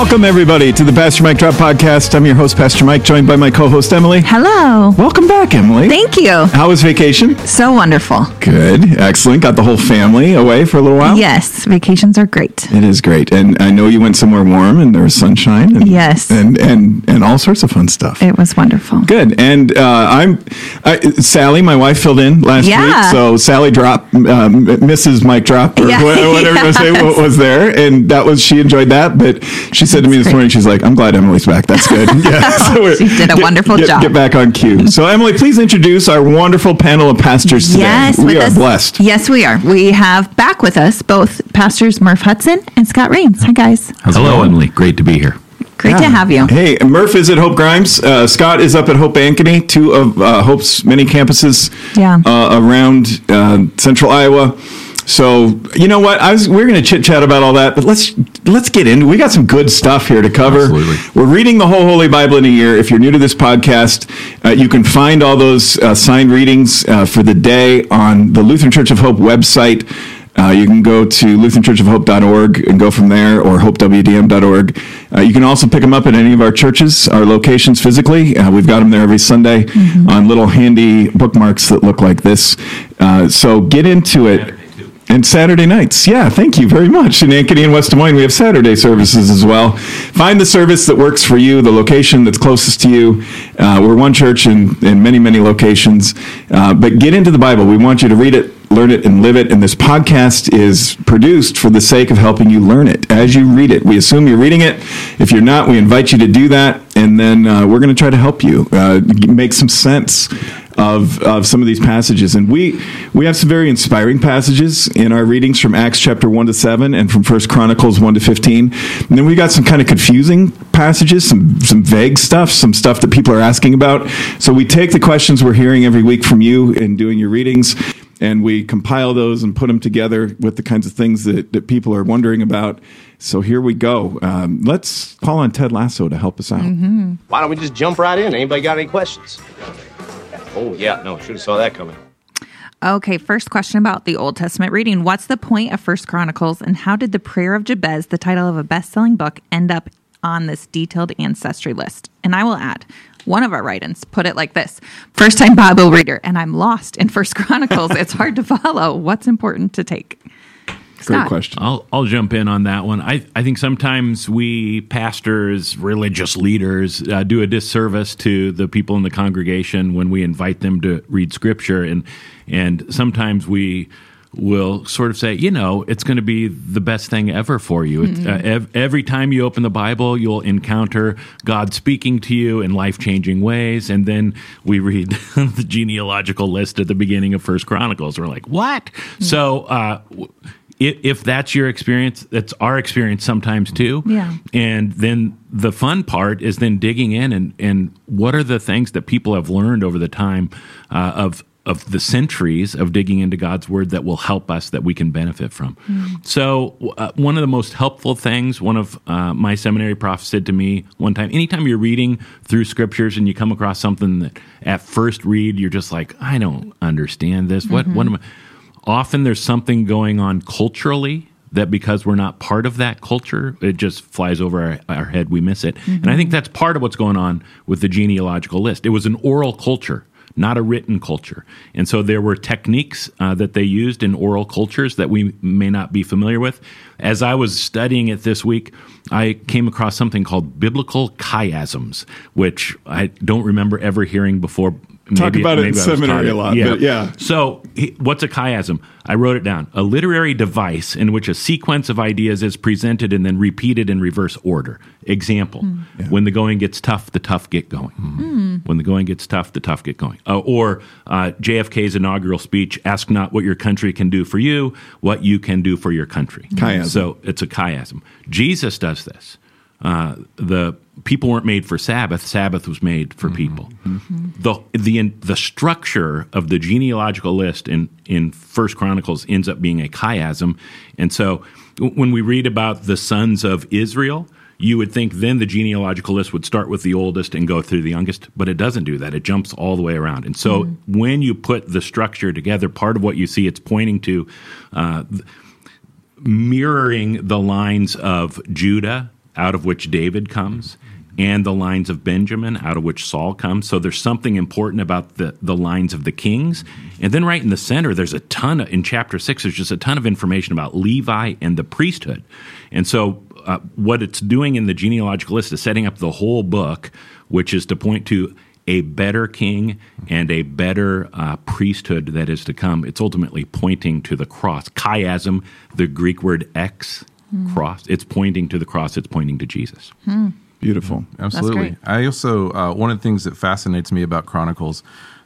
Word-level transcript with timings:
Welcome, 0.00 0.24
everybody, 0.24 0.72
to 0.72 0.82
the 0.82 0.92
Pastor 0.94 1.22
Mike 1.22 1.36
Drop 1.36 1.54
Podcast. 1.54 2.14
I'm 2.14 2.24
your 2.24 2.34
host, 2.34 2.56
Pastor 2.56 2.86
Mike, 2.86 3.04
joined 3.04 3.26
by 3.26 3.36
my 3.36 3.50
co 3.50 3.68
host, 3.68 3.92
Emily. 3.92 4.22
Hello. 4.24 4.90
Welcome 4.96 5.28
back, 5.28 5.52
Emily. 5.54 5.90
Thank 5.90 6.16
you. 6.16 6.46
How 6.46 6.68
was 6.68 6.82
vacation? 6.82 7.36
So 7.46 7.70
wonderful. 7.74 8.24
Good. 8.40 8.98
Excellent. 8.98 9.42
Got 9.42 9.56
the 9.56 9.62
whole 9.62 9.76
family 9.76 10.32
away 10.34 10.64
for 10.64 10.78
a 10.78 10.80
little 10.80 10.96
while? 10.96 11.18
Yes, 11.18 11.66
vacations 11.66 12.16
are 12.16 12.24
great. 12.24 12.72
It 12.72 12.82
is 12.82 13.02
great. 13.02 13.30
And 13.30 13.60
I 13.60 13.70
know 13.70 13.88
you 13.88 14.00
went 14.00 14.16
somewhere 14.16 14.42
warm 14.42 14.80
and 14.80 14.94
there 14.94 15.02
was 15.02 15.14
sunshine. 15.14 15.76
And, 15.76 15.86
Yes. 15.86 16.30
And, 16.30 16.58
and, 16.58 17.06
and 17.08 17.22
all 17.22 17.36
sorts 17.38 17.62
of 17.62 17.70
fun 17.70 17.86
stuff. 17.88 18.22
It 18.22 18.38
was 18.38 18.56
wonderful. 18.56 19.02
Good. 19.02 19.38
And 19.38 19.76
uh, 19.76 20.06
I'm 20.10 20.42
I, 20.82 20.98
Sally, 21.20 21.60
my 21.60 21.76
wife, 21.76 22.02
filled 22.02 22.20
in 22.20 22.40
last 22.40 22.66
Yeah. 22.66 22.86
week. 22.86 23.12
So 23.12 23.36
Sally 23.36 23.70
dropped, 23.70 24.14
um, 24.14 24.64
Mrs. 24.66 25.22
Mike 25.24 25.44
drop, 25.44 25.78
or 25.78 25.88
Yeah. 25.88 26.02
wha- 26.02 26.32
whatever 26.32 26.40
you 26.58 26.64
want 26.64 26.66
to 26.68 26.72
say, 26.72 26.90
what 27.04 27.18
was 27.18 27.36
there. 27.36 27.76
And 27.78 28.08
that 28.08 28.24
was, 28.24 28.42
she 28.42 28.60
enjoyed 28.60 28.88
that. 28.88 29.18
But 29.18 29.44
she 29.76 29.84
said 29.90 30.04
to 30.04 30.10
me 30.10 30.16
this 30.16 30.24
great. 30.26 30.32
morning, 30.34 30.48
she's 30.50 30.66
like, 30.66 30.82
I'm 30.82 30.94
glad 30.94 31.14
Emily's 31.16 31.46
back. 31.46 31.66
That's 31.66 31.86
good. 31.86 32.08
Yeah. 32.24 32.40
So 32.74 32.94
She 32.94 33.08
did 33.08 33.30
a 33.30 33.34
get- 33.34 33.42
wonderful 33.42 33.76
get- 33.76 33.88
job. 33.88 34.02
Get 34.02 34.12
back 34.12 34.34
on 34.34 34.52
cue. 34.52 34.86
So, 34.88 35.06
Emily, 35.06 35.32
please 35.32 35.58
introduce 35.58 36.08
our 36.08 36.22
wonderful 36.22 36.74
panel 36.76 37.10
of 37.10 37.18
pastors 37.18 37.66
today. 37.68 37.80
Yes, 37.80 38.18
we 38.18 38.36
are 38.38 38.42
us- 38.44 38.54
blessed. 38.54 39.00
Yes, 39.00 39.28
we 39.28 39.44
are. 39.44 39.58
We 39.64 39.90
have 39.92 40.34
back 40.36 40.62
with 40.62 40.76
us 40.76 41.02
both 41.02 41.40
Pastors 41.52 42.00
Murph 42.00 42.22
Hutson 42.22 42.66
and 42.76 42.86
Scott 42.86 43.10
Rains. 43.10 43.42
Hi, 43.42 43.52
guys. 43.52 43.92
Hello, 44.04 44.42
Emily. 44.42 44.68
Great 44.68 44.96
to 44.98 45.02
be 45.02 45.14
here. 45.14 45.36
Great 45.78 45.96
to 45.96 46.04
have 46.10 46.30
you. 46.30 46.46
Hey, 46.46 46.76
Murph 46.84 47.14
is 47.14 47.30
at 47.30 47.38
Hope 47.38 47.56
Grimes. 47.56 48.00
Uh, 48.04 48.26
Scott 48.26 48.60
is 48.60 48.74
up 48.74 48.88
at 48.90 48.96
Hope 48.96 49.14
Ankeny, 49.14 49.66
two 49.66 49.92
of 49.92 50.20
uh, 50.20 50.42
Hope's 50.42 50.84
many 50.84 51.06
campuses 51.06 51.70
Yeah. 51.96 52.20
uh, 52.26 52.60
around 52.60 53.22
uh, 53.30 53.64
central 53.78 54.10
Iowa. 54.10 54.58
So 55.10 55.60
you 55.74 55.88
know 55.88 55.98
what? 55.98 56.20
I 56.20 56.32
was 56.32 56.48
we're 56.48 56.66
going 56.68 56.80
to 56.80 56.88
chit 56.88 57.04
chat 57.04 57.24
about 57.24 57.42
all 57.42 57.52
that, 57.54 57.74
but 57.74 57.82
let's 57.82 58.16
let's 58.46 58.68
get 58.70 58.86
in. 58.86 59.08
We 59.08 59.16
got 59.16 59.32
some 59.32 59.44
good 59.44 59.68
stuff 59.70 60.06
here 60.06 60.22
to 60.22 60.30
cover. 60.30 60.62
Absolutely. 60.62 60.96
We're 61.20 61.26
reading 61.32 61.58
the 61.58 61.66
whole 61.66 61.82
Holy 61.82 62.06
Bible 62.06 62.36
in 62.36 62.44
a 62.44 62.48
year. 62.48 62.76
If 62.76 62.90
you're 62.90 63.00
new 63.00 63.10
to 63.10 63.18
this 63.18 63.34
podcast, 63.34 64.08
uh, 64.44 64.50
you 64.50 64.68
can 64.68 64.84
find 64.84 65.22
all 65.24 65.36
those 65.36 65.78
uh, 65.78 65.96
signed 65.96 66.30
readings 66.30 66.84
uh, 66.86 67.04
for 67.06 67.24
the 67.24 67.34
day 67.34 67.88
on 67.88 68.34
the 68.34 68.42
Lutheran 68.42 68.70
Church 68.70 68.92
of 68.92 69.00
Hope 69.00 69.16
website. 69.16 69.84
Uh, 70.38 70.52
you 70.52 70.64
can 70.64 70.80
go 70.80 71.04
to 71.04 71.26
lutheranchurchofhope.org 71.36 72.68
and 72.68 72.78
go 72.78 72.88
from 72.92 73.08
there, 73.08 73.40
or 73.40 73.58
hopewdm.org. 73.58 74.78
Uh, 75.14 75.20
you 75.22 75.32
can 75.32 75.42
also 75.42 75.66
pick 75.66 75.80
them 75.80 75.92
up 75.92 76.06
at 76.06 76.14
any 76.14 76.32
of 76.32 76.40
our 76.40 76.52
churches, 76.52 77.08
our 77.08 77.26
locations 77.26 77.82
physically. 77.82 78.36
Uh, 78.36 78.48
we've 78.48 78.66
got 78.66 78.78
them 78.78 78.90
there 78.90 79.02
every 79.02 79.18
Sunday 79.18 79.66
on 80.08 80.28
little 80.28 80.46
handy 80.46 81.10
bookmarks 81.10 81.68
that 81.68 81.82
look 81.82 82.00
like 82.00 82.22
this. 82.22 82.56
Uh, 83.00 83.28
so 83.28 83.60
get 83.60 83.84
into 83.84 84.28
it. 84.28 84.54
And 85.10 85.26
Saturday 85.26 85.66
nights. 85.66 86.06
Yeah, 86.06 86.28
thank 86.28 86.56
you 86.56 86.68
very 86.68 86.88
much. 86.88 87.20
In 87.20 87.30
Ankeny 87.30 87.64
and 87.64 87.72
West 87.72 87.90
Des 87.90 87.96
Moines, 87.96 88.14
we 88.14 88.22
have 88.22 88.32
Saturday 88.32 88.76
services 88.76 89.28
as 89.28 89.44
well. 89.44 89.76
Find 89.76 90.40
the 90.40 90.46
service 90.46 90.86
that 90.86 90.96
works 90.96 91.24
for 91.24 91.36
you, 91.36 91.60
the 91.62 91.72
location 91.72 92.22
that's 92.22 92.38
closest 92.38 92.80
to 92.82 92.88
you. 92.88 93.24
Uh, 93.58 93.80
we're 93.82 93.96
one 93.96 94.14
church 94.14 94.46
in, 94.46 94.76
in 94.86 95.02
many, 95.02 95.18
many 95.18 95.40
locations. 95.40 96.14
Uh, 96.48 96.74
but 96.74 97.00
get 97.00 97.12
into 97.12 97.32
the 97.32 97.38
Bible. 97.38 97.66
We 97.66 97.76
want 97.76 98.02
you 98.02 98.08
to 98.08 98.14
read 98.14 98.36
it, 98.36 98.52
learn 98.70 98.92
it, 98.92 99.04
and 99.04 99.20
live 99.20 99.34
it. 99.34 99.50
And 99.50 99.60
this 99.60 99.74
podcast 99.74 100.54
is 100.54 100.96
produced 101.06 101.58
for 101.58 101.70
the 101.70 101.80
sake 101.80 102.12
of 102.12 102.18
helping 102.18 102.48
you 102.48 102.60
learn 102.60 102.86
it 102.86 103.10
as 103.10 103.34
you 103.34 103.52
read 103.52 103.72
it. 103.72 103.84
We 103.84 103.98
assume 103.98 104.28
you're 104.28 104.38
reading 104.38 104.60
it. 104.60 104.76
If 105.18 105.32
you're 105.32 105.40
not, 105.42 105.68
we 105.68 105.76
invite 105.76 106.12
you 106.12 106.18
to 106.18 106.28
do 106.28 106.46
that. 106.50 106.82
And 106.94 107.18
then 107.18 107.48
uh, 107.48 107.66
we're 107.66 107.80
going 107.80 107.92
to 107.92 107.98
try 107.98 108.10
to 108.10 108.16
help 108.16 108.44
you 108.44 108.68
uh, 108.70 109.00
make 109.26 109.54
some 109.54 109.68
sense 109.68 110.28
of, 110.78 111.22
of 111.22 111.46
some 111.46 111.60
of 111.60 111.66
these 111.66 111.80
passages. 111.80 112.34
And 112.34 112.48
we 112.48 112.80
we 113.14 113.26
have 113.26 113.36
some 113.36 113.48
very 113.48 113.68
inspiring 113.68 114.18
passages 114.18 114.88
in 114.88 115.12
our 115.12 115.24
readings 115.24 115.60
from 115.60 115.74
Acts 115.74 115.98
chapter 115.98 116.28
1 116.28 116.46
to 116.46 116.54
7 116.54 116.94
and 116.94 117.10
from 117.10 117.22
First 117.22 117.48
Chronicles 117.48 118.00
1 118.00 118.14
to 118.14 118.20
15. 118.20 118.72
And 118.72 119.18
then 119.18 119.24
we 119.24 119.34
got 119.34 119.50
some 119.50 119.64
kind 119.64 119.80
of 119.82 119.88
confusing 119.88 120.52
passages, 120.72 121.28
some 121.28 121.60
some 121.60 121.82
vague 121.82 122.18
stuff, 122.18 122.50
some 122.50 122.72
stuff 122.72 123.00
that 123.00 123.10
people 123.10 123.34
are 123.34 123.40
asking 123.40 123.74
about. 123.74 124.08
So 124.38 124.52
we 124.52 124.64
take 124.64 124.92
the 124.92 125.00
questions 125.00 125.42
we're 125.42 125.54
hearing 125.54 125.84
every 125.84 126.02
week 126.02 126.24
from 126.24 126.40
you 126.40 126.72
in 126.72 126.96
doing 126.96 127.18
your 127.18 127.28
readings 127.28 127.74
and 128.20 128.42
we 128.42 128.62
compile 128.62 129.14
those 129.14 129.42
and 129.42 129.56
put 129.56 129.68
them 129.68 129.80
together 129.80 130.36
with 130.40 130.56
the 130.56 130.62
kinds 130.62 130.86
of 130.86 130.92
things 130.92 131.24
that, 131.24 131.52
that 131.52 131.66
people 131.66 131.94
are 131.94 132.04
wondering 132.04 132.42
about. 132.42 132.78
So 133.18 133.40
here 133.40 133.60
we 133.60 133.74
go. 133.74 134.18
Um, 134.22 134.60
let's 134.62 135.14
call 135.16 135.38
on 135.38 135.50
Ted 135.52 135.72
Lasso 135.72 136.08
to 136.08 136.16
help 136.18 136.38
us 136.38 136.52
out. 136.52 136.60
Why 137.28 137.40
don't 137.40 137.50
we 137.50 137.56
just 137.56 137.74
jump 137.74 137.98
right 137.98 138.18
in? 138.18 138.34
Anybody 138.34 138.60
got 138.60 138.78
any 138.78 138.88
questions? 138.88 139.40
Oh 140.54 140.74
yeah, 140.74 141.02
no, 141.02 141.18
should 141.18 141.30
have 141.36 141.40
saw 141.40 141.56
that 141.56 141.74
coming. 141.74 141.96
Okay, 142.82 143.18
first 143.18 143.50
question 143.50 143.78
about 143.78 144.04
the 144.06 144.16
Old 144.16 144.36
Testament 144.36 144.72
reading. 144.72 145.04
What's 145.04 145.26
the 145.26 145.36
point 145.36 145.72
of 145.72 145.80
First 145.80 146.08
Chronicles, 146.08 146.62
and 146.62 146.76
how 146.76 146.96
did 146.96 147.12
the 147.12 147.18
Prayer 147.18 147.54
of 147.54 147.64
Jabez, 147.64 148.06
the 148.06 148.16
title 148.18 148.48
of 148.48 148.56
a 148.56 148.64
best-selling 148.64 149.16
book, 149.16 149.40
end 149.52 149.70
up 149.70 149.90
on 150.22 150.46
this 150.46 150.66
detailed 150.66 151.12
ancestry 151.18 151.74
list? 151.74 152.10
And 152.24 152.34
I 152.34 152.42
will 152.42 152.56
add, 152.56 152.86
one 153.26 153.42
of 153.42 153.52
our 153.52 153.62
write-ins 153.62 154.04
put 154.04 154.26
it 154.26 154.34
like 154.34 154.54
this: 154.54 154.80
First 155.12 155.38
time 155.38 155.54
Bible 155.54 155.90
reader, 155.90 156.20
and 156.24 156.38
I'm 156.38 156.54
lost 156.54 156.96
in 156.96 157.10
First 157.10 157.34
Chronicles. 157.36 157.90
it's 157.92 158.12
hard 158.12 158.34
to 158.36 158.42
follow. 158.42 158.96
What's 158.96 159.28
important 159.28 159.72
to 159.74 159.84
take? 159.84 160.18
Great 161.06 161.26
question. 161.26 161.58
I'll 161.62 161.86
I'll 161.92 162.04
jump 162.04 162.32
in 162.32 162.48
on 162.48 162.64
that 162.64 162.84
one. 162.84 163.00
I 163.00 163.24
I 163.34 163.42
think 163.42 163.58
sometimes 163.58 164.28
we 164.28 164.82
pastors, 164.82 165.76
religious 165.76 166.36
leaders, 166.36 167.06
uh, 167.08 167.22
do 167.22 167.42
a 167.42 167.46
disservice 167.46 168.14
to 168.16 168.52
the 168.52 168.68
people 168.68 168.96
in 168.96 169.02
the 169.02 169.10
congregation 169.10 169.94
when 169.94 170.10
we 170.10 170.22
invite 170.22 170.60
them 170.60 170.80
to 170.82 171.02
read 171.08 171.32
scripture, 171.32 171.82
and 171.82 172.04
and 172.48 172.92
sometimes 172.92 173.46
we 173.46 173.88
will 174.32 174.84
sort 174.84 175.10
of 175.10 175.16
say, 175.16 175.32
you 175.32 175.50
know, 175.50 175.82
it's 175.88 176.04
going 176.04 176.14
to 176.16 176.22
be 176.22 176.46
the 176.46 176.80
best 176.80 177.10
thing 177.10 177.28
ever 177.30 177.58
for 177.58 177.84
you. 177.84 178.04
It's, 178.04 178.24
uh, 178.24 178.40
ev- 178.44 178.76
every 178.76 179.02
time 179.02 179.32
you 179.32 179.44
open 179.44 179.64
the 179.64 179.70
Bible, 179.70 180.16
you'll 180.16 180.40
encounter 180.42 181.16
God 181.44 181.74
speaking 181.74 182.20
to 182.20 182.34
you 182.36 182.60
in 182.60 182.72
life 182.72 182.96
changing 182.96 183.40
ways, 183.40 183.90
and 183.90 184.06
then 184.06 184.34
we 184.64 184.78
read 184.78 185.10
the 185.34 185.64
genealogical 185.66 186.46
list 186.46 186.78
at 186.78 186.86
the 186.86 186.94
beginning 186.94 187.34
of 187.34 187.42
First 187.42 187.66
Chronicles. 187.66 188.20
We're 188.20 188.28
like, 188.28 188.46
what? 188.46 188.90
So. 189.18 189.62
Uh, 189.62 190.00
w- 190.10 190.32
if, 190.80 190.98
if 191.04 191.22
that's 191.22 191.54
your 191.54 191.68
experience, 191.68 192.26
that's 192.30 192.52
our 192.54 192.78
experience 192.78 193.22
sometimes 193.22 193.70
too. 193.70 194.02
Yeah. 194.06 194.36
And 194.52 194.92
then 194.92 195.38
the 195.52 195.70
fun 195.70 196.02
part 196.02 196.42
is 196.42 196.56
then 196.56 196.78
digging 196.78 197.12
in 197.12 197.32
and, 197.32 197.54
and 197.58 197.94
what 198.06 198.34
are 198.34 198.42
the 198.42 198.58
things 198.58 198.92
that 198.92 199.02
people 199.02 199.34
have 199.34 199.50
learned 199.50 199.84
over 199.84 199.98
the 199.98 200.08
time 200.08 200.50
uh, 200.90 201.12
of 201.14 201.44
of 201.66 201.90
the 201.90 202.00
centuries 202.00 202.74
of 202.74 202.90
digging 202.90 203.18
into 203.18 203.36
God's 203.36 203.68
word 203.68 203.90
that 203.90 204.02
will 204.02 204.16
help 204.16 204.50
us 204.50 204.70
that 204.70 204.82
we 204.82 204.94
can 204.94 205.10
benefit 205.10 205.52
from. 205.52 205.76
So 206.24 206.74
uh, 206.96 207.12
one 207.16 207.36
of 207.36 207.42
the 207.42 207.46
most 207.46 207.74
helpful 207.74 208.14
things, 208.14 208.62
one 208.62 208.78
of 208.78 208.98
uh, 209.06 209.34
my 209.34 209.54
seminary 209.56 209.94
profs 209.94 210.26
said 210.26 210.46
to 210.46 210.52
me 210.52 210.86
one 210.96 211.12
time, 211.12 211.28
anytime 211.34 211.68
you're 211.68 211.76
reading 211.76 212.18
through 212.44 212.64
scriptures 212.64 213.18
and 213.18 213.28
you 213.28 213.34
come 213.34 213.52
across 213.52 213.78
something 213.78 214.20
that 214.20 214.38
at 214.62 214.80
first 214.80 215.22
read 215.26 215.60
you're 215.60 215.68
just 215.68 215.92
like, 215.92 216.16
I 216.20 216.38
don't 216.38 216.72
understand 216.80 217.50
this. 217.50 217.66
What 217.66 217.86
what 217.88 218.06
am 218.06 218.14
I? 218.14 218.20
Often 218.84 219.24
there's 219.24 219.42
something 219.42 219.84
going 219.84 220.20
on 220.20 220.42
culturally 220.42 221.28
that 221.52 221.70
because 221.70 222.06
we're 222.06 222.14
not 222.14 222.38
part 222.38 222.64
of 222.64 222.76
that 222.76 223.00
culture, 223.00 223.56
it 223.60 223.76
just 223.76 224.02
flies 224.02 224.40
over 224.40 224.62
our, 224.62 224.80
our 224.88 225.04
head. 225.06 225.30
We 225.30 225.40
miss 225.40 225.64
it. 225.64 225.76
And 225.86 226.08
I 226.08 226.16
think 226.16 226.30
that's 226.30 226.48
part 226.48 226.76
of 226.76 226.82
what's 226.82 226.96
going 226.96 227.16
on 227.16 227.42
with 227.66 227.80
the 227.80 227.88
genealogical 227.88 228.62
list. 228.62 228.86
It 228.86 228.90
was 228.90 229.04
an 229.04 229.16
oral 229.22 229.52
culture, 229.52 230.06
not 230.36 230.56
a 230.56 230.62
written 230.62 231.00
culture. 231.00 231.44
And 231.74 231.88
so 231.88 232.02
there 232.02 232.20
were 232.20 232.36
techniques 232.36 233.10
uh, 233.18 233.34
that 233.34 233.54
they 233.54 233.64
used 233.64 234.04
in 234.04 234.14
oral 234.14 234.44
cultures 234.44 234.94
that 234.94 235.10
we 235.10 235.34
may 235.42 235.70
not 235.70 235.92
be 235.92 236.04
familiar 236.04 236.38
with. 236.38 236.60
As 237.00 237.20
I 237.20 237.34
was 237.34 237.60
studying 237.60 238.08
it 238.08 238.22
this 238.22 238.44
week, 238.44 238.72
I 239.10 239.40
came 239.48 239.66
across 239.66 239.96
something 239.96 240.22
called 240.22 240.60
biblical 240.60 241.10
chiasms, 241.10 242.08
which 242.34 242.76
I 242.86 243.08
don't 243.08 243.42
remember 243.42 243.78
ever 243.80 244.04
hearing 244.04 244.40
before. 244.40 244.76
Talk 245.16 245.32
Maybe- 245.34 245.40
about 245.40 245.58
it 245.58 245.66
in 245.66 245.74
seminary 245.74 246.28
a 246.28 246.34
lot, 246.34 246.56
but 246.56 246.80
yeah. 246.80 247.12
So, 247.18 247.62
he- 247.74 247.94
what's 247.98 248.22
a 248.22 248.28
chiasm? 248.28 248.80
I 249.06 249.14
wrote 249.16 249.36
it 249.36 249.42
down. 249.42 249.66
A 249.74 249.82
literary 249.82 250.34
device 250.34 250.94
in 250.94 251.10
which 251.10 251.26
a 251.28 251.34
sequence 251.34 251.88
of 251.88 251.98
ideas 251.98 252.42
is 252.42 252.56
presented 252.56 253.12
and 253.12 253.26
then 253.26 253.38
repeated 253.38 253.90
in 253.90 254.00
reverse 254.00 254.36
order. 254.44 254.78
Example: 255.06 255.62
When 256.10 256.24
the 256.24 256.30
going 256.30 256.58
gets 256.58 256.80
tough, 256.80 257.10
the 257.10 257.18
tough 257.18 257.50
get 257.50 257.68
going. 257.68 258.60
When 258.66 258.76
the 258.76 258.84
going 258.84 259.06
gets 259.06 259.26
tough, 259.26 259.52
the 259.52 259.60
tough 259.60 259.82
get 259.82 259.96
going. 259.96 260.18
Uh, 260.26 260.38
or 260.40 260.80
uh, 261.06 261.32
JFK's 261.40 261.96
inaugural 261.96 262.38
speech: 262.38 262.78
"Ask 262.84 263.10
not 263.10 263.32
what 263.32 263.42
your 263.42 263.54
country 263.56 263.92
can 263.92 264.10
do 264.10 264.24
for 264.24 264.38
you, 264.38 264.74
what 265.00 265.24
you 265.24 265.38
can 265.40 265.62
do 265.62 265.76
for 265.76 265.90
your 265.90 266.06
country." 266.06 266.46
Chiasm. 266.54 266.86
So 266.86 267.16
it's 267.22 267.42
a 267.42 267.46
chiasm. 267.46 268.02
Jesus 268.28 268.78
does 268.78 269.04
this. 269.06 269.38
Uh, 269.82 270.14
the 270.36 270.76
people 271.04 271.30
weren't 271.30 271.46
made 271.46 271.66
for 271.66 271.78
Sabbath. 271.78 272.26
Sabbath 272.26 272.68
was 272.68 272.82
made 272.82 273.14
for 273.14 273.28
mm-hmm. 273.28 273.36
people. 273.36 273.64
Mm-hmm. 273.84 274.16
Mm-hmm. 274.16 274.42
The 274.42 274.78
the 274.78 275.08
the 275.20 275.36
structure 275.36 276.26
of 276.32 276.48
the 276.48 276.58
genealogical 276.58 277.34
list 277.34 277.68
in 277.68 277.88
in 278.06 278.32
First 278.32 278.76
Chronicles 278.76 279.26
ends 279.28 279.48
up 279.48 279.60
being 279.60 279.80
a 279.80 279.88
chiasm, 279.88 280.58
and 280.98 281.12
so 281.12 281.44
when 281.78 282.12
we 282.12 282.20
read 282.20 282.46
about 282.46 282.84
the 282.84 282.96
sons 282.96 283.44
of 283.44 283.66
Israel. 283.70 284.26
You 284.62 284.76
would 284.76 284.92
think 284.92 285.14
then 285.14 285.38
the 285.38 285.46
genealogical 285.46 286.14
list 286.14 286.34
would 286.34 286.44
start 286.44 286.68
with 286.68 286.82
the 286.82 286.92
oldest 286.92 287.34
and 287.34 287.48
go 287.48 287.62
through 287.62 287.80
the 287.80 287.88
youngest, 287.88 288.28
but 288.36 288.46
it 288.46 288.58
doesn't 288.58 288.84
do 288.84 288.98
that. 288.98 289.14
It 289.14 289.22
jumps 289.22 289.54
all 289.54 289.74
the 289.74 289.80
way 289.80 289.94
around. 289.94 290.26
And 290.26 290.36
so 290.36 290.64
when 290.86 291.22
you 291.22 291.34
put 291.34 291.72
the 291.72 291.80
structure 291.80 292.30
together, 292.30 292.68
part 292.68 292.98
of 292.98 293.02
what 293.02 293.16
you 293.16 293.26
see 293.26 293.46
it's 293.46 293.58
pointing 293.58 294.00
to 294.00 294.28
uh, 294.74 295.04
mirroring 296.18 297.26
the 297.26 297.38
lines 297.38 297.96
of 297.96 298.38
Judah 298.52 299.10
out 299.36 299.54
of 299.54 299.64
which 299.64 299.90
David 299.90 300.28
comes, 300.28 300.76
and 301.18 301.44
the 301.44 301.52
lines 301.52 301.90
of 301.90 302.04
Benjamin, 302.04 302.56
out 302.58 302.76
of 302.76 302.82
which 302.82 303.04
Saul 303.04 303.34
comes. 303.34 303.68
So 303.68 303.78
there's 303.78 304.00
something 304.00 304.36
important 304.36 304.80
about 304.80 305.16
the, 305.16 305.36
the 305.42 305.56
lines 305.56 305.92
of 305.92 306.04
the 306.04 306.12
kings. 306.12 306.64
And 307.00 307.12
then 307.12 307.24
right 307.24 307.42
in 307.42 307.50
the 307.50 307.56
center, 307.56 307.94
there's 307.94 308.14
a 308.14 308.20
ton 308.20 308.60
of, 308.60 308.72
in 308.72 308.82
chapter 308.82 309.18
six, 309.18 309.42
there's 309.42 309.54
just 309.54 309.70
a 309.70 309.76
ton 309.76 309.98
of 309.98 310.06
information 310.06 310.52
about 310.52 310.76
Levi 310.76 311.34
and 311.40 311.56
the 311.56 311.64
priesthood. 311.64 312.22
And 312.70 312.86
so 312.86 313.22
uh, 313.46 313.58
what 313.76 314.02
it's 314.02 314.20
doing 314.20 314.56
in 314.56 314.66
the 314.66 314.74
genealogical 314.74 315.34
list 315.34 315.52
is 315.52 315.60
setting 315.60 315.86
up 315.86 315.98
the 315.98 316.10
whole 316.10 316.42
book, 316.42 316.90
which 317.28 317.52
is 317.52 317.66
to 317.66 317.76
point 317.76 318.06
to 318.06 318.34
a 318.66 318.82
better 318.82 319.26
king 319.26 319.80
and 320.08 320.30
a 320.30 320.42
better 320.42 321.08
uh, 321.12 321.36
priesthood 321.38 322.08
that 322.08 322.28
is 322.28 322.44
to 322.44 322.54
come. 322.54 322.84
It's 322.84 323.00
ultimately 323.00 323.44
pointing 323.44 324.02
to 324.02 324.16
the 324.16 324.26
cross. 324.26 324.68
Chiasm, 324.70 325.44
the 325.74 325.86
Greek 325.86 326.22
word 326.22 326.48
X, 326.54 327.04
cross, 327.52 327.84
it's 327.86 328.04
pointing 328.04 328.48
to 328.48 328.58
the 328.58 328.64
cross, 328.64 328.96
it's 328.96 329.06
pointing 329.06 329.38
to 329.38 329.46
Jesus. 329.46 329.92
Beautiful. 330.60 331.04
Absolutely. 331.18 331.76
I 331.84 332.04
also 332.04 332.52
uh, 332.52 332.72
one 332.74 332.90
of 332.90 332.98
the 332.98 333.02
things 333.02 333.24
that 333.24 333.36
fascinates 333.36 333.90
me 333.90 334.02
about 334.02 334.26
Chronicles 334.26 334.82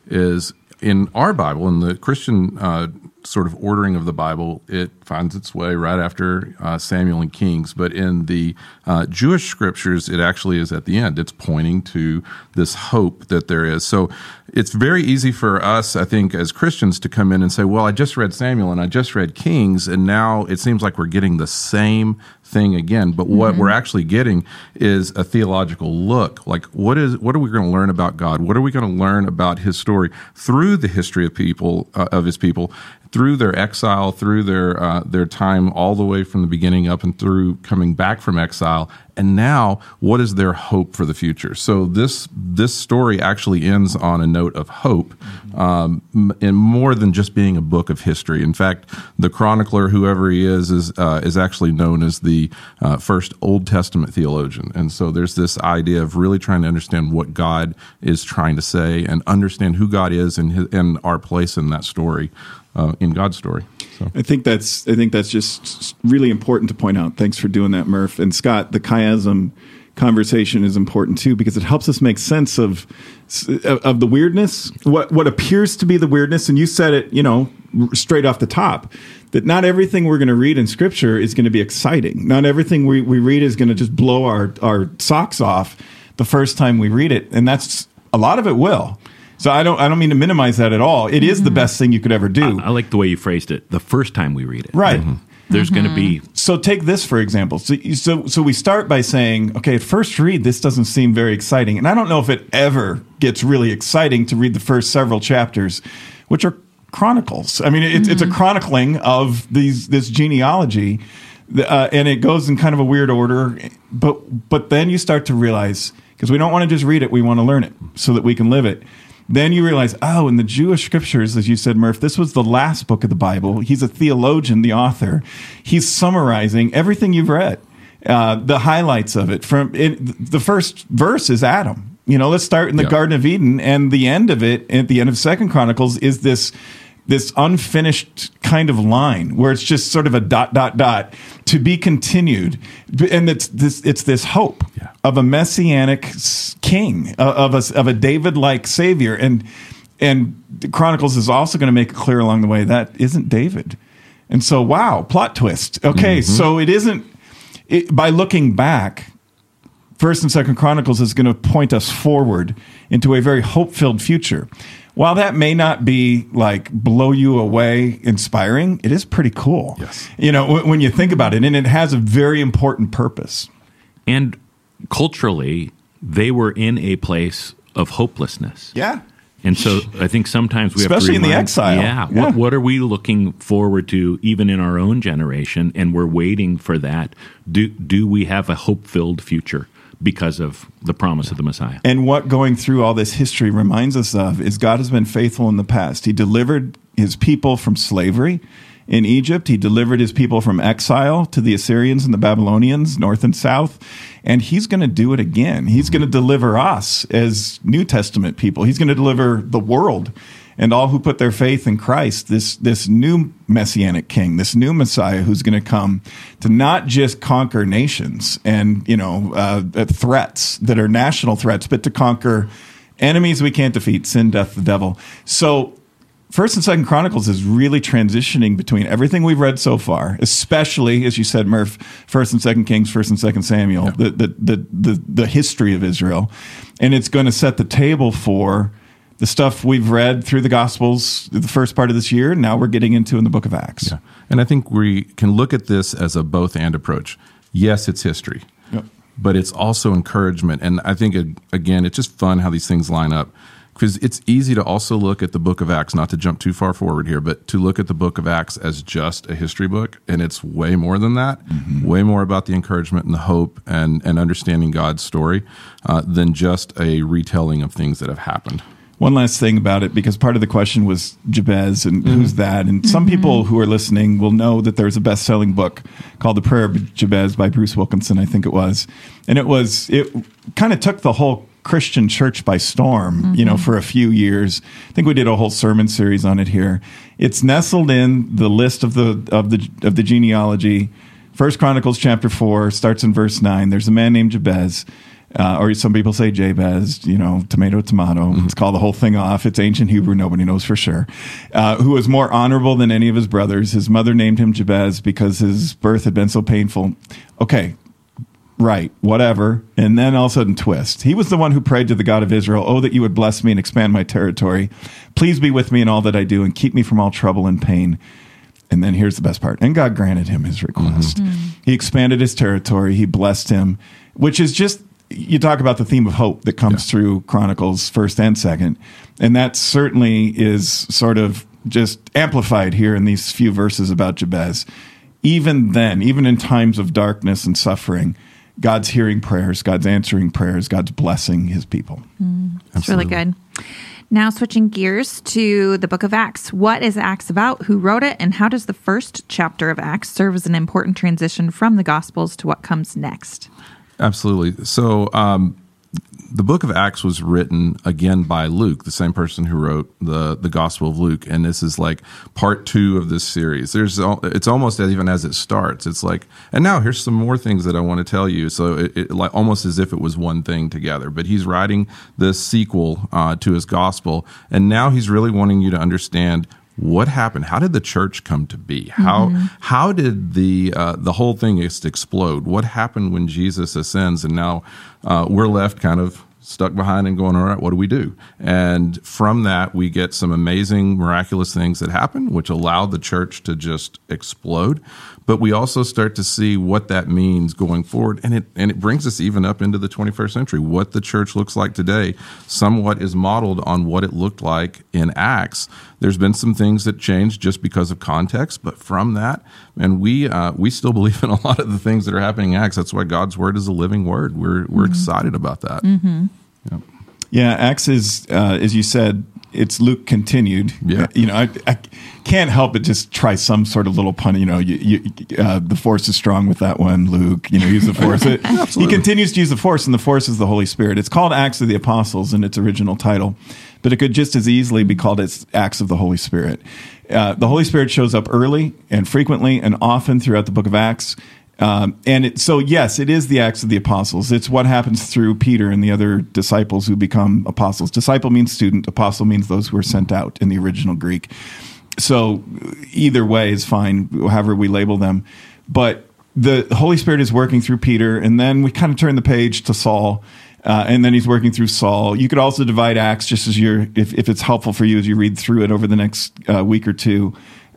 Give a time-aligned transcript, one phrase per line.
[0.07, 2.89] is in our Bible, in the Christian uh,
[3.25, 7.33] sort of ordering of the Bible, it finds its way right after uh, Samuel and
[7.33, 7.73] Kings.
[7.73, 8.55] But in the
[8.87, 11.19] uh, Jewish scriptures, it actually is at the end.
[11.19, 12.23] It's pointing to
[12.55, 13.87] this hope that there is.
[13.87, 14.11] So
[14.49, 17.87] it's very easy for us, I think, as Christians to come in and say, well,
[17.87, 21.07] I just read Samuel and I just read Kings, and now it seems like we're
[21.07, 22.21] getting the same
[22.55, 23.13] thing again.
[23.13, 26.47] But what we're actually getting is a theological look.
[26.47, 28.41] Like, what is what are we going to learn about God?
[28.41, 32.09] What are we going to learn about His story through the history of people uh,
[32.13, 32.73] of His people,
[33.15, 37.05] through their exile, through their uh, their time all the way from the beginning up
[37.05, 41.55] and through coming back from exile, and now what is their hope for the future?
[41.55, 45.15] So this this story actually ends on a note of hope,
[45.55, 46.03] um,
[46.41, 48.43] and more than just being a book of history.
[48.43, 52.51] In fact, the chronicler, whoever he is, is uh, is actually known as the
[52.83, 54.73] uh, first Old Testament theologian.
[54.75, 58.63] And so there's this idea of really trying to understand what God is trying to
[58.63, 62.31] say and understand who God is and his, and our place in that story,
[62.75, 63.65] uh, in God's story.
[63.99, 64.11] So.
[64.15, 67.17] I think that's I think that's just really important to point out.
[67.17, 68.73] Thanks for doing that, Murph and Scott.
[68.73, 69.53] The chiasm
[69.95, 72.87] conversation is important too because it helps us make sense of
[73.65, 76.49] of the weirdness, what what appears to be the weirdness.
[76.49, 77.49] And you said it, you know,
[77.93, 78.93] straight off the top
[79.31, 82.27] that not everything we're going to read in Scripture is going to be exciting.
[82.27, 85.77] Not everything we, we read is going to just blow our our socks off
[86.17, 88.99] the first time we read it, and that's a lot of it will.
[89.45, 91.07] So I don't I don't mean to minimize that at all.
[91.07, 91.57] It is the mm-hmm.
[91.57, 92.59] best thing you could ever do.
[92.63, 94.71] I like the way you phrased it the first time we read it.
[94.73, 94.99] Right.
[94.99, 95.17] Mm-hmm.
[95.51, 96.33] There's going to be mm-hmm.
[96.33, 97.59] So take this for example.
[97.59, 101.35] So, so so we start by saying, okay, at first read, this doesn't seem very
[101.35, 104.91] exciting, and I don't know if it ever gets really exciting to read the first
[104.91, 105.83] several chapters,
[106.29, 106.57] which are
[106.91, 107.61] chronicles.
[107.61, 111.01] I mean, it's it's a chronicling of these this genealogy,
[111.59, 113.59] uh, and it goes in kind of a weird order.
[113.93, 117.11] But but then you start to realize because we don't want to just read it,
[117.11, 118.83] we want to learn it so that we can live it.
[119.29, 122.43] Then you realize, oh, in the Jewish scriptures, as you said, Murph, this was the
[122.43, 123.61] last book of the Bible.
[123.61, 125.23] He's a theologian, the author.
[125.63, 127.59] He's summarizing everything you've read,
[128.05, 129.45] uh, the highlights of it.
[129.45, 131.99] From it, the first verse is Adam.
[132.07, 132.91] You know, let's start in the Yeah.
[132.91, 136.21] Garden of Eden, and the end of it, at the end of Second Chronicles, is
[136.21, 136.53] this
[137.07, 141.13] this unfinished kind of line where it's just sort of a dot dot dot
[141.45, 142.59] to be continued,
[143.11, 144.65] and it's this it's this hope.
[145.05, 146.13] Of a messianic
[146.63, 149.45] king uh, of a of a David like savior, and
[150.01, 150.43] and
[150.73, 153.77] Chronicles is also going to make it clear along the way that isn't David,
[154.29, 155.85] and so wow, plot twist.
[155.85, 157.05] Okay, so it isn't
[157.69, 159.13] it, by looking back.
[159.97, 162.57] First and Second Chronicles is going to point us forward
[162.91, 164.49] into a very hope-filled future.
[164.95, 169.77] While that may not be like blow you away inspiring, it is pretty cool.
[169.79, 170.09] Yes.
[170.19, 173.49] You know, when, when you think about it, and it has a very important purpose.
[174.07, 174.37] and
[174.91, 178.73] culturally they were in a place of hopelessness.
[178.75, 179.01] Yeah.
[179.43, 181.77] And so I think sometimes we have Especially to in the exile.
[181.77, 182.25] Yeah, Yeah.
[182.25, 185.71] What, what are we looking forward to, even in our own generation?
[185.75, 187.15] And we're waiting for that.
[187.51, 189.69] Do do we have a hope filled future
[190.03, 191.81] because of the promise of the Messiah?
[191.85, 195.51] And what going through all this history reminds us of is God has been faithful
[195.51, 196.07] in the past.
[196.07, 198.41] He delivered his people from slavery
[198.87, 199.49] in Egypt.
[199.49, 203.79] He delivered his people from exile to the Assyrians and the Babylonians, north and south.
[204.23, 205.67] And he's going to do it again.
[205.67, 208.65] He's going to deliver us as New Testament people.
[208.65, 210.13] He's going to deliver the world
[210.57, 214.73] and all who put their faith in Christ, this, this new messianic king, this new
[214.73, 216.03] Messiah who's going to come
[216.41, 221.83] to not just conquer nations and, you know, uh, threats that are national threats, but
[221.83, 222.49] to conquer
[222.99, 224.99] enemies we can't defeat, sin, death, the devil.
[225.25, 225.79] So
[226.35, 231.17] First and Second Chronicles is really transitioning between everything we've read so far, especially as
[231.17, 231.77] you said, Murph,
[232.09, 235.85] First and Second Kings, First and Second Samuel, the, the the the the history of
[235.85, 236.33] Israel,
[236.81, 238.73] and it's going to set the table for
[239.19, 242.35] the stuff we've read through the Gospels the first part of this year.
[242.35, 243.93] Now we're getting into in the Book of Acts.
[243.93, 243.99] Yeah.
[244.29, 247.17] And I think we can look at this as a both and approach.
[247.53, 248.87] Yes, it's history, Yep.
[249.17, 250.63] but it's also encouragement.
[250.63, 251.15] And I think,
[251.53, 253.29] again, it's just fun how these things line up.
[253.75, 256.53] Because it's easy to also look at the book of Acts, not to jump too
[256.53, 259.67] far forward here, but to look at the book of Acts as just a history
[259.67, 260.01] book.
[260.07, 261.87] And it's way more than that, mm-hmm.
[261.87, 265.43] way more about the encouragement and the hope and, and understanding God's story
[265.87, 268.63] uh, than just a retelling of things that have happened.
[268.99, 272.15] One last thing about it, because part of the question was Jabez and mm-hmm.
[272.15, 272.67] who's that?
[272.67, 273.17] And some mm-hmm.
[273.17, 275.83] people who are listening will know that there's a best selling book
[276.21, 278.87] called The Prayer of Jabez by Bruce Wilkinson, I think it was.
[279.27, 280.15] And it was, it
[280.55, 284.63] kind of took the whole Christian church by storm, you know, for a few years.
[284.89, 286.81] I think we did a whole sermon series on it here.
[287.19, 290.91] It's nestled in the list of the, of the, of the genealogy.
[291.33, 293.71] First Chronicles chapter four starts in verse nine.
[293.71, 294.87] There's a man named Jabez.
[295.37, 298.27] Uh, or some people say Jabez, you know, tomato, tomato.
[298.31, 299.47] Let's call the whole thing off.
[299.47, 300.15] It's ancient Hebrew.
[300.15, 301.09] Nobody knows for sure.
[301.53, 303.73] Uh, who was more honorable than any of his brothers.
[303.73, 306.95] His mother named him Jabez because his birth had been so painful.
[307.41, 307.75] Okay,
[308.59, 309.63] right, whatever.
[309.77, 311.03] And then all of a sudden, twist.
[311.03, 313.15] He was the one who prayed to the God of Israel, Oh, that you would
[313.15, 314.71] bless me and expand my territory.
[315.15, 317.47] Please be with me in all that I do and keep me from all trouble
[317.47, 317.99] and pain.
[318.71, 319.59] And then here's the best part.
[319.61, 321.19] And God granted him his request.
[321.19, 321.49] Mm-hmm.
[321.65, 323.79] He expanded his territory, he blessed him,
[324.15, 324.81] which is just,
[325.11, 328.79] you talk about the theme of hope that comes through Chronicles first and second.
[329.21, 334.67] And that certainly is sort of just amplified here in these few verses about Jabez.
[335.23, 338.17] Even then, even in times of darkness and suffering,
[338.61, 342.03] God's hearing prayers, God's answering prayers, God's blessing his people.
[342.75, 343.35] It's really good.
[344.11, 346.53] Now, switching gears to the book of Acts.
[346.53, 347.63] What is Acts about?
[347.63, 348.17] Who wrote it?
[348.21, 351.83] And how does the first chapter of Acts serve as an important transition from the
[351.83, 353.49] Gospels to what comes next?
[353.99, 354.65] Absolutely.
[354.65, 355.57] So, um,
[356.35, 360.37] the book of Acts was written again by Luke, the same person who wrote the
[360.37, 362.03] the Gospel of Luke, and this is like
[362.35, 363.73] part two of this series.
[363.73, 367.39] There's it's almost as even as it starts, it's like, and now here's some more
[367.39, 368.51] things that I want to tell you.
[368.51, 371.09] So it, it like almost as if it was one thing together.
[371.09, 371.87] But he's writing
[372.19, 377.09] this sequel uh, to his Gospel, and now he's really wanting you to understand what
[377.09, 377.47] happened?
[377.47, 378.89] How did the church come to be?
[378.89, 379.29] How
[379.61, 382.45] how did the uh, the whole thing just explode?
[382.47, 384.63] What happened when jesus ascends and now
[385.05, 388.15] uh, we're left kind of stuck behind and going all right what do we do?
[388.39, 393.43] And from that we get some amazing miraculous things that happen which allow the church
[393.45, 394.83] to just explode
[395.27, 398.21] but we also start to see what that means going forward.
[398.23, 400.59] And it and it brings us even up into the 21st century.
[400.59, 402.15] What the church looks like today
[402.47, 405.69] somewhat is modeled on what it looked like in acts.
[406.01, 409.43] There's been some things that changed just because of context but from that
[409.79, 412.53] and we uh, we still believe in a lot of the things that are happening
[412.53, 412.77] in acts.
[412.77, 414.37] That's why god's word is a living word.
[414.37, 415.83] We're we're excited about that.
[416.71, 416.81] Yep.
[417.35, 419.25] Yeah, Acts is, uh, as you said,
[419.55, 420.73] it's Luke continued.
[420.85, 421.07] Yeah.
[421.15, 421.79] You know, I, I
[422.25, 424.39] can't help but just try some sort of little pun.
[424.39, 427.51] You know, you, you, uh, the force is strong with that one, Luke.
[427.51, 428.25] You know, use the force.
[428.35, 430.99] It, he continues to use the force, and the force is the Holy Spirit.
[430.99, 433.37] It's called Acts of the Apostles in its original title,
[433.83, 435.21] but it could just as easily be called
[435.53, 436.61] Acts of the Holy Spirit.
[437.11, 440.75] Uh, the Holy Spirit shows up early and frequently and often throughout the book of
[440.75, 441.17] Acts.
[441.61, 444.33] Um, and it, so, yes, it is the Acts of the Apostles.
[444.33, 447.91] It's what happens through Peter and the other disciples who become apostles.
[447.91, 451.31] Disciple means student, apostle means those who are sent out in the original Greek.
[451.99, 452.43] So,
[452.93, 455.25] either way is fine, however we label them.
[455.69, 459.23] But the Holy Spirit is working through Peter, and then we kind of turn the
[459.23, 460.25] page to Saul.
[460.65, 462.17] Uh, and then he's working through Saul.
[462.17, 465.07] You could also divide Acts just as you're, if, if it's helpful for you as
[465.07, 467.35] you read through it over the next uh, week or two,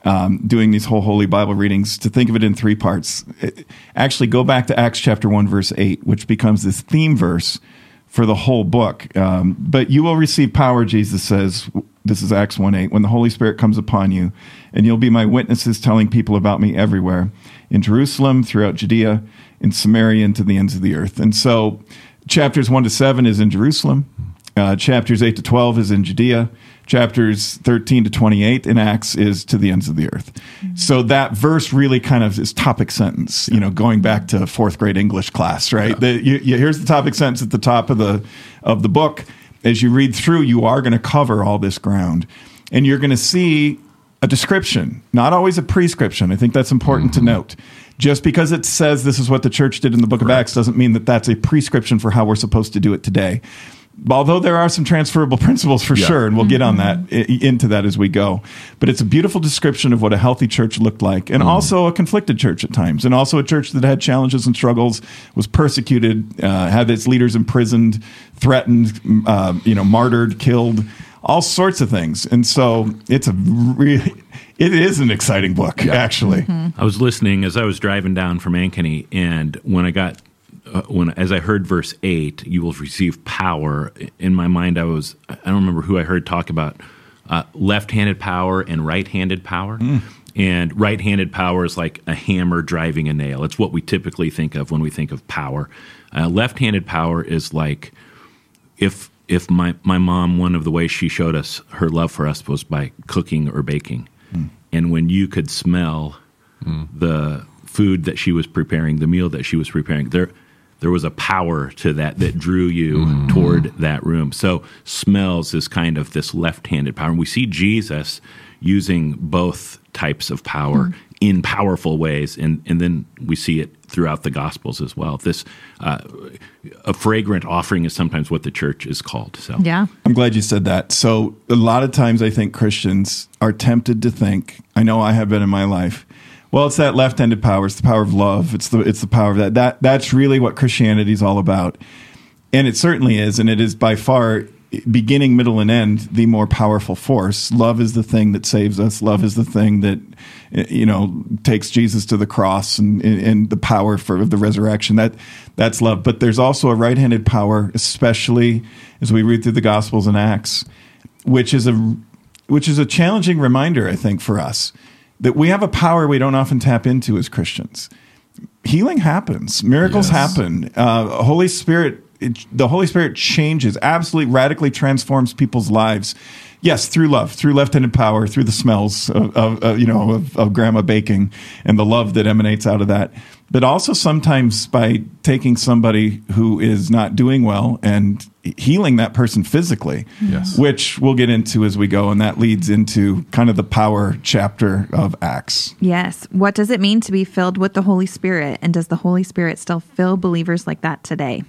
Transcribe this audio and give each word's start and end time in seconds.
um, 0.08 0.38
doing 0.48 0.72
these 0.72 0.86
whole 0.86 1.02
Holy 1.02 1.26
Bible 1.26 1.54
readings, 1.54 1.98
to 1.98 2.10
think 2.10 2.30
of 2.30 2.36
it 2.38 2.44
in 2.44 2.54
three 2.54 2.76
parts. 2.76 3.26
It- 3.42 3.68
actually, 3.96 4.28
go 4.28 4.44
back 4.44 4.68
to 4.68 4.80
Acts 4.80 5.00
chapter 5.00 5.28
1, 5.28 5.48
verse 5.50 5.74
8, 5.78 6.08
which 6.08 6.28
becomes 6.28 6.64
this 6.64 6.80
theme 6.80 7.18
verse 7.18 7.60
for 8.08 8.26
the 8.26 8.36
whole 8.36 8.64
book. 8.64 9.16
Um, 9.18 9.58
but 9.60 9.90
you 9.90 10.04
will 10.04 10.16
receive 10.16 10.54
power, 10.54 10.86
Jesus 10.86 11.22
says. 11.22 11.70
This 12.06 12.22
is 12.22 12.32
Acts 12.32 12.58
1 12.58 12.74
8. 12.74 12.92
When 12.94 13.02
the 13.02 13.10
Holy 13.10 13.30
Spirit 13.30 13.58
comes 13.58 13.78
upon 13.78 14.12
you, 14.12 14.32
and 14.72 14.86
you'll 14.86 14.96
be 14.96 15.10
my 15.10 15.26
witnesses 15.26 15.82
telling 15.82 16.08
people 16.08 16.38
about 16.38 16.62
me 16.62 16.74
everywhere 16.74 17.30
in 17.70 17.82
Jerusalem, 17.82 18.44
throughout 18.44 18.76
Judea, 18.76 19.22
in 19.60 19.74
Samaria, 19.74 20.24
and 20.24 20.36
to 20.38 20.44
the 20.46 20.56
ends 20.56 20.74
of 20.74 20.82
the 20.82 20.96
earth. 20.96 21.20
And 21.20 21.36
so, 21.36 21.82
chapters 22.30 22.70
1 22.70 22.84
to 22.84 22.90
7 22.90 23.26
is 23.26 23.42
in 23.42 23.50
Jerusalem, 23.50 24.10
uh, 24.56 24.76
chapters 24.78 25.22
8 25.22 25.36
to 25.36 25.42
12 25.42 25.78
is 25.78 25.92
in 25.92 26.04
Judea. 26.04 26.50
Chapters 26.88 27.58
13 27.58 28.06
to 28.06 28.10
28 28.10 28.66
in 28.66 28.78
Acts 28.78 29.14
is 29.16 29.44
to 29.46 29.58
the 29.58 29.72
ends 29.72 29.90
of 29.90 29.98
the 29.98 30.08
earth. 30.14 30.34
Mm-hmm. 30.34 30.76
So 30.76 31.04
that 31.04 31.34
verse 31.34 31.74
really 31.74 32.00
kind 32.00 32.24
of 32.24 32.40
is 32.40 32.54
topic 32.54 32.92
sentence, 32.92 33.50
you 33.50 33.60
know, 33.60 33.70
going 33.70 34.02
back 34.02 34.28
to 34.30 34.48
fourth 34.48 34.80
grade 34.80 34.98
English 34.98 35.30
class, 35.30 35.74
right? 35.74 36.00
The, 36.00 36.14
you, 36.14 36.38
you, 36.38 36.58
here's 36.58 36.80
the 36.80 36.86
topic 36.86 37.14
sentence 37.14 37.42
at 37.42 37.52
the 37.52 37.58
top 37.58 37.90
of 37.90 37.98
the, 37.98 38.24
of 38.64 38.82
the 38.82 38.90
book. 38.90 39.26
As 39.64 39.82
you 39.82 39.92
read 39.92 40.16
through, 40.16 40.42
you 40.42 40.64
are 40.64 40.82
going 40.82 40.94
to 40.94 41.00
cover 41.00 41.44
all 41.44 41.60
this 41.60 41.78
ground. 41.78 42.26
And 42.72 42.88
you're 42.88 43.00
going 43.00 43.12
to 43.12 43.18
see 43.18 43.80
a 44.22 44.28
description, 44.28 45.04
not 45.14 45.34
always 45.34 45.58
a 45.58 45.64
prescription. 45.64 46.32
I 46.32 46.38
think 46.38 46.54
that's 46.54 46.72
important 46.72 47.14
to 47.14 47.20
mm-hmm. 47.20 47.28
note. 47.28 47.56
Just 47.98 48.24
because 48.24 48.52
it 48.52 48.64
says 48.64 49.04
this 49.04 49.20
is 49.20 49.30
what 49.30 49.44
the 49.44 49.50
church 49.50 49.80
did 49.80 49.94
in 49.94 50.02
the 50.02 50.08
book 50.08 50.22
of 50.22 50.30
Acts 50.30 50.54
doesn't 50.54 50.78
mean 50.78 50.94
that 50.94 51.06
that's 51.06 51.28
a 51.28 51.36
prescription 51.36 51.98
for 51.98 52.12
how 52.12 52.26
we're 52.26 52.36
supposed 52.36 52.74
to 52.74 52.80
do 52.80 52.94
it 52.94 53.04
today. 53.04 53.42
Although 54.10 54.40
there 54.40 54.56
are 54.58 54.70
some 54.70 54.84
transferable 54.86 55.38
principles 55.48 55.84
for 55.84 55.96
Yeah. 55.96 56.06
sure, 56.08 56.28
and 56.28 56.38
we'll 56.38 56.46
get 56.46 56.62
on 56.62 56.78
that 56.78 57.00
i- 57.12 57.16
into 57.42 57.68
that 57.70 57.84
as 57.86 57.98
we 57.98 58.08
go. 58.10 58.42
But 58.80 58.90
it's 58.90 59.02
a 59.02 59.06
beautiful 59.06 59.42
description 59.42 59.92
of 59.92 60.02
what 60.02 60.14
a 60.14 60.18
healthy 60.18 60.48
church 60.48 60.80
looked 60.80 61.02
like, 61.02 61.30
and 61.30 61.42
also 61.42 61.88
a 61.88 61.92
conflicted 61.92 62.38
church 62.38 62.64
at 62.64 62.72
times, 62.74 63.06
and 63.06 63.14
also 63.14 63.38
a 63.40 63.44
church 63.44 63.72
that 63.72 63.84
had 63.84 64.00
challenges 64.00 64.46
and 64.46 64.56
struggles, 64.56 65.02
was 65.36 65.48
persecuted, 65.48 66.26
uh, 66.44 66.70
had 66.70 66.90
its 66.90 67.08
leaders 67.08 67.36
imprisoned, 67.36 68.04
threatened, 68.36 69.00
uh, 69.26 69.54
you 69.66 69.74
know, 69.76 69.84
martyred, 69.84 70.38
killed, 70.40 70.84
all 71.24 71.42
sorts 71.42 71.82
of 71.82 71.90
things. 71.90 72.26
And 72.26 72.46
so 72.46 72.92
it's 73.10 73.28
a 73.28 73.34
really, 73.34 74.14
it 74.60 74.74
is 74.74 75.00
an 75.00 75.10
exciting 75.12 75.54
book, 75.56 75.86
actually. 75.88 76.46
I 76.78 76.84
was 76.84 77.02
listening 77.02 77.44
as 77.44 77.58
I 77.58 77.64
was 77.64 77.80
driving 77.80 78.14
down 78.14 78.40
from 78.40 78.54
Ankeny, 78.54 79.08
and 79.12 79.56
when 79.64 79.86
I 79.86 79.92
got 79.92 80.22
uh, 80.74 80.82
when 80.84 81.10
as 81.12 81.32
I 81.32 81.40
heard 81.40 81.66
verse 81.66 81.94
eight, 82.04 82.46
you 82.46 82.62
will 82.62 82.74
receive 82.74 83.24
power. 83.26 83.94
In 84.20 84.36
my 84.36 84.48
mind, 84.48 84.78
I 84.78 84.84
was 84.84 85.16
I 85.30 85.36
don't 85.36 85.56
remember 85.56 85.82
who 85.82 85.98
I 85.98 86.04
heard 86.04 86.26
talk 86.26 86.50
about 86.50 86.78
uh, 87.30 87.44
left-handed 87.54 88.20
power 88.20 88.62
and 88.62 88.86
right-handed 88.86 89.44
power. 89.44 89.78
And 90.36 90.80
right-handed 90.80 91.32
power 91.32 91.66
is 91.66 91.78
like 91.78 92.02
a 92.06 92.14
hammer 92.14 92.62
driving 92.62 93.10
a 93.10 93.14
nail. 93.14 93.44
It's 93.44 93.58
what 93.58 93.72
we 93.72 93.82
typically 93.82 94.30
think 94.30 94.54
of 94.56 94.70
when 94.70 94.82
we 94.82 94.90
think 94.92 95.12
of 95.12 95.28
power. 95.28 95.68
Uh, 96.16 96.30
left-handed 96.30 96.86
power 96.86 97.24
is 97.24 97.54
like 97.54 97.92
if 98.78 99.10
if 99.28 99.50
my 99.50 99.76
my 99.84 99.98
mom 99.98 100.38
one 100.38 100.56
of 100.56 100.64
the 100.64 100.72
ways 100.72 100.92
she 100.92 101.10
showed 101.10 101.36
us 101.36 101.62
her 101.72 101.90
love 101.90 102.12
for 102.12 102.28
us 102.28 102.48
was 102.48 102.64
by 102.64 102.92
cooking 103.08 103.50
or 103.50 103.62
baking 103.62 104.08
and 104.72 104.92
when 104.92 105.10
you 105.10 105.28
could 105.28 105.50
smell 105.50 106.18
the 106.98 107.46
food 107.66 108.06
that 108.06 108.18
she 108.18 108.32
was 108.32 108.48
preparing 108.48 108.98
the 108.98 109.08
meal 109.08 109.30
that 109.30 109.44
she 109.44 109.56
was 109.58 109.70
preparing 109.70 110.10
there 110.10 110.30
there 110.80 110.92
was 110.92 111.04
a 111.04 111.12
power 111.12 111.70
to 111.72 111.94
that 111.94 112.20
that 112.20 112.38
drew 112.38 112.66
you 112.66 113.28
toward 113.28 113.66
that 113.78 114.04
room 114.06 114.32
so 114.32 114.64
smells 114.84 115.54
is 115.54 115.68
kind 115.68 115.98
of 115.98 116.14
this 116.14 116.34
left-handed 116.34 116.96
power 116.96 117.10
and 117.10 117.20
we 117.20 117.26
see 117.26 117.46
jesus 117.46 118.22
using 118.60 119.14
both 119.14 119.80
types 119.94 120.30
of 120.30 120.44
power 120.44 120.92
in 121.22 121.42
powerful 121.42 121.98
ways 121.98 122.38
and 122.38 122.62
and 122.68 122.80
then 122.80 123.06
we 123.26 123.36
see 123.36 123.60
it 123.60 123.76
throughout 123.88 124.24
the 124.24 124.30
gospels 124.30 124.82
as 124.82 124.96
well 124.96 125.18
this 125.18 125.44
uh, 125.80 126.00
a 126.86 126.94
fragrant 126.94 127.46
offering 127.46 127.86
is 127.86 127.94
sometimes 127.94 128.32
what 128.32 128.44
the 128.44 128.52
church 128.52 128.86
is 128.86 129.02
called. 129.02 129.36
So 129.38 129.58
Yeah. 129.62 129.88
I'm 130.06 130.14
glad 130.14 130.36
you 130.36 130.42
said 130.42 130.66
that. 130.66 130.92
So 130.92 131.36
a 131.50 131.56
lot 131.56 131.84
of 131.84 131.92
times 131.92 132.22
I 132.22 132.30
think 132.30 132.54
Christians 132.54 133.28
are 133.42 133.52
tempted 133.52 134.02
to 134.02 134.12
think, 134.12 134.60
I 134.76 134.84
know 134.84 135.02
I 135.02 135.12
have 135.12 135.30
been 135.30 135.42
in 135.42 135.50
my 135.50 135.66
life. 135.66 136.06
Well, 136.52 136.68
it's 136.68 136.78
that 136.78 136.96
left-handed 136.96 137.42
power. 137.42 137.66
It's 137.66 137.76
the 137.76 137.84
power 137.84 138.02
of 138.02 138.14
love. 138.14 138.56
It's 138.56 138.70
the 138.70 138.80
it's 138.80 139.02
the 139.02 139.08
power 139.08 139.32
of 139.32 139.38
that. 139.38 139.54
That 139.54 139.82
that's 139.82 140.14
really 140.14 140.40
what 140.40 140.56
Christianity 140.56 141.12
is 141.12 141.22
all 141.22 141.40
about. 141.40 141.78
And 142.54 142.68
it 142.68 142.78
certainly 142.78 143.20
is, 143.20 143.40
and 143.40 143.50
it 143.50 143.60
is 143.60 143.76
by 143.76 143.96
far 143.96 144.48
beginning, 144.90 145.36
middle, 145.36 145.60
and 145.60 145.72
end 145.72 146.00
the 146.12 146.26
more 146.26 146.48
powerful 146.48 146.96
force. 146.96 147.52
Love 147.52 147.80
is 147.80 147.94
the 147.94 148.04
thing 148.04 148.34
that 148.34 148.46
saves 148.46 148.80
us. 148.80 149.02
Love 149.02 149.24
is 149.24 149.36
the 149.36 149.46
thing 149.46 149.82
that 149.82 150.00
you 150.70 150.86
know 150.86 151.24
takes 151.44 151.70
Jesus 151.70 152.06
to 152.08 152.18
the 152.18 152.28
cross 152.28 152.78
and, 152.78 153.04
and 153.04 153.50
the 153.50 153.58
power 153.58 153.98
for 153.98 154.24
the 154.24 154.38
resurrection. 154.38 154.96
That 154.96 155.14
that's 155.58 155.82
love. 155.82 156.04
But 156.04 156.22
there's 156.22 156.40
also 156.40 156.70
a 156.70 156.76
right-handed 156.76 157.26
power, 157.26 157.72
especially 157.74 158.64
as 159.02 159.12
we 159.12 159.22
read 159.22 159.44
through 159.44 159.54
the 159.54 159.62
Gospels 159.62 160.08
and 160.08 160.18
Acts, 160.18 160.64
which 161.26 161.54
is 161.54 161.68
a 161.68 161.74
which 162.48 162.70
is 162.70 162.80
a 162.80 162.86
challenging 162.86 163.40
reminder, 163.40 163.90
I 163.90 163.98
think, 163.98 164.22
for 164.22 164.40
us 164.40 164.72
that 165.20 165.36
we 165.36 165.50
have 165.50 165.64
a 165.64 165.68
power 165.68 166.08
we 166.08 166.18
don't 166.20 166.36
often 166.36 166.60
tap 166.60 166.86
into 166.86 167.18
as 167.18 167.30
Christians. 167.30 167.90
Healing 168.64 169.00
happens, 169.00 169.64
miracles 169.64 170.12
Yes. 170.12 170.36
happen. 170.36 170.70
Uh, 170.76 171.24
Holy 171.24 171.48
Spirit, 171.48 172.04
it, 172.20 172.46
the 172.52 172.68
Holy 172.68 172.86
Spirit 172.86 173.16
changes, 173.16 173.78
absolutely 173.82 174.32
radically 174.32 174.70
transforms 174.70 175.34
people's 175.34 175.72
lives. 175.72 176.14
Yes, 176.62 176.88
through 176.88 177.08
love, 177.08 177.32
through 177.32 177.54
left-handed 177.54 177.94
power, 177.94 178.28
through 178.28 178.44
the 178.46 178.52
smells 178.52 179.10
of, 179.12 179.36
of, 179.38 179.64
of 179.64 179.80
you 179.80 179.86
know 179.86 180.12
of, 180.12 180.36
of 180.38 180.54
grandma 180.54 180.82
baking 180.82 181.32
and 181.64 181.78
the 181.78 181.86
love 181.86 182.14
that 182.16 182.26
emanates 182.28 182.66
out 182.68 182.82
of 182.82 182.88
that, 182.88 183.12
but 183.52 183.64
also 183.64 183.94
sometimes 183.94 184.68
by 184.68 185.04
taking 185.24 185.56
somebody 185.56 186.22
who 186.34 186.60
is 186.60 186.90
not 186.90 187.16
doing 187.16 187.44
well 187.44 187.80
and 187.84 188.26
healing 188.58 188.96
that 188.98 189.14
person 189.14 189.44
physically 189.44 190.06
Yes. 190.22 190.58
which 190.58 191.00
we'll 191.00 191.14
get 191.16 191.30
into 191.30 191.66
as 191.66 191.78
we 191.78 191.88
go, 191.88 192.10
and 192.10 192.22
that 192.22 192.40
leads 192.40 192.70
into 192.70 193.24
kind 193.32 193.50
of 193.50 193.56
the 193.56 193.64
power 193.64 194.18
chapter 194.24 194.88
of 194.94 195.16
Acts. 195.22 195.76
Yes. 195.80 196.28
What 196.32 196.56
does 196.56 196.70
it 196.70 196.80
mean 196.80 197.02
to 197.02 197.12
be 197.12 197.24
filled 197.24 197.58
with 197.58 197.74
the 197.74 197.82
Holy 197.84 198.06
Spirit? 198.06 198.60
And 198.62 198.74
does 198.74 198.88
the 198.88 198.98
Holy 198.98 199.24
Spirit 199.24 199.60
still 199.60 199.80
fill 199.80 200.18
believers 200.18 200.68
like 200.68 200.82
that 200.82 201.04
today? 201.04 201.44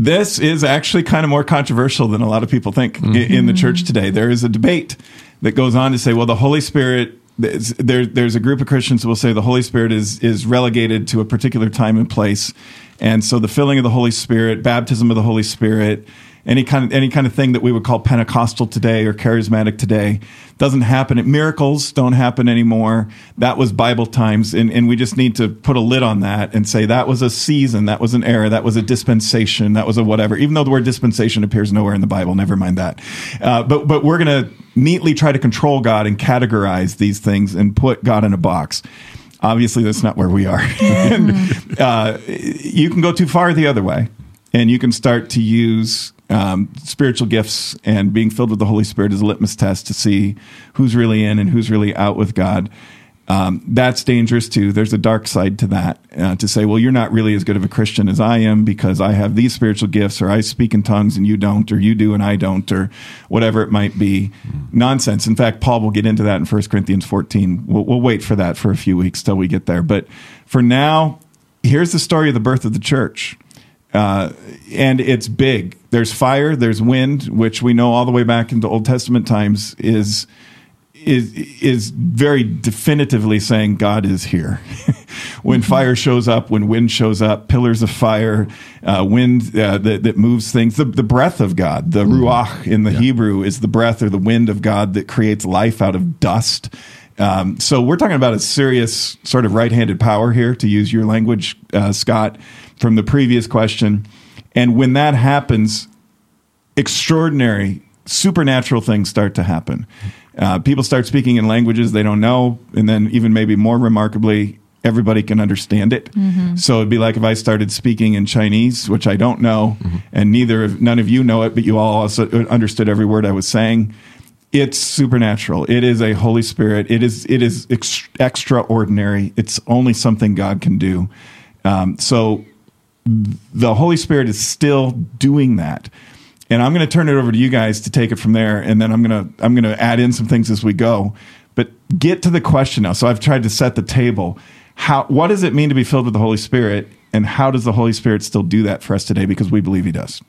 This 0.00 0.38
is 0.38 0.62
actually 0.62 1.02
kind 1.02 1.24
of 1.24 1.30
more 1.30 1.42
controversial 1.42 2.06
than 2.06 2.20
a 2.20 2.28
lot 2.28 2.42
of 2.44 2.50
people 2.50 2.70
think 2.70 3.02
i- 3.02 3.06
in 3.06 3.46
the 3.46 3.52
mm-hmm. 3.52 3.56
church 3.60 3.84
today. 3.84 4.10
There 4.10 4.30
is 4.30 4.44
a 4.44 4.48
debate 4.48 4.96
that 5.42 5.52
goes 5.52 5.74
on 5.74 5.90
to 5.92 5.98
say, 5.98 6.12
well, 6.12 6.26
the 6.26 6.36
Holy 6.36 6.60
Spirit. 6.60 7.14
there's- 7.36 7.74
There, 7.78 8.06
there's 8.06 8.36
a 8.36 8.40
group 8.40 8.60
of 8.60 8.68
Christians 8.68 9.02
who 9.02 9.08
will 9.08 9.16
say 9.16 9.32
the 9.32 9.42
Holy 9.42 9.62
Spirit 9.62 9.90
is 9.92 10.18
is 10.20 10.46
relegated 10.46 11.08
to 11.08 11.20
a 11.20 11.24
particular 11.24 11.68
time 11.68 11.96
and 11.96 12.08
place, 12.08 12.52
and 13.00 13.24
so 13.24 13.38
the 13.38 13.48
filling 13.48 13.78
of 13.78 13.84
the 13.84 13.90
Holy 13.90 14.10
Spirit, 14.10 14.62
baptism 14.62 15.10
of 15.10 15.16
the 15.16 15.22
Holy 15.22 15.42
Spirit, 15.42 16.06
any 16.48 16.64
kind 16.64 16.84
of 16.84 16.92
any 16.92 17.08
kind 17.10 17.26
of 17.26 17.34
thing 17.34 17.52
that 17.52 17.60
we 17.60 17.70
would 17.70 17.84
call 17.84 18.00
Pentecostal 18.00 18.66
today 18.66 19.04
or 19.04 19.12
charismatic 19.12 19.76
today 19.76 20.18
doesn't 20.56 20.80
happen. 20.80 21.30
Miracles 21.30 21.92
don't 21.92 22.14
happen 22.14 22.48
anymore. 22.48 23.08
That 23.36 23.58
was 23.58 23.70
Bible 23.70 24.06
times, 24.06 24.54
and, 24.54 24.72
and 24.72 24.88
we 24.88 24.96
just 24.96 25.16
need 25.16 25.36
to 25.36 25.48
put 25.48 25.76
a 25.76 25.80
lid 25.80 26.02
on 26.02 26.20
that 26.20 26.54
and 26.54 26.66
say 26.66 26.86
that 26.86 27.06
was 27.06 27.22
a 27.22 27.30
season, 27.30 27.84
that 27.84 28.00
was 28.00 28.14
an 28.14 28.24
era, 28.24 28.48
that 28.48 28.64
was 28.64 28.76
a 28.76 28.82
dispensation, 28.82 29.74
that 29.74 29.86
was 29.86 29.98
a 29.98 30.04
whatever. 30.04 30.36
Even 30.36 30.54
though 30.54 30.64
the 30.64 30.70
word 30.70 30.84
dispensation 30.84 31.44
appears 31.44 31.72
nowhere 31.72 31.94
in 31.94 32.00
the 32.00 32.06
Bible, 32.06 32.34
never 32.34 32.56
mind 32.56 32.78
that. 32.78 33.00
Uh, 33.40 33.62
but 33.62 33.86
but 33.86 34.02
we're 34.02 34.18
gonna 34.18 34.50
neatly 34.74 35.12
try 35.12 35.32
to 35.32 35.38
control 35.38 35.80
God 35.80 36.06
and 36.06 36.18
categorize 36.18 36.96
these 36.96 37.18
things 37.18 37.54
and 37.54 37.76
put 37.76 38.02
God 38.02 38.24
in 38.24 38.32
a 38.32 38.38
box. 38.38 38.82
Obviously, 39.40 39.82
that's 39.82 40.02
not 40.02 40.16
where 40.16 40.28
we 40.28 40.46
are. 40.46 40.60
and, 40.82 41.80
uh, 41.80 42.18
you 42.26 42.90
can 42.90 43.00
go 43.00 43.12
too 43.12 43.26
far 43.26 43.52
the 43.52 43.66
other 43.66 43.82
way, 43.82 44.08
and 44.52 44.70
you 44.70 44.78
can 44.78 44.92
start 44.92 45.30
to 45.30 45.42
use 45.42 46.12
um, 46.30 46.70
spiritual 46.82 47.26
gifts 47.26 47.76
and 47.84 48.12
being 48.12 48.30
filled 48.30 48.50
with 48.50 48.58
the 48.58 48.66
Holy 48.66 48.84
Spirit 48.84 49.12
as 49.12 49.20
a 49.20 49.26
litmus 49.26 49.56
test 49.56 49.86
to 49.86 49.94
see 49.94 50.36
who's 50.74 50.94
really 50.94 51.24
in 51.24 51.38
and 51.38 51.50
who's 51.50 51.70
really 51.70 51.94
out 51.96 52.16
with 52.16 52.34
God. 52.34 52.68
Um, 53.28 53.62
that's 53.68 54.02
dangerous 54.04 54.48
too. 54.48 54.72
There's 54.72 54.94
a 54.94 54.98
dark 54.98 55.28
side 55.28 55.58
to 55.58 55.66
that. 55.68 56.00
Uh, 56.16 56.34
to 56.36 56.48
say, 56.48 56.64
well, 56.64 56.78
you're 56.78 56.90
not 56.90 57.12
really 57.12 57.34
as 57.34 57.44
good 57.44 57.56
of 57.56 57.64
a 57.64 57.68
Christian 57.68 58.08
as 58.08 58.18
I 58.18 58.38
am 58.38 58.64
because 58.64 59.02
I 59.02 59.12
have 59.12 59.36
these 59.36 59.54
spiritual 59.54 59.88
gifts, 59.88 60.22
or 60.22 60.30
I 60.30 60.40
speak 60.40 60.72
in 60.72 60.82
tongues 60.82 61.16
and 61.16 61.26
you 61.26 61.36
don't, 61.36 61.70
or 61.70 61.78
you 61.78 61.94
do 61.94 62.14
and 62.14 62.22
I 62.22 62.36
don't, 62.36 62.70
or 62.72 62.90
whatever 63.28 63.62
it 63.62 63.70
might 63.70 63.98
be. 63.98 64.32
Nonsense. 64.72 65.26
In 65.26 65.36
fact, 65.36 65.60
Paul 65.60 65.82
will 65.82 65.90
get 65.90 66.06
into 66.06 66.22
that 66.22 66.36
in 66.36 66.46
1 66.46 66.62
Corinthians 66.62 67.04
14. 67.04 67.66
We'll, 67.66 67.84
we'll 67.84 68.00
wait 68.00 68.24
for 68.24 68.34
that 68.34 68.56
for 68.56 68.70
a 68.70 68.76
few 68.76 68.96
weeks 68.96 69.22
till 69.22 69.36
we 69.36 69.46
get 69.46 69.66
there. 69.66 69.82
But 69.82 70.06
for 70.46 70.62
now, 70.62 71.20
here's 71.62 71.92
the 71.92 71.98
story 71.98 72.28
of 72.28 72.34
the 72.34 72.40
birth 72.40 72.64
of 72.64 72.72
the 72.72 72.78
church. 72.78 73.36
Uh, 73.92 74.32
and 74.72 75.00
it's 75.00 75.28
big. 75.28 75.76
There's 75.90 76.12
fire, 76.12 76.56
there's 76.56 76.80
wind, 76.80 77.24
which 77.24 77.62
we 77.62 77.74
know 77.74 77.92
all 77.92 78.04
the 78.04 78.12
way 78.12 78.22
back 78.22 78.52
into 78.52 78.68
Old 78.68 78.84
Testament 78.84 79.26
times 79.26 79.74
is 79.78 80.26
is 81.04 81.32
is 81.62 81.90
very 81.90 82.42
definitively 82.42 83.40
saying 83.40 83.76
God 83.76 84.04
is 84.04 84.24
here. 84.24 84.60
when 85.42 85.62
fire 85.62 85.96
shows 85.96 86.28
up, 86.28 86.50
when 86.50 86.68
wind 86.68 86.90
shows 86.90 87.22
up, 87.22 87.48
pillars 87.48 87.82
of 87.82 87.90
fire, 87.90 88.48
uh, 88.82 89.04
wind 89.08 89.56
uh, 89.56 89.78
that, 89.78 90.02
that 90.02 90.16
moves 90.16 90.52
things, 90.52 90.76
the, 90.76 90.84
the 90.84 91.02
breath 91.02 91.40
of 91.40 91.56
God, 91.56 91.92
the 91.92 92.04
ruach 92.04 92.66
in 92.66 92.84
the 92.84 92.92
Hebrew 92.92 93.42
is 93.42 93.60
the 93.60 93.68
breath 93.68 94.02
or 94.02 94.10
the 94.10 94.18
wind 94.18 94.48
of 94.48 94.62
God 94.62 94.94
that 94.94 95.08
creates 95.08 95.44
life 95.44 95.80
out 95.80 95.94
of 95.94 96.20
dust. 96.20 96.74
Um, 97.18 97.58
so 97.58 97.82
we're 97.82 97.96
talking 97.96 98.16
about 98.16 98.34
a 98.34 98.38
serious 98.38 99.16
sort 99.24 99.44
of 99.44 99.54
right-handed 99.54 99.98
power 99.98 100.32
here, 100.32 100.54
to 100.54 100.68
use 100.68 100.92
your 100.92 101.04
language, 101.04 101.56
uh, 101.72 101.92
Scott, 101.92 102.38
from 102.78 102.94
the 102.94 103.02
previous 103.02 103.46
question. 103.48 104.06
And 104.54 104.76
when 104.76 104.92
that 104.92 105.14
happens, 105.14 105.88
extraordinary, 106.76 107.82
supernatural 108.06 108.80
things 108.80 109.08
start 109.08 109.34
to 109.34 109.42
happen. 109.42 109.86
Uh, 110.38 110.58
people 110.58 110.84
start 110.84 111.06
speaking 111.06 111.36
in 111.36 111.48
languages 111.48 111.92
they 111.92 112.02
don't 112.02 112.20
know, 112.20 112.58
and 112.76 112.88
then 112.88 113.08
even 113.10 113.32
maybe 113.32 113.56
more 113.56 113.76
remarkably, 113.78 114.58
everybody 114.84 115.22
can 115.22 115.40
understand 115.40 115.92
it. 115.92 116.10
So 116.56 116.76
it'd 116.76 116.88
be 116.88 116.98
like 116.98 117.16
if 117.16 117.24
I 117.24 117.34
started 117.34 117.72
speaking 117.72 118.14
in 118.14 118.24
Chinese, 118.26 118.88
which 118.88 119.06
I 119.06 119.16
don't 119.16 119.40
know, 119.40 119.76
and 120.12 120.30
neither 120.30 120.62
of 120.64 120.80
none 120.80 120.98
of 121.00 121.08
you 121.08 121.24
know 121.24 121.42
it, 121.42 121.54
but 121.54 121.64
you 121.64 121.76
all 121.78 122.02
also 122.02 122.28
understood 122.46 122.88
every 122.88 123.04
word 123.04 123.26
I 123.26 123.32
was 123.32 123.48
saying. 123.48 123.92
It's 124.50 124.78
supernatural. 124.78 125.66
It 125.68 125.84
is 125.84 126.00
a 126.00 126.12
Holy 126.14 126.42
Spirit. 126.42 126.90
It 126.90 127.02
is 127.02 127.26
it 127.26 127.42
is 127.42 127.66
ex- 127.68 128.08
extraordinary. 128.18 129.32
It's 129.36 129.60
only 129.66 129.92
something 129.92 130.34
God 130.34 130.60
can 130.62 130.78
do. 130.78 131.10
Um, 131.64 131.98
so 131.98 132.44
the 133.04 133.74
Holy 133.74 133.96
Spirit 133.96 134.28
is 134.28 134.38
still 134.38 134.92
doing 134.92 135.56
that. 135.56 135.90
And 136.50 136.62
I'm 136.62 136.72
going 136.72 136.86
to 136.86 136.92
turn 136.92 137.08
it 137.08 137.14
over 137.14 137.30
to 137.30 137.38
you 137.38 137.50
guys 137.50 137.80
to 137.82 137.90
take 137.90 138.10
it 138.10 138.16
from 138.16 138.32
there, 138.32 138.58
and 138.58 138.80
then 138.80 138.90
I'm 138.92 139.02
going 139.02 139.34
to 139.36 139.44
I'm 139.44 139.54
going 139.54 139.64
to 139.64 139.80
add 139.80 140.00
in 140.00 140.12
some 140.12 140.26
things 140.26 140.50
as 140.50 140.64
we 140.64 140.72
go. 140.72 141.14
But 141.54 141.70
get 141.98 142.22
to 142.22 142.30
the 142.30 142.40
question 142.40 142.84
now. 142.84 142.92
So 142.92 143.06
I've 143.06 143.20
tried 143.20 143.42
to 143.42 143.50
set 143.50 143.74
the 143.74 143.82
table. 143.82 144.38
How 144.76 145.04
what 145.04 145.28
does 145.28 145.42
it 145.42 145.54
mean 145.54 145.68
to 145.68 145.74
be 145.74 145.84
filled 145.84 146.06
with 146.06 146.14
the 146.14 146.20
Holy 146.20 146.36
Spirit, 146.36 146.88
and 147.12 147.26
how 147.26 147.50
does 147.50 147.64
the 147.64 147.72
Holy 147.72 147.92
Spirit 147.92 148.22
still 148.22 148.42
do 148.42 148.62
that 148.62 148.82
for 148.82 148.94
us 148.94 149.04
today? 149.04 149.26
Because 149.26 149.50
we 149.50 149.60
believe 149.60 149.84
He 149.84 149.92
does. 149.92 150.22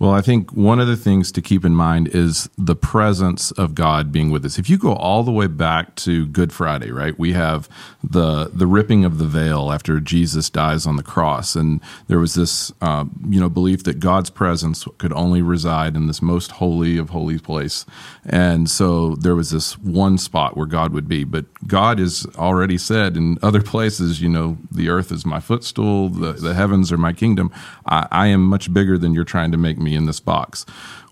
Well, 0.00 0.12
I 0.12 0.20
think 0.20 0.52
one 0.52 0.78
of 0.78 0.86
the 0.86 0.96
things 0.96 1.32
to 1.32 1.42
keep 1.42 1.64
in 1.64 1.74
mind 1.74 2.14
is 2.14 2.48
the 2.56 2.76
presence 2.76 3.50
of 3.52 3.74
God 3.74 4.12
being 4.12 4.30
with 4.30 4.44
us. 4.44 4.56
If 4.56 4.70
you 4.70 4.78
go 4.78 4.92
all 4.92 5.24
the 5.24 5.32
way 5.32 5.48
back 5.48 5.96
to 5.96 6.24
Good 6.26 6.52
Friday, 6.52 6.92
right? 6.92 7.18
We 7.18 7.32
have 7.32 7.68
the 8.02 8.48
the 8.54 8.68
ripping 8.68 9.04
of 9.04 9.18
the 9.18 9.24
veil 9.24 9.72
after 9.72 9.98
Jesus 9.98 10.50
dies 10.50 10.86
on 10.86 10.94
the 10.94 11.02
cross, 11.02 11.56
and 11.56 11.80
there 12.06 12.20
was 12.20 12.34
this 12.34 12.72
uh, 12.80 13.06
you 13.28 13.40
know 13.40 13.48
belief 13.48 13.82
that 13.84 13.98
God's 13.98 14.30
presence 14.30 14.86
could 14.98 15.12
only 15.14 15.42
reside 15.42 15.96
in 15.96 16.06
this 16.06 16.22
most 16.22 16.52
holy 16.52 16.96
of 16.96 17.10
holy 17.10 17.40
place, 17.40 17.84
and 18.24 18.70
so 18.70 19.16
there 19.16 19.34
was 19.34 19.50
this 19.50 19.76
one 19.78 20.16
spot 20.16 20.56
where 20.56 20.66
God 20.66 20.92
would 20.92 21.08
be. 21.08 21.24
But 21.24 21.46
God 21.66 21.98
has 21.98 22.24
already 22.36 22.78
said 22.78 23.16
in 23.16 23.36
other 23.42 23.62
places, 23.74 24.22
you 24.22 24.28
know, 24.28 24.58
the 24.70 24.90
earth 24.90 25.10
is 25.10 25.26
my 25.26 25.40
footstool, 25.40 26.08
the, 26.08 26.34
the 26.34 26.54
heavens 26.54 26.92
are 26.92 26.98
my 26.98 27.12
kingdom. 27.12 27.50
I, 27.84 28.06
I 28.12 28.26
am 28.28 28.44
much 28.44 28.72
bigger 28.72 28.96
than 28.96 29.12
you're 29.12 29.24
trying 29.24 29.50
to 29.50 29.58
make 29.58 29.76
me 29.78 29.87
in 29.94 30.06
this 30.06 30.20
box. 30.20 30.64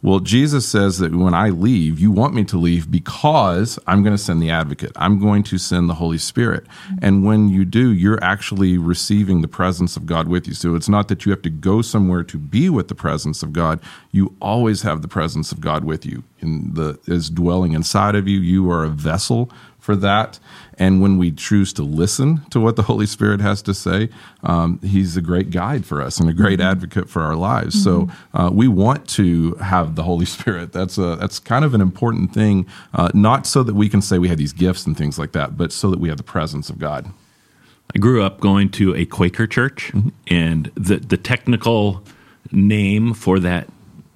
Well, 0.02 0.20
Jesus 0.20 0.68
says 0.68 0.98
that 0.98 1.14
when 1.14 1.34
I 1.34 1.48
leave, 1.48 1.98
you 1.98 2.12
want 2.12 2.34
me 2.34 2.44
to 2.44 2.58
leave 2.58 2.90
because 2.90 3.78
I'm 3.86 4.02
going 4.02 4.14
to 4.14 4.22
send 4.22 4.40
the 4.40 4.50
advocate. 4.50 4.92
I'm 4.94 5.18
going 5.18 5.42
to 5.44 5.58
send 5.58 5.88
the 5.88 5.94
Holy 5.94 6.18
Spirit. 6.18 6.66
And 7.02 7.24
when 7.24 7.48
you 7.48 7.64
do, 7.64 7.92
you're 7.92 8.22
actually 8.22 8.78
receiving 8.78 9.40
the 9.40 9.48
presence 9.48 9.96
of 9.96 10.06
God 10.06 10.28
with 10.28 10.46
you. 10.46 10.54
So 10.54 10.74
it's 10.74 10.88
not 10.88 11.08
that 11.08 11.24
you 11.24 11.32
have 11.32 11.42
to 11.42 11.50
go 11.50 11.82
somewhere 11.82 12.22
to 12.24 12.38
be 12.38 12.70
with 12.70 12.88
the 12.88 12.94
presence 12.94 13.42
of 13.42 13.52
God. 13.52 13.80
You 14.12 14.36
always 14.40 14.82
have 14.82 15.02
the 15.02 15.08
presence 15.08 15.50
of 15.50 15.60
God 15.60 15.82
with 15.82 16.06
you 16.06 16.22
in 16.40 16.74
the 16.74 16.98
is 17.06 17.30
dwelling 17.30 17.72
inside 17.72 18.14
of 18.14 18.28
you. 18.28 18.38
You 18.38 18.70
are 18.70 18.84
a 18.84 18.88
vessel 18.88 19.50
for 19.87 19.94
that. 19.94 20.40
And 20.79 21.01
when 21.01 21.16
we 21.16 21.31
choose 21.31 21.72
to 21.75 21.85
listen 21.85 22.42
to 22.51 22.59
what 22.61 22.75
the 22.75 22.83
Holy 22.83 23.07
Spirit 23.07 23.40
has 23.40 23.62
to 23.62 23.72
say, 23.72 24.11
um, 24.42 24.81
He's 24.81 25.16
a 25.16 25.22
great 25.22 25.51
guide 25.51 25.87
for 25.87 26.03
us 26.03 26.18
and 26.18 26.29
a 26.29 26.33
great 26.33 26.59
mm-hmm. 26.59 26.70
advocate 26.72 27.09
for 27.09 27.22
our 27.22 27.37
lives. 27.37 27.77
Mm-hmm. 27.77 28.11
So 28.11 28.16
uh, 28.35 28.51
we 28.53 28.66
want 28.66 29.09
to 29.11 29.55
have 29.55 29.94
the 29.94 30.03
Holy 30.03 30.27
Spirit. 30.37 30.72
That's 30.72 30.99
a 30.99 31.14
that's 31.16 31.38
kind 31.38 31.64
of 31.64 31.72
an 31.72 31.81
important 31.81 32.35
thing, 32.35 32.66
uh, 32.92 33.11
not 33.14 33.46
so 33.46 33.62
that 33.62 33.75
we 33.75 33.88
can 33.88 34.03
say 34.03 34.18
we 34.18 34.29
have 34.29 34.38
these 34.38 34.53
gifts 34.53 34.87
and 34.87 34.96
things 34.96 35.20
like 35.20 35.33
that, 35.33 35.57
but 35.57 35.72
so 35.72 35.88
that 35.90 36.01
we 36.01 36.09
have 36.09 36.18
the 36.18 36.25
presence 36.25 36.68
of 36.68 36.79
God. 36.79 37.07
I 37.94 37.99
grew 38.01 38.25
up 38.25 38.40
going 38.40 38.70
to 38.70 38.94
a 38.96 39.07
Quaker 39.07 39.46
church, 39.46 39.92
mm-hmm. 39.94 40.09
and 40.27 40.72
the 40.75 40.96
the 40.96 41.16
technical 41.16 42.03
name 42.51 43.14
for 43.14 43.38
that 43.38 43.68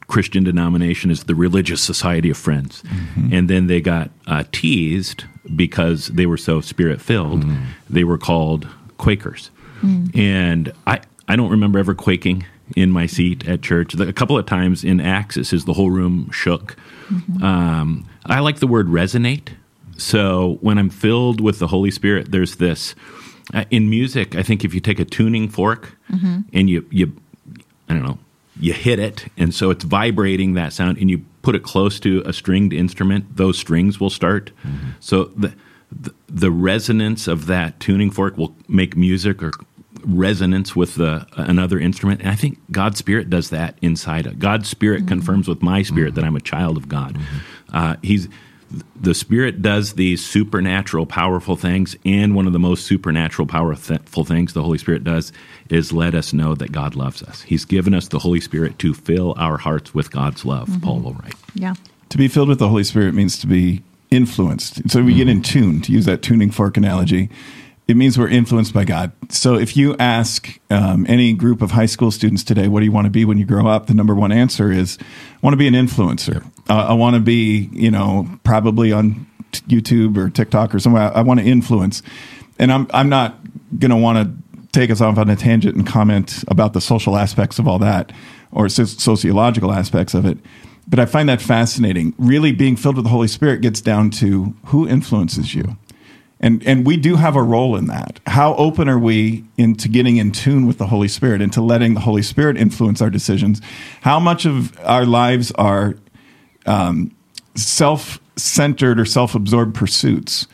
Christian 0.09 0.43
denomination 0.43 1.11
is 1.13 1.25
the 1.25 1.37
Religious 1.37 1.81
Society 1.81 2.31
of 2.31 2.37
Friends. 2.37 2.83
Mm-hmm. 2.83 3.33
And 3.33 3.49
then 3.49 3.69
they 3.69 3.81
got 3.81 4.11
uh, 4.27 4.45
teased 4.51 5.25
because 5.55 6.09
they 6.09 6.27
were 6.27 6.37
so 6.37 6.61
spirit 6.61 7.01
filled. 7.01 7.45
Mm-hmm. 7.45 7.65
They 7.89 8.05
were 8.05 8.19
called 8.19 8.69
Quakers. 8.99 9.51
Mm-hmm. 9.83 10.19
And 10.19 10.73
I, 10.87 11.01
I 11.29 11.37
don't 11.37 11.51
remember 11.51 11.79
ever 11.79 11.95
quaking 11.95 12.45
in 12.77 12.91
my 12.91 13.07
seat 13.07 13.49
at 13.49 13.63
church. 13.63 13.95
A 13.95 14.13
couple 14.13 14.39
of 14.39 14.47
times 14.47 14.85
in 14.85 15.01
Acts, 15.01 15.37
it 15.37 15.45
says 15.45 15.65
the 15.65 15.73
whole 15.73 15.91
room 15.91 16.31
shook. 16.31 16.77
Mm-hmm. 17.09 17.43
Um, 17.43 18.09
I 18.27 18.41
like 18.41 18.61
the 18.61 18.67
word 18.67 18.89
resonate. 18.89 19.49
So 19.97 20.59
when 20.61 20.79
I'm 20.79 20.91
filled 20.91 21.41
with 21.41 21.59
the 21.59 21.67
Holy 21.67 21.91
Spirit, 21.91 22.31
there's 22.31 22.57
this. 22.57 22.95
Uh, 23.53 23.65
in 23.71 23.91
music, 23.91 24.37
I 24.37 24.43
think 24.43 24.65
if 24.65 24.73
you 24.73 24.81
take 24.81 25.01
a 25.01 25.05
tuning 25.05 25.49
fork 25.49 25.97
mm-hmm. 26.11 26.41
and 26.53 26.71
you, 26.71 26.87
you, 26.91 27.17
I 27.89 27.95
don't 27.95 28.05
know, 28.05 28.19
you 28.61 28.73
hit 28.73 28.99
it, 28.99 29.27
and 29.37 29.55
so 29.55 29.71
it's 29.71 29.85
vibrating 29.85 30.55
that 30.55 30.73
sound, 30.73 30.99
and 30.99 31.11
you 31.11 31.25
put 31.43 31.55
it 31.55 31.63
close 31.63 31.99
to 32.01 32.23
a 32.27 32.33
stringed 32.33 32.73
instrument, 32.73 33.37
those 33.37 33.59
strings 33.59 33.99
will 33.99 34.11
start. 34.11 34.51
Mm-hmm. 34.63 34.91
So 35.01 35.25
the, 35.25 35.55
the, 35.91 36.15
the 36.29 36.51
resonance 36.51 37.27
of 37.27 37.47
that 37.47 37.81
tuning 37.81 38.11
fork 38.11 38.37
will 38.37 38.55
make 38.69 38.97
music 38.97 39.43
or 39.43 39.53
resonance 40.05 40.77
with 40.77 40.95
the, 40.95 41.27
another 41.33 41.79
instrument. 41.79 42.21
And 42.21 42.31
I 42.31 42.35
think 42.35 42.59
God's 42.71 42.99
Spirit 42.99 43.31
does 43.31 43.51
that 43.51 43.77
inside. 43.83 44.39
God's 44.39 44.69
Spirit 44.69 45.01
mm-hmm. 45.01 45.09
confirms 45.09 45.49
with 45.49 45.63
my 45.63 45.83
spirit 45.83 46.11
mm-hmm. 46.11 46.21
that 46.21 46.27
I'm 46.27 46.37
a 46.37 46.41
child 46.41 46.77
of 46.77 46.89
God. 46.89 47.15
Mm-hmm. 47.15 47.77
Uh, 47.77 47.97
he's 48.03 48.29
the 49.01 49.15
Spirit 49.15 49.63
does 49.63 49.95
these 49.95 50.25
supernatural, 50.25 51.07
powerful 51.07 51.57
things, 51.57 51.97
and 52.05 52.35
one 52.35 52.47
of 52.47 52.53
the 52.53 52.59
most 52.59 52.87
supernatural, 52.87 53.47
powerful 53.47 54.25
things 54.25 54.53
the 54.53 54.63
Holy 54.63 54.79
Spirit 54.79 55.05
does 55.05 55.33
is 55.69 55.93
let 55.93 56.15
us 56.15 56.33
know 56.33 56.55
that 56.55 56.73
God 56.73 56.95
loves 56.95 57.23
us. 57.23 57.43
He's 57.43 57.65
given 57.65 57.95
us 57.95 58.09
the 58.09 58.21
Holy 58.21 58.41
Spirit 58.41 58.79
to 58.81 58.95
fill 58.95 59.35
our 59.37 59.57
hearts 59.57 59.95
with 59.95 60.11
God's 60.11 60.45
love. 60.45 60.69
Mm-hmm. 60.69 60.81
Paul 60.81 61.01
will 61.01 61.15
write. 61.15 61.35
Yeah. 61.55 61.75
To 62.11 62.19
be 62.19 62.29
filled 62.29 62.49
with 62.49 62.59
the 62.59 62.69
Holy 62.69 62.85
Spirit 62.85 63.15
means 63.15 63.39
to 63.39 63.47
be 63.47 63.83
influenced. 64.11 64.89
So 64.91 65.03
we 65.03 65.13
mm-hmm. 65.13 65.19
get 65.19 65.29
in 65.29 65.43
tune, 65.43 65.81
to 65.83 65.93
use 65.93 66.05
that 66.07 66.23
tuning 66.23 66.51
fork 66.51 66.77
analogy. 66.77 67.31
It 67.91 67.97
means 67.97 68.17
we're 68.17 68.29
influenced 68.29 68.73
by 68.73 68.85
God. 68.85 69.11
So 69.31 69.57
if 69.57 69.77
you 69.77 69.97
ask 69.99 70.61
um, 70.71 71.05
any 71.09 71.33
group 71.33 71.61
of 71.61 71.73
high 71.73 71.87
school 71.87 72.13
students 72.13 72.45
today, 72.45 72.69
what 72.69 72.79
do 72.79 72.87
you 72.87 72.93
want 72.93 73.07
to 73.07 73.11
be 73.11 73.25
when 73.25 73.37
you 73.37 73.45
grow 73.45 73.67
up? 73.67 73.89
The 73.89 73.95
number 73.95 74.15
one 74.15 74.31
answer 74.31 74.71
is, 74.71 74.97
I 75.01 75.39
want 75.43 75.55
to 75.55 75.59
be 75.59 75.67
an 75.67 75.75
influencer. 75.75 76.47
Uh, 76.69 76.87
I 76.87 76.93
want 76.93 77.15
to 77.15 77.21
be, 77.21 77.69
you 77.73 77.91
know, 77.91 78.29
probably 78.45 78.93
on 78.93 79.27
YouTube 79.67 80.17
or 80.17 80.31
TikTok 80.31 80.73
or 80.73 80.79
somewhere. 80.79 81.03
I, 81.03 81.19
I 81.19 81.23
want 81.23 81.41
to 81.41 81.47
influence. 81.47 82.03
And 82.61 82.71
I'm, 82.71 82.87
I'm 82.95 83.09
not 83.09 83.41
going 83.77 83.91
to 83.91 83.97
want 83.97 84.19
to 84.19 84.69
take 84.71 84.91
us 84.91 85.01
off 85.01 85.19
on 85.19 85.29
a 85.29 85.35
tangent 85.35 85.75
and 85.75 85.85
comment 85.85 86.45
about 86.47 86.75
the 86.75 86.81
social 86.81 87.17
aspects 87.17 87.59
of 87.59 87.67
all 87.67 87.81
that 87.81 88.13
or 88.53 88.69
sociological 88.69 89.73
aspects 89.73 90.15
of 90.15 90.27
it. 90.27 90.39
But 90.87 91.01
I 91.01 91.07
find 91.07 91.29
that 91.29 91.43
fascinating. 91.43 92.15
Really 92.19 92.53
being 92.53 92.77
filled 92.77 92.95
with 92.97 93.05
the 93.05 93.11
Holy 93.11 93.27
Spirit 93.27 93.63
gets 93.63 93.81
down 93.81 94.11
to 94.11 94.55
who 94.67 94.87
influences 94.87 95.57
you 95.57 95.77
and 96.41 96.67
and 96.67 96.87
we 96.87 96.97
do 96.97 97.17
have 97.17 97.37
a 97.37 97.43
role 97.43 97.77
in 97.77 97.87
that. 97.87 98.19
How 98.27 98.55
open 98.57 98.89
are 98.89 98.99
we 98.99 99.45
into 99.59 99.89
getting 99.89 100.17
in 100.17 100.33
tune 100.33 100.67
with 100.67 100.79
the 100.79 100.87
holy 100.87 101.09
spirit 101.09 101.43
into 101.43 101.61
letting 101.61 101.95
the 101.95 102.01
holy 102.01 102.23
spirit 102.23 102.57
influence 102.57 103.03
our 103.03 103.11
decisions? 103.11 103.61
How 104.01 104.19
much 104.19 104.47
of 104.47 104.79
our 104.81 105.05
lives 105.05 105.53
are 105.53 105.97
um, 106.65 107.15
self-centered 107.55 108.99
or 108.99 109.05
self-absorbed 109.05 109.75
pursuits 109.75 110.47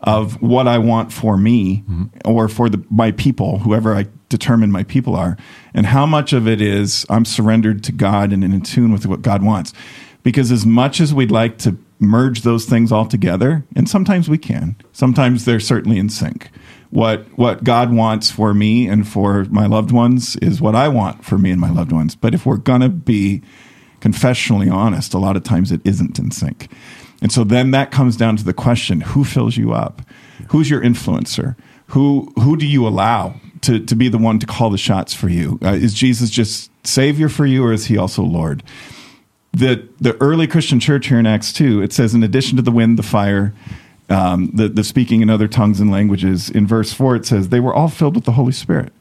of 0.00 0.40
what 0.42 0.68
i 0.68 0.76
want 0.76 1.10
for 1.12 1.36
me 1.38 1.78
mm-hmm. 1.78 2.04
or 2.26 2.46
for 2.46 2.68
the, 2.68 2.84
my 2.90 3.10
people 3.12 3.60
whoever 3.60 3.94
i 3.94 4.06
determine 4.30 4.72
my 4.72 4.82
people 4.84 5.14
are? 5.14 5.36
And 5.74 5.86
how 5.86 6.06
much 6.06 6.32
of 6.32 6.48
it 6.48 6.62
is 6.62 7.04
i'm 7.10 7.26
surrendered 7.26 7.84
to 7.84 7.92
god 7.92 8.32
and 8.32 8.42
in 8.42 8.62
tune 8.62 8.92
with 8.92 9.04
what 9.04 9.20
god 9.20 9.42
wants? 9.42 9.74
Because 10.22 10.50
as 10.50 10.64
much 10.64 11.02
as 11.02 11.12
we'd 11.12 11.30
like 11.30 11.58
to 11.58 11.76
merge 12.04 12.42
those 12.42 12.64
things 12.64 12.92
all 12.92 13.06
together, 13.06 13.64
and 13.74 13.88
sometimes 13.88 14.28
we 14.28 14.38
can. 14.38 14.76
Sometimes 14.92 15.44
they're 15.44 15.60
certainly 15.60 15.98
in 15.98 16.08
sync. 16.08 16.50
What 16.90 17.26
what 17.36 17.64
God 17.64 17.92
wants 17.92 18.30
for 18.30 18.54
me 18.54 18.86
and 18.86 19.06
for 19.06 19.44
my 19.46 19.66
loved 19.66 19.90
ones 19.90 20.36
is 20.36 20.60
what 20.60 20.76
I 20.76 20.88
want 20.88 21.24
for 21.24 21.38
me 21.38 21.50
and 21.50 21.60
my 21.60 21.70
loved 21.70 21.92
ones. 21.92 22.14
But 22.14 22.34
if 22.34 22.46
we're 22.46 22.56
gonna 22.56 22.88
be 22.88 23.42
confessionally 24.00 24.72
honest, 24.72 25.14
a 25.14 25.18
lot 25.18 25.36
of 25.36 25.42
times 25.42 25.72
it 25.72 25.80
isn't 25.84 26.18
in 26.18 26.30
sync. 26.30 26.70
And 27.20 27.32
so 27.32 27.42
then 27.42 27.70
that 27.72 27.90
comes 27.90 28.16
down 28.16 28.36
to 28.36 28.44
the 28.44 28.52
question: 28.52 29.00
Who 29.00 29.24
fills 29.24 29.56
you 29.56 29.72
up? 29.72 30.02
Who's 30.48 30.70
your 30.70 30.82
influencer? 30.82 31.56
Who 31.88 32.32
who 32.36 32.56
do 32.56 32.66
you 32.66 32.86
allow 32.86 33.40
to 33.62 33.80
to 33.80 33.96
be 33.96 34.08
the 34.08 34.18
one 34.18 34.38
to 34.38 34.46
call 34.46 34.70
the 34.70 34.78
shots 34.78 35.14
for 35.14 35.28
you? 35.28 35.58
Uh, 35.64 35.72
is 35.72 35.94
Jesus 35.94 36.30
just 36.30 36.70
Savior 36.86 37.28
for 37.28 37.46
you, 37.46 37.64
or 37.64 37.72
is 37.72 37.86
He 37.86 37.96
also 37.96 38.22
Lord? 38.22 38.62
The 39.54 39.88
the 40.00 40.16
early 40.20 40.46
Christian 40.46 40.80
church 40.80 41.06
here 41.06 41.18
in 41.18 41.26
Acts 41.26 41.52
two, 41.52 41.82
it 41.82 41.92
says, 41.92 42.14
in 42.14 42.22
addition 42.22 42.56
to 42.56 42.62
the 42.62 42.72
wind, 42.72 42.98
the 42.98 43.02
fire, 43.02 43.54
um, 44.08 44.50
the 44.52 44.68
the 44.68 44.84
speaking 44.84 45.22
in 45.22 45.30
other 45.30 45.48
tongues 45.48 45.80
and 45.80 45.90
languages. 45.90 46.50
In 46.50 46.66
verse 46.66 46.92
four, 46.92 47.16
it 47.16 47.24
says 47.26 47.48
they 47.48 47.60
were 47.60 47.74
all 47.74 47.88
filled 47.88 48.16
with 48.16 48.24
the 48.24 48.32
Holy 48.32 48.52
Spirit. 48.52 48.92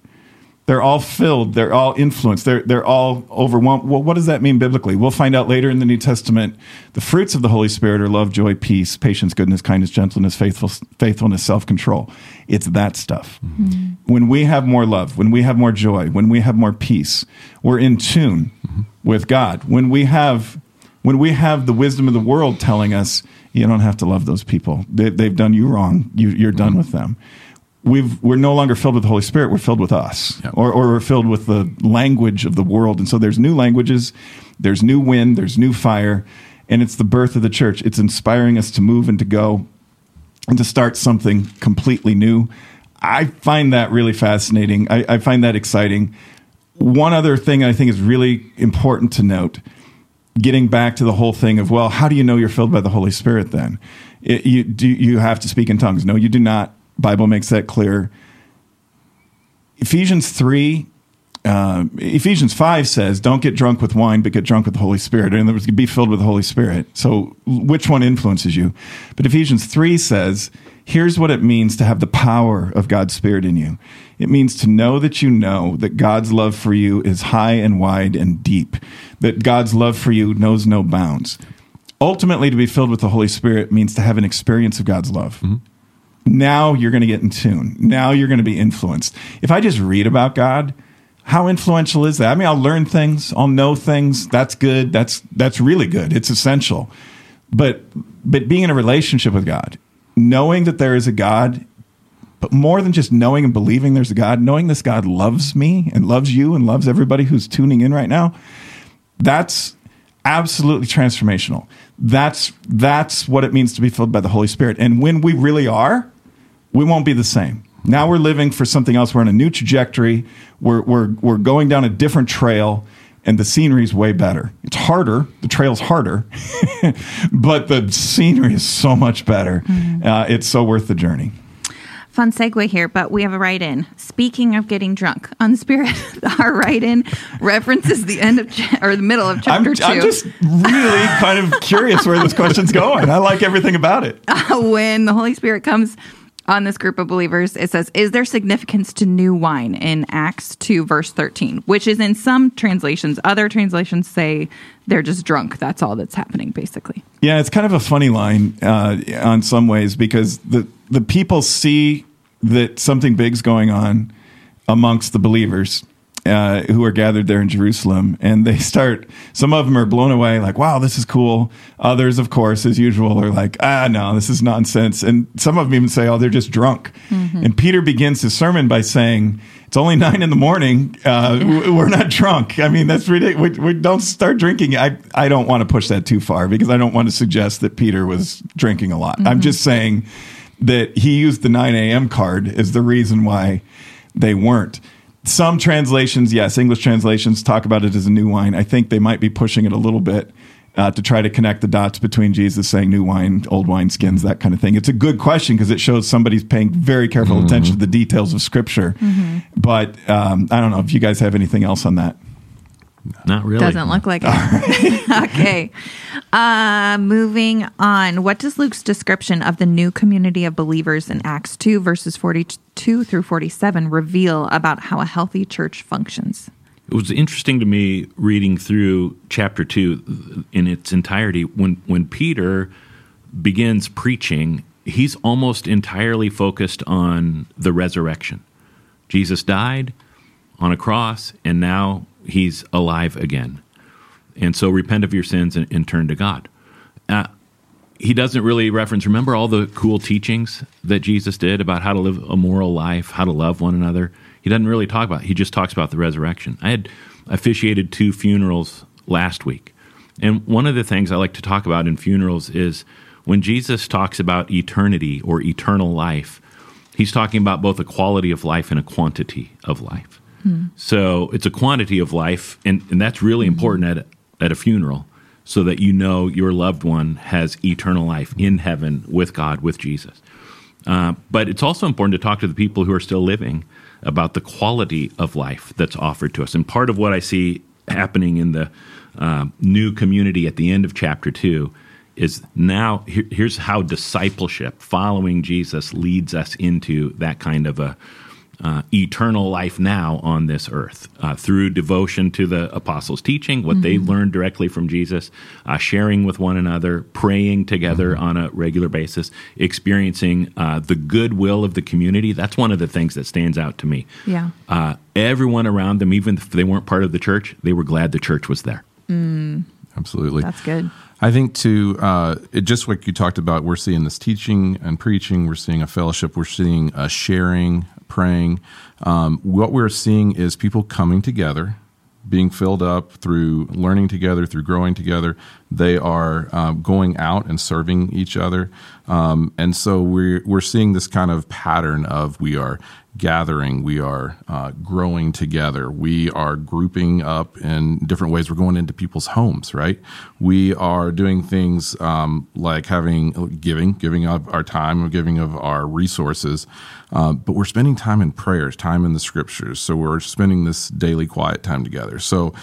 They're 0.66 0.82
all 0.82 1.00
filled. 1.00 1.56
They're 1.56 1.74
all 1.74 1.94
influenced. 1.98 2.46
They're 2.46 2.62
they're 2.62 2.86
all 2.86 3.26
overwhelmed. 3.30 3.84
Well, 3.84 4.02
what 4.02 4.14
does 4.14 4.28
that 4.28 4.42
mean 4.42 4.60
biblically? 4.60 4.96
We'll 4.96 5.12
find 5.12 5.36
out 5.36 5.50
later 5.50 5.70
in 5.70 5.80
the 5.80 5.86
New 5.86 5.98
Testament. 5.98 6.56
The 6.94 7.02
fruits 7.02 7.36
of 7.36 7.42
the 7.42 7.50
Holy 7.50 7.68
Spirit 7.68 8.00
are 8.00 8.08
love, 8.08 8.32
joy, 8.32 8.56
peace, 8.56 8.96
patience, 8.96 9.34
goodness, 9.34 9.62
kindness, 9.62 9.90
gentleness, 9.90 10.38
faithful, 10.38 10.70
faithfulness, 11.00 11.44
self 11.44 11.66
control. 11.66 12.10
It's 12.48 12.68
that 12.68 12.96
stuff. 12.96 13.42
Mm-hmm. 13.46 14.12
When 14.14 14.30
we 14.30 14.46
have 14.46 14.66
more 14.66 14.86
love, 14.86 15.18
when 15.18 15.32
we 15.32 15.42
have 15.42 15.58
more 15.58 15.74
joy, 15.74 16.10
when 16.10 16.30
we 16.30 16.40
have 16.40 16.56
more 16.56 16.72
peace, 16.72 17.26
we're 17.62 17.80
in 17.80 17.98
tune 17.98 18.52
mm-hmm. 18.66 18.82
With 19.04 19.28
God. 19.28 19.64
When 19.66 19.90
we 19.90 20.06
have 20.06 20.60
when 21.02 21.18
we 21.20 21.32
have 21.32 21.66
the 21.66 21.74
wisdom 21.74 22.08
of 22.08 22.14
the 22.14 22.20
world 22.20 22.60
telling 22.60 22.94
us 22.94 23.24
you 23.52 23.68
don't 23.68 23.82
have 23.82 23.98
to 23.98 24.06
love 24.06 24.26
those 24.26 24.44
people, 24.44 24.86
they, 24.90 25.26
have 25.26 25.36
done 25.36 25.54
you 25.54 25.68
wrong. 25.68 26.10
You, 26.16 26.48
are 26.48 26.52
done 26.54 26.78
with 26.78 26.92
them 26.92 27.18
we've 27.84 28.22
we're 28.24 28.38
no 28.38 28.54
longer 28.54 28.76
filled 28.76 28.96
with 28.96 29.04
the 29.04 29.10
Holy 29.10 29.22
Spirit. 29.22 29.52
We're 29.52 29.58
filled 29.58 29.80
with 29.80 29.92
us, 29.92 30.42
yep. 30.44 30.54
or 30.56 30.72
or 30.72 30.88
we're 30.88 31.00
filled 31.00 31.28
with 31.28 31.46
the 31.46 31.70
language 31.82 32.46
of 32.46 32.56
the 32.56 32.64
world. 32.64 33.00
And 33.00 33.08
so 33.08 33.18
there's 33.18 33.38
new 33.38 33.56
languages, 33.56 34.14
there's 34.60 34.82
new 34.82 35.00
wind, 35.00 35.38
there's 35.38 35.58
new 35.58 35.74
fire, 35.74 36.26
and 36.70 36.82
it's 36.82 36.96
the 36.96 37.04
birth 37.04 37.36
of 37.36 37.42
the 37.42 37.50
church. 37.50 37.82
It's 37.84 38.00
inspiring 38.00 38.58
us 38.58 38.72
to 38.72 38.82
move 38.82 39.10
and 39.10 39.20
to 39.20 39.26
go 39.26 39.68
and 40.48 40.58
to 40.58 40.64
start 40.64 40.98
something 40.98 41.46
completely 41.60 42.16
new. 42.16 42.48
I 43.02 43.26
find 43.26 43.74
that 43.74 43.92
really 43.92 44.14
fascinating. 44.14 44.90
I, 44.90 45.06
I 45.10 45.18
find 45.18 45.44
that 45.44 45.56
exciting. 45.56 46.16
One 46.84 47.14
other 47.14 47.38
thing 47.38 47.64
I 47.64 47.74
think 47.74 47.90
is 47.90 48.02
really 48.02 48.52
important 48.58 49.14
to 49.14 49.24
note 49.24 49.60
getting 50.40 50.68
back 50.68 50.96
to 50.96 51.04
the 51.04 51.14
whole 51.14 51.34
thing 51.34 51.60
of 51.60 51.70
well 51.70 51.90
how 51.90 52.08
do 52.08 52.16
you 52.16 52.24
know 52.24 52.38
you're 52.38 52.50
filled 52.50 52.72
by 52.72 52.82
the 52.82 52.90
holy 52.90 53.12
spirit 53.12 53.52
then 53.52 53.78
it, 54.24 54.48
you 54.48 54.64
do 54.64 54.88
you 54.88 55.20
have 55.20 55.40
to 55.40 55.48
speak 55.48 55.70
in 55.70 55.78
tongues 55.78 56.06
no 56.06 56.16
you 56.16 56.28
do 56.28 56.40
not 56.40 56.74
Bible 56.98 57.28
makes 57.28 57.50
that 57.50 57.68
clear. 57.68 58.12
Ephesians 59.78 60.32
3 60.32 60.88
uh, 61.46 61.84
Ephesians 61.98 62.54
5 62.54 62.88
says, 62.88 63.20
don't 63.20 63.42
get 63.42 63.54
drunk 63.54 63.82
with 63.82 63.96
wine, 63.96 64.22
but 64.22 64.32
get 64.32 64.46
drunk 64.46 64.66
with 64.66 64.76
the 64.76 64.80
Holy 64.80 64.98
Spirit. 64.98 65.34
In 65.34 65.42
other 65.42 65.52
words, 65.52 65.68
be 65.68 65.86
filled 65.86 66.10
with 66.10 66.20
the 66.20 66.26
Holy 66.26 66.42
Spirit. 66.42 66.86
So, 66.94 67.36
which 67.46 67.90
one 67.90 68.02
influences 68.02 68.56
you? 68.56 68.74
But 69.18 69.26
Ephesians 69.26 69.66
3 69.66 69.98
says, 69.98 70.52
here's 70.86 71.20
what 71.20 71.32
it 71.32 71.42
means 71.42 71.78
to 71.78 71.84
have 71.84 72.00
the 72.00 72.08
power 72.08 72.72
of 72.76 72.88
God's 72.88 73.14
Spirit 73.14 73.46
in 73.46 73.56
you. 73.56 73.78
It 74.20 74.30
means 74.30 74.56
to 74.58 74.70
know 74.70 75.00
that 75.00 75.22
you 75.22 75.30
know 75.30 75.76
that 75.78 75.98
God's 75.98 76.32
love 76.32 76.56
for 76.56 76.74
you 76.74 77.02
is 77.02 77.24
high 77.24 77.54
and 77.54 77.80
wide 77.80 78.16
and 78.16 78.44
deep, 78.44 78.78
that 79.20 79.44
God's 79.44 79.74
love 79.74 79.98
for 79.98 80.12
you 80.12 80.34
knows 80.34 80.66
no 80.68 80.84
bounds. 80.84 81.38
Ultimately, 82.00 82.50
to 82.50 82.56
be 82.56 82.66
filled 82.66 82.90
with 82.90 83.00
the 83.00 83.10
Holy 83.10 83.28
Spirit 83.28 83.72
means 83.72 83.96
to 83.96 84.02
have 84.02 84.18
an 84.18 84.26
experience 84.26 84.80
of 84.80 84.86
God's 84.86 85.12
love. 85.12 85.40
Mm-hmm 85.42 85.56
now 86.26 86.74
you're 86.74 86.92
going 86.92 87.02
to 87.02 87.08
get 87.08 87.22
in 87.22 87.30
tune. 87.30 87.76
Now 87.80 88.12
you're 88.12 88.28
going 88.28 88.38
to 88.38 88.44
be 88.44 88.60
influenced. 88.60 89.16
If 89.42 89.52
I 89.52 89.60
just 89.60 89.80
read 89.80 90.08
about 90.08 90.36
God, 90.36 90.74
how 91.24 91.48
influential 91.48 92.06
is 92.06 92.18
that? 92.18 92.32
I 92.32 92.36
mean, 92.36 92.48
I'll 92.48 92.56
learn 92.56 92.86
things, 92.86 93.34
I'll 93.34 93.48
know 93.48 93.76
things. 93.76 94.28
That's 94.28 94.56
good. 94.56 94.92
That's 94.92 95.22
that's 95.32 95.60
really 95.60 95.88
good. 95.88 96.14
It's 96.14 96.30
essential. 96.30 96.90
But 97.50 97.84
but 98.26 98.48
being 98.48 98.64
in 98.64 98.70
a 98.70 98.74
relationship 98.74 99.34
with 99.34 99.46
God, 99.46 99.78
knowing 100.16 100.66
that 100.66 100.78
there 100.78 100.96
is 100.96 101.08
a 101.08 101.12
God, 101.12 101.66
but 102.40 102.52
more 102.52 102.82
than 102.82 102.92
just 102.92 103.12
knowing 103.12 103.44
and 103.46 103.54
believing 103.54 103.94
there's 103.94 104.12
a 104.12 104.16
God, 104.16 104.42
knowing 104.42 104.68
this 104.68 104.82
God 104.82 105.06
loves 105.06 105.56
me 105.56 105.92
and 105.94 106.08
loves 106.08 106.36
you 106.36 106.56
and 106.56 106.66
loves 106.66 106.88
everybody 106.88 107.24
who's 107.24 107.48
tuning 107.48 107.82
in 107.82 107.94
right 107.94 108.10
now, 108.10 108.36
that's 109.18 109.76
absolutely 110.26 110.88
transformational. 110.88 111.68
That's 111.98 112.52
that's 112.68 113.28
what 113.28 113.44
it 113.44 113.54
means 113.54 113.74
to 113.74 113.82
be 113.82 113.90
filled 113.90 114.12
by 114.12 114.22
the 114.22 114.30
Holy 114.30 114.48
Spirit. 114.48 114.78
And 114.80 115.02
when 115.02 115.22
we 115.22 115.34
really 115.34 115.68
are, 115.68 116.12
we 116.74 116.84
won't 116.84 117.06
be 117.06 117.14
the 117.14 117.24
same. 117.24 117.64
Now 117.86 118.08
we're 118.08 118.18
living 118.18 118.52
for 118.52 118.66
something 118.66 118.96
else. 118.96 119.14
We're 119.14 119.22
on 119.22 119.28
a 119.28 119.34
new 119.34 119.50
trajectory. 119.50 120.26
We're, 120.62 120.82
we're, 120.82 121.10
we're 121.22 121.38
going 121.38 121.68
down 121.68 121.84
a 121.84 121.90
different 121.90 122.30
trail, 122.30 122.86
and 123.26 123.38
the 123.38 123.46
scenery 123.46 123.84
is 123.84 123.94
way 123.94 124.12
better. 124.14 124.52
It's 124.64 124.76
harder. 124.76 125.28
The 125.42 125.48
trail's 125.48 125.80
harder, 125.80 126.26
but 127.32 127.68
the 127.68 127.92
scenery 127.92 128.54
is 128.54 128.68
so 128.68 128.96
much 128.96 129.26
better. 129.26 129.64
Mm-hmm. 129.66 130.06
Uh, 130.06 130.26
it's 130.28 130.48
so 130.48 130.64
worth 130.64 130.88
the 130.88 130.96
journey. 130.96 131.32
Fun 132.14 132.32
segue 132.32 132.68
here, 132.68 132.88
but 132.88 133.10
we 133.10 133.24
have 133.24 133.34
a 133.34 133.40
write 133.40 133.64
in. 133.64 133.88
Speaking 133.98 134.56
of 134.56 134.68
getting 134.68 134.94
drunk 134.94 135.30
on 135.40 135.56
spirit, 135.56 135.96
our 136.40 136.54
write 136.54 136.84
in 136.84 137.06
references 137.42 138.06
the 138.06 138.22
end 138.22 138.38
of 138.40 138.52
cha- 138.52 138.78
or 138.84 138.96
the 138.96 139.02
middle 139.02 139.28
of 139.28 139.42
chapter 139.42 139.72
I'm, 139.72 139.76
2. 139.76 139.84
I'm 139.84 140.02
just 140.02 140.26
really 140.44 141.08
kind 141.20 141.40
of 141.40 141.60
curious 141.62 142.06
where 142.06 142.20
this 142.20 142.34
question's 142.34 142.72
going. 142.72 143.10
I 143.10 143.18
like 143.18 143.42
everything 143.42 143.74
about 143.74 144.04
it. 144.04 144.24
Uh, 144.28 144.62
when 144.70 145.06
the 145.06 145.14
Holy 145.14 145.34
Spirit 145.34 145.64
comes 145.64 145.98
on 146.48 146.64
this 146.66 146.78
group 146.78 147.00
of 147.00 147.08
believers, 147.08 147.56
it 147.56 147.70
says, 147.70 147.90
Is 147.94 148.12
there 148.12 148.26
significance 148.26 148.92
to 148.94 149.06
new 149.06 149.34
wine 149.34 149.76
in 149.76 150.06
Acts 150.10 150.56
2, 150.58 150.86
verse 150.86 151.12
13? 151.12 151.64
Which 151.66 151.88
is 151.88 152.00
in 152.00 152.16
some 152.16 152.52
translations. 152.52 153.20
Other 153.24 153.48
translations 153.50 154.08
say 154.08 154.50
they're 154.88 155.02
just 155.02 155.26
drunk. 155.26 155.60
That's 155.60 155.82
all 155.82 155.96
that's 155.96 156.16
happening, 156.16 156.52
basically. 156.52 157.04
Yeah, 157.22 157.40
it's 157.40 157.50
kind 157.50 157.66
of 157.66 157.74
a 157.74 157.80
funny 157.80 158.10
line 158.10 158.58
uh, 158.62 158.98
on 159.22 159.42
some 159.42 159.68
ways 159.68 159.96
because 159.96 160.40
the, 160.40 160.68
the 160.90 161.02
people 161.02 161.42
see 161.42 162.06
that 162.42 162.80
something 162.80 163.16
big's 163.16 163.42
going 163.42 163.70
on 163.70 164.12
amongst 164.68 165.14
the 165.14 165.20
believers 165.20 165.86
uh, 166.26 166.62
who 166.64 166.84
are 166.86 166.92
gathered 166.92 167.28
there 167.28 167.42
in 167.42 167.50
Jerusalem, 167.50 168.18
and 168.22 168.46
they 168.46 168.58
start. 168.58 169.08
Some 169.34 169.54
of 169.54 169.66
them 169.66 169.78
are 169.78 169.86
blown 169.86 170.12
away, 170.12 170.40
like, 170.40 170.58
"Wow, 170.58 170.80
this 170.80 170.98
is 170.98 171.06
cool." 171.06 171.52
Others, 171.80 172.18
of 172.20 172.30
course, 172.30 172.66
as 172.66 172.80
usual, 172.80 173.20
are 173.24 173.30
like, 173.30 173.58
"Ah, 173.60 173.88
no, 173.90 174.16
this 174.16 174.30
is 174.30 174.42
nonsense." 174.42 175.04
And 175.04 175.28
some 175.36 175.58
of 175.58 175.68
them 175.68 175.76
even 175.76 175.90
say, 175.90 176.08
"Oh, 176.08 176.18
they're 176.18 176.30
just 176.30 176.52
drunk." 176.52 176.92
Mm-hmm. 177.10 177.44
And 177.44 177.58
Peter 177.58 177.82
begins 177.82 178.22
his 178.22 178.34
sermon 178.34 178.68
by 178.68 178.82
saying, 178.82 179.42
"It's 179.68 179.76
only 179.76 179.96
nine 179.96 180.22
in 180.22 180.30
the 180.30 180.38
morning. 180.38 180.96
Uh, 181.04 181.40
we're 181.44 181.90
not 181.90 182.10
drunk. 182.10 182.58
I 182.60 182.70
mean, 182.70 182.88
that's 182.88 183.10
ridiculous. 183.10 183.58
We, 183.58 183.74
we 183.74 183.74
don't 183.74 184.02
start 184.02 184.38
drinking." 184.38 184.78
I 184.78 184.98
I 185.14 185.28
don't 185.28 185.48
want 185.48 185.68
to 185.68 185.72
push 185.72 185.90
that 185.90 186.06
too 186.06 186.22
far 186.22 186.48
because 186.48 186.70
I 186.70 186.78
don't 186.78 186.94
want 186.94 187.10
to 187.10 187.12
suggest 187.14 187.62
that 187.62 187.76
Peter 187.76 188.06
was 188.06 188.42
drinking 188.56 188.92
a 188.92 188.98
lot. 188.98 189.18
Mm-hmm. 189.18 189.28
I'm 189.28 189.42
just 189.42 189.62
saying 189.62 190.06
that 190.62 190.98
he 190.98 191.18
used 191.18 191.42
the 191.42 191.50
9 191.50 191.76
a.m. 191.76 192.08
card 192.08 192.48
as 192.48 192.72
the 192.72 192.82
reason 192.82 193.26
why 193.26 193.62
they 194.16 194.34
weren't 194.34 194.80
some 195.24 195.58
translations, 195.58 196.34
yes, 196.34 196.58
English 196.58 196.80
translations 196.80 197.44
talk 197.44 197.66
about 197.66 197.86
it 197.86 197.96
as 197.96 198.06
a 198.06 198.12
new 198.12 198.28
wine. 198.28 198.54
I 198.54 198.64
think 198.64 198.90
they 198.90 199.00
might 199.00 199.20
be 199.20 199.30
pushing 199.30 199.66
it 199.66 199.72
a 199.72 199.78
little 199.78 200.02
bit 200.02 200.32
uh, 200.76 200.92
to 200.92 201.02
try 201.02 201.22
to 201.22 201.30
connect 201.30 201.62
the 201.62 201.68
dots 201.68 202.00
between 202.00 202.34
Jesus 202.34 202.68
saying 202.68 202.90
new 202.90 203.04
wine, 203.04 203.46
old 203.50 203.68
wine 203.68 203.90
skins, 203.90 204.22
that 204.24 204.40
kind 204.40 204.54
of 204.54 204.60
thing. 204.60 204.76
It's 204.76 204.90
a 204.90 204.94
good 204.94 205.20
question 205.20 205.56
because 205.56 205.70
it 205.70 205.80
shows 205.80 206.08
somebody's 206.08 206.44
paying 206.44 206.72
very 206.72 207.08
careful 207.08 207.38
mm-hmm. 207.38 207.46
attention 207.46 207.74
to 207.74 207.80
the 207.80 207.88
details 207.88 208.34
of 208.34 208.42
Scripture. 208.42 208.96
Mm-hmm. 209.00 209.40
But 209.56 209.98
um, 210.10 210.48
I 210.52 210.60
don't 210.60 210.72
know 210.72 210.80
if 210.80 210.92
you 210.92 211.00
guys 211.00 211.20
have 211.20 211.36
anything 211.36 211.64
else 211.64 211.86
on 211.86 211.96
that. 211.96 212.18
Not 213.26 213.44
really. 213.44 213.60
Doesn't 213.60 213.90
look 213.90 214.06
like 214.06 214.22
it. 214.26 215.10
okay. 215.24 215.72
Uh, 216.32 216.98
moving 217.00 217.68
on. 217.78 218.24
What 218.24 218.40
does 218.40 218.58
Luke's 218.58 218.82
description 218.82 219.42
of 219.42 219.58
the 219.58 219.66
new 219.66 219.92
community 219.92 220.46
of 220.46 220.56
believers 220.56 221.10
in 221.10 221.22
Acts 221.26 221.58
2, 221.58 221.82
verses 221.82 222.16
42 222.16 223.04
through 223.04 223.24
47 223.24 223.90
reveal 223.90 224.48
about 224.52 224.80
how 224.80 225.02
a 225.02 225.06
healthy 225.06 225.44
church 225.44 225.82
functions? 225.82 226.50
It 226.90 226.96
was 226.96 227.12
interesting 227.12 227.60
to 227.60 227.66
me 227.66 228.08
reading 228.16 228.58
through 228.58 229.18
chapter 229.30 229.66
2 229.66 230.46
in 230.52 230.68
its 230.68 230.94
entirety. 230.94 231.44
When, 231.44 231.82
when 231.88 232.08
Peter 232.08 232.70
begins 233.42 233.90
preaching, 233.90 234.64
he's 234.86 235.16
almost 235.18 235.68
entirely 235.68 236.30
focused 236.30 236.84
on 236.88 237.48
the 237.58 237.74
resurrection. 237.74 238.44
Jesus 239.10 239.44
died 239.44 239.94
on 240.60 240.72
a 240.72 240.78
cross, 240.78 241.34
and 241.44 241.60
now 241.60 242.06
he's 242.26 242.64
alive 242.74 243.16
again. 243.16 243.62
And 244.36 244.56
so 244.56 244.70
repent 244.70 245.04
of 245.04 245.14
your 245.14 245.24
sins 245.24 245.56
and, 245.56 245.72
and 245.72 245.88
turn 245.88 246.08
to 246.08 246.16
God. 246.16 246.50
Uh, 247.08 247.28
he 248.00 248.14
doesn't 248.14 248.44
really 248.44 248.70
reference, 248.70 249.06
remember 249.06 249.36
all 249.36 249.48
the 249.48 249.68
cool 249.68 250.00
teachings 250.00 250.64
that 250.84 251.00
Jesus 251.00 251.38
did 251.38 251.62
about 251.62 251.84
how 251.84 251.94
to 251.94 252.00
live 252.00 252.22
a 252.30 252.36
moral 252.36 252.74
life, 252.74 253.12
how 253.12 253.26
to 253.26 253.32
love 253.32 253.62
one 253.62 253.76
another? 253.76 254.12
He 254.42 254.50
doesn't 254.50 254.68
really 254.68 254.88
talk 254.88 255.06
about 255.06 255.22
it. 255.22 255.28
He 255.28 255.34
just 255.34 255.54
talks 255.54 255.72
about 255.72 255.92
the 255.92 255.98
resurrection. 255.98 256.58
I 256.62 256.72
had 256.72 256.90
officiated 257.28 257.92
two 257.92 258.12
funerals 258.12 258.86
last 259.08 259.46
week. 259.46 259.74
And 260.22 260.46
one 260.46 260.68
of 260.68 260.76
the 260.76 260.84
things 260.84 261.12
I 261.12 261.16
like 261.16 261.34
to 261.34 261.42
talk 261.42 261.66
about 261.66 261.88
in 261.88 261.98
funerals 261.98 262.50
is 262.50 262.84
when 263.24 263.42
Jesus 263.42 263.88
talks 263.88 264.20
about 264.20 264.52
eternity 264.52 265.22
or 265.22 265.42
eternal 265.42 265.94
life, 265.94 266.42
he's 266.96 267.12
talking 267.12 267.42
about 267.42 267.62
both 267.62 267.80
a 267.80 267.86
quality 267.86 268.32
of 268.32 268.44
life 268.44 268.70
and 268.70 268.80
a 268.80 268.84
quantity 268.84 269.54
of 269.64 269.82
life. 269.82 270.22
So 270.76 271.30
it's 271.32 271.46
a 271.46 271.52
quantity 271.52 272.00
of 272.00 272.14
life, 272.14 272.60
and, 272.66 272.82
and 272.92 273.02
that's 273.02 273.22
really 273.22 273.48
important 273.48 273.98
at, 273.98 274.06
at 274.42 274.52
a 274.52 274.56
funeral 274.56 275.06
so 275.46 275.64
that 275.64 275.80
you 275.80 275.92
know 275.92 276.28
your 276.28 276.52
loved 276.54 276.84
one 276.84 277.16
has 277.16 277.58
eternal 277.64 278.06
life 278.06 278.34
in 278.38 278.60
heaven 278.60 279.04
with 279.08 279.34
God, 279.34 279.62
with 279.62 279.78
Jesus. 279.78 280.22
Uh, 280.86 281.14
but 281.32 281.50
it's 281.50 281.64
also 281.64 281.86
important 281.86 282.14
to 282.14 282.18
talk 282.18 282.40
to 282.40 282.48
the 282.48 282.54
people 282.54 282.86
who 282.86 282.94
are 282.94 283.00
still 283.00 283.24
living 283.24 283.64
about 284.02 284.34
the 284.34 284.42
quality 284.42 285.12
of 285.18 285.36
life 285.36 285.74
that's 285.78 285.96
offered 285.96 286.34
to 286.34 286.44
us. 286.44 286.56
And 286.56 286.68
part 286.68 286.90
of 286.90 286.98
what 286.98 287.14
I 287.14 287.20
see 287.20 287.62
happening 287.88 288.38
in 288.38 288.52
the 288.52 288.70
uh, 289.18 289.46
new 289.60 289.92
community 289.92 290.48
at 290.48 290.56
the 290.56 290.72
end 290.72 290.86
of 290.86 290.94
chapter 290.94 291.32
two 291.32 291.74
is 292.16 292.44
now 292.56 293.04
here, 293.08 293.26
here's 293.32 293.58
how 293.58 293.82
discipleship, 293.82 294.82
following 294.82 295.42
Jesus, 295.42 295.94
leads 295.94 296.34
us 296.34 296.56
into 296.56 297.14
that 297.14 297.40
kind 297.40 297.66
of 297.66 297.80
a 297.80 297.98
uh, 298.64 298.82
eternal 298.94 299.50
life 299.50 299.78
now 299.78 300.20
on 300.24 300.48
this 300.48 300.70
earth 300.72 301.10
uh, 301.20 301.36
through 301.36 301.70
devotion 301.70 302.32
to 302.32 302.48
the 302.48 302.74
apostles' 302.74 303.22
teaching, 303.22 303.64
what 303.64 303.78
mm-hmm. 303.78 303.82
they 303.82 303.98
learned 303.98 304.32
directly 304.32 304.68
from 304.68 304.88
Jesus, 304.88 305.30
uh, 305.66 305.78
sharing 305.78 306.24
with 306.24 306.40
one 306.40 306.56
another, 306.56 307.02
praying 307.02 307.66
together 307.66 308.14
mm-hmm. 308.14 308.24
on 308.24 308.38
a 308.38 308.50
regular 308.52 308.88
basis, 308.88 309.32
experiencing 309.58 310.52
uh, 310.56 310.80
the 310.80 310.96
goodwill 310.96 311.64
of 311.64 311.74
the 311.74 311.82
community. 311.82 312.32
That's 312.32 312.58
one 312.58 312.72
of 312.72 312.80
the 312.80 312.88
things 312.88 313.16
that 313.16 313.26
stands 313.26 313.58
out 313.58 313.78
to 313.80 313.86
me. 313.86 314.06
Yeah. 314.26 314.52
Uh, 314.70 314.96
everyone 315.16 315.68
around 315.68 316.00
them, 316.00 316.14
even 316.14 316.38
if 316.38 316.50
they 316.50 316.64
weren't 316.64 316.86
part 316.86 317.04
of 317.04 317.12
the 317.12 317.20
church, 317.20 317.56
they 317.64 317.74
were 317.74 317.84
glad 317.84 318.14
the 318.14 318.20
church 318.20 318.48
was 318.48 318.62
there. 318.62 318.84
Mm. 319.10 319.66
Absolutely. 319.98 320.42
That's 320.42 320.62
good. 320.62 320.90
I 321.24 321.32
think 321.32 321.54
to 321.60 321.96
uh, 322.02 322.36
it, 322.52 322.66
just 322.66 322.90
like 322.90 323.08
you 323.08 323.14
talked 323.14 323.38
about, 323.38 323.64
we're 323.64 323.78
seeing 323.78 324.04
this 324.04 324.20
teaching 324.20 324.78
and 324.84 325.00
preaching. 325.00 325.48
We're 325.48 325.56
seeing 325.56 325.82
a 325.82 325.88
fellowship. 325.88 326.36
We're 326.36 326.44
seeing 326.44 326.92
a 326.94 327.08
sharing, 327.08 327.86
praying. 328.10 328.60
Um, 329.04 329.40
what 329.42 329.72
we're 329.72 329.88
seeing 329.88 330.36
is 330.36 330.58
people 330.58 330.84
coming 330.84 331.22
together, 331.22 331.78
being 332.28 332.50
filled 332.50 332.84
up 332.84 333.14
through 333.14 333.68
learning 333.68 334.10
together, 334.10 334.46
through 334.46 334.64
growing 334.64 334.96
together. 334.96 335.38
They 335.72 335.98
are 335.98 336.50
uh, 336.52 336.74
going 336.74 337.16
out 337.16 337.46
and 337.46 337.58
serving 337.58 338.12
each 338.12 338.36
other. 338.36 338.70
Um, 339.08 339.54
and 339.58 339.78
so 339.78 340.02
we're 340.02 340.42
we're 340.46 340.60
seeing 340.60 340.92
this 340.92 341.08
kind 341.08 341.32
of 341.32 341.48
pattern 341.48 342.06
of 342.06 342.38
we 342.42 342.58
are 342.58 342.82
gathering, 343.18 343.84
we 343.84 344.00
are 344.00 344.38
uh, 344.48 344.72
growing 344.72 345.32
together, 345.32 345.92
we 345.92 346.32
are 346.32 346.56
grouping 346.56 347.22
up 347.22 347.58
in 347.60 348.00
different 348.00 348.34
ways. 348.34 348.50
We're 348.50 348.56
going 348.56 348.76
into 348.76 348.94
people's 348.94 349.28
homes, 349.28 349.74
right? 349.74 350.00
We 350.40 350.74
are 350.76 351.12
doing 351.12 351.44
things 351.44 352.00
um, 352.02 352.48
like 352.56 352.88
having 352.88 353.32
giving, 353.60 353.94
giving 353.94 354.26
of 354.26 354.50
our 354.50 354.64
time, 354.64 355.08
giving 355.10 355.38
of 355.38 355.56
our 355.58 355.86
resources, 355.86 356.66
uh, 357.12 357.34
but 357.34 357.54
we're 357.54 357.66
spending 357.66 357.96
time 357.96 358.22
in 358.22 358.32
prayers, 358.32 358.76
time 358.76 359.06
in 359.06 359.14
the 359.14 359.20
scriptures. 359.20 359.80
So 359.80 359.96
we're 359.96 360.20
spending 360.20 360.64
this 360.64 360.88
daily 360.90 361.28
quiet 361.28 361.62
time 361.62 361.84
together. 361.84 362.18
So 362.18 362.54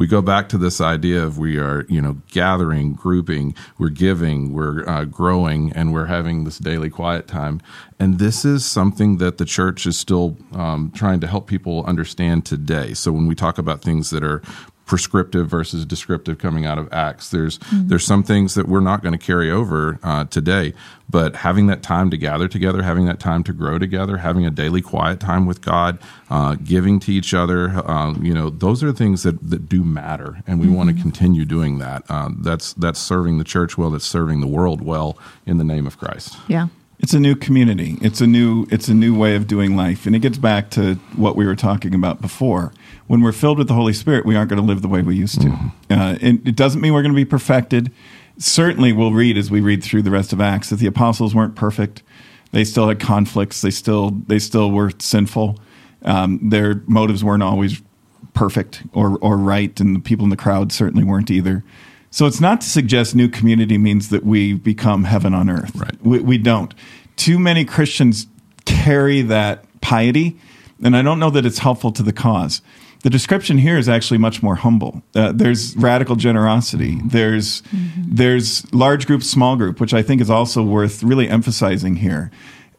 we 0.00 0.06
go 0.06 0.22
back 0.22 0.48
to 0.48 0.56
this 0.56 0.80
idea 0.80 1.22
of 1.22 1.36
we 1.36 1.58
are, 1.58 1.84
you 1.90 2.00
know, 2.00 2.16
gathering, 2.30 2.94
grouping, 2.94 3.54
we're 3.76 3.90
giving, 3.90 4.54
we're 4.54 4.88
uh, 4.88 5.04
growing, 5.04 5.70
and 5.74 5.92
we're 5.92 6.06
having 6.06 6.44
this 6.44 6.56
daily 6.56 6.88
quiet 6.88 7.28
time. 7.28 7.60
And 7.98 8.18
this 8.18 8.46
is 8.46 8.64
something 8.64 9.18
that 9.18 9.36
the 9.36 9.44
church 9.44 9.84
is 9.84 9.98
still 9.98 10.38
um, 10.54 10.90
trying 10.94 11.20
to 11.20 11.26
help 11.26 11.46
people 11.46 11.84
understand 11.84 12.46
today. 12.46 12.94
So 12.94 13.12
when 13.12 13.26
we 13.26 13.34
talk 13.34 13.58
about 13.58 13.82
things 13.82 14.08
that 14.08 14.24
are 14.24 14.40
prescriptive 14.90 15.46
versus 15.46 15.86
descriptive 15.86 16.36
coming 16.38 16.66
out 16.66 16.76
of 16.76 16.92
Acts. 16.92 17.30
There's 17.30 17.60
mm-hmm. 17.60 17.86
there's 17.86 18.04
some 18.04 18.24
things 18.24 18.54
that 18.56 18.66
we're 18.66 18.80
not 18.80 19.04
going 19.04 19.16
to 19.16 19.24
carry 19.24 19.48
over 19.48 20.00
uh, 20.02 20.24
today, 20.24 20.74
but 21.08 21.36
having 21.36 21.68
that 21.68 21.80
time 21.80 22.10
to 22.10 22.16
gather 22.16 22.48
together, 22.48 22.82
having 22.82 23.06
that 23.06 23.20
time 23.20 23.44
to 23.44 23.52
grow 23.52 23.78
together, 23.78 24.16
having 24.16 24.44
a 24.44 24.50
daily 24.50 24.82
quiet 24.82 25.20
time 25.20 25.46
with 25.46 25.60
God, 25.60 26.00
uh, 26.28 26.56
giving 26.56 26.98
to 27.00 27.12
each 27.12 27.32
other, 27.32 27.68
uh, 27.68 28.14
you 28.14 28.34
know, 28.34 28.50
those 28.50 28.82
are 28.82 28.90
things 28.92 29.22
that, 29.22 29.38
that 29.48 29.68
do 29.68 29.84
matter, 29.84 30.42
and 30.44 30.58
we 30.58 30.66
mm-hmm. 30.66 30.74
want 30.74 30.96
to 30.96 31.00
continue 31.00 31.44
doing 31.44 31.78
that. 31.78 32.02
Uh, 32.08 32.30
that's 32.40 32.72
that's 32.72 32.98
serving 32.98 33.38
the 33.38 33.44
church 33.44 33.78
well. 33.78 33.90
That's 33.90 34.04
serving 34.04 34.40
the 34.40 34.48
world 34.48 34.80
well 34.80 35.16
in 35.46 35.58
the 35.58 35.64
name 35.64 35.86
of 35.86 35.98
Christ. 35.98 36.36
Yeah. 36.48 36.66
It's 37.02 37.14
a 37.14 37.20
new 37.20 37.34
community. 37.34 37.96
It's 38.02 38.20
a 38.20 38.26
new 38.26 38.66
it's 38.70 38.88
a 38.88 38.94
new 38.94 39.16
way 39.16 39.34
of 39.34 39.46
doing 39.46 39.74
life, 39.74 40.04
and 40.04 40.14
it 40.14 40.18
gets 40.18 40.36
back 40.36 40.70
to 40.70 40.94
what 41.16 41.34
we 41.34 41.46
were 41.46 41.56
talking 41.56 41.94
about 41.94 42.20
before. 42.20 42.74
When 43.06 43.22
we're 43.22 43.32
filled 43.32 43.56
with 43.56 43.68
the 43.68 43.74
Holy 43.74 43.94
Spirit, 43.94 44.26
we 44.26 44.36
aren't 44.36 44.50
going 44.50 44.60
to 44.60 44.66
live 44.66 44.82
the 44.82 44.88
way 44.88 45.00
we 45.00 45.16
used 45.16 45.40
to. 45.40 45.48
Mm-hmm. 45.48 45.92
Uh, 45.92 46.18
and 46.20 46.46
it 46.46 46.56
doesn't 46.56 46.80
mean 46.80 46.92
we're 46.92 47.02
going 47.02 47.14
to 47.14 47.16
be 47.16 47.24
perfected. 47.24 47.90
Certainly, 48.36 48.92
we'll 48.92 49.12
read 49.12 49.38
as 49.38 49.50
we 49.50 49.60
read 49.60 49.82
through 49.82 50.02
the 50.02 50.10
rest 50.10 50.32
of 50.34 50.40
Acts 50.42 50.68
that 50.70 50.76
the 50.76 50.86
apostles 50.86 51.34
weren't 51.34 51.56
perfect. 51.56 52.02
They 52.52 52.64
still 52.64 52.88
had 52.88 53.00
conflicts. 53.00 53.62
They 53.62 53.70
still 53.70 54.10
they 54.26 54.38
still 54.38 54.70
were 54.70 54.92
sinful. 54.98 55.58
Um, 56.02 56.50
their 56.50 56.82
motives 56.86 57.24
weren't 57.24 57.42
always 57.42 57.80
perfect 58.34 58.82
or 58.92 59.18
or 59.18 59.38
right, 59.38 59.78
and 59.80 59.96
the 59.96 60.00
people 60.00 60.24
in 60.24 60.30
the 60.30 60.36
crowd 60.36 60.70
certainly 60.70 61.04
weren't 61.04 61.30
either. 61.30 61.64
So 62.10 62.26
it's 62.26 62.40
not 62.40 62.60
to 62.60 62.68
suggest 62.68 63.14
new 63.14 63.28
community 63.28 63.78
means 63.78 64.08
that 64.08 64.24
we 64.24 64.52
become 64.54 65.04
heaven 65.04 65.32
on 65.32 65.48
earth. 65.48 65.74
Right. 65.76 65.94
We, 66.02 66.18
we 66.20 66.38
don't. 66.38 66.74
Too 67.16 67.38
many 67.38 67.64
Christians 67.64 68.26
carry 68.64 69.22
that 69.22 69.64
piety, 69.80 70.38
and 70.82 70.96
I 70.96 71.02
don't 71.02 71.18
know 71.18 71.30
that 71.30 71.46
it's 71.46 71.58
helpful 71.58 71.92
to 71.92 72.02
the 72.02 72.12
cause. 72.12 72.62
The 73.02 73.10
description 73.10 73.58
here 73.58 73.78
is 73.78 73.88
actually 73.88 74.18
much 74.18 74.42
more 74.42 74.56
humble. 74.56 75.02
Uh, 75.14 75.32
there's 75.32 75.74
radical 75.76 76.16
generosity. 76.16 76.98
There's 77.04 77.62
mm-hmm. 77.62 78.02
there's 78.06 78.70
large 78.74 79.06
group, 79.06 79.22
small 79.22 79.56
group, 79.56 79.80
which 79.80 79.94
I 79.94 80.02
think 80.02 80.20
is 80.20 80.28
also 80.28 80.62
worth 80.62 81.02
really 81.02 81.28
emphasizing 81.28 81.96
here. 81.96 82.30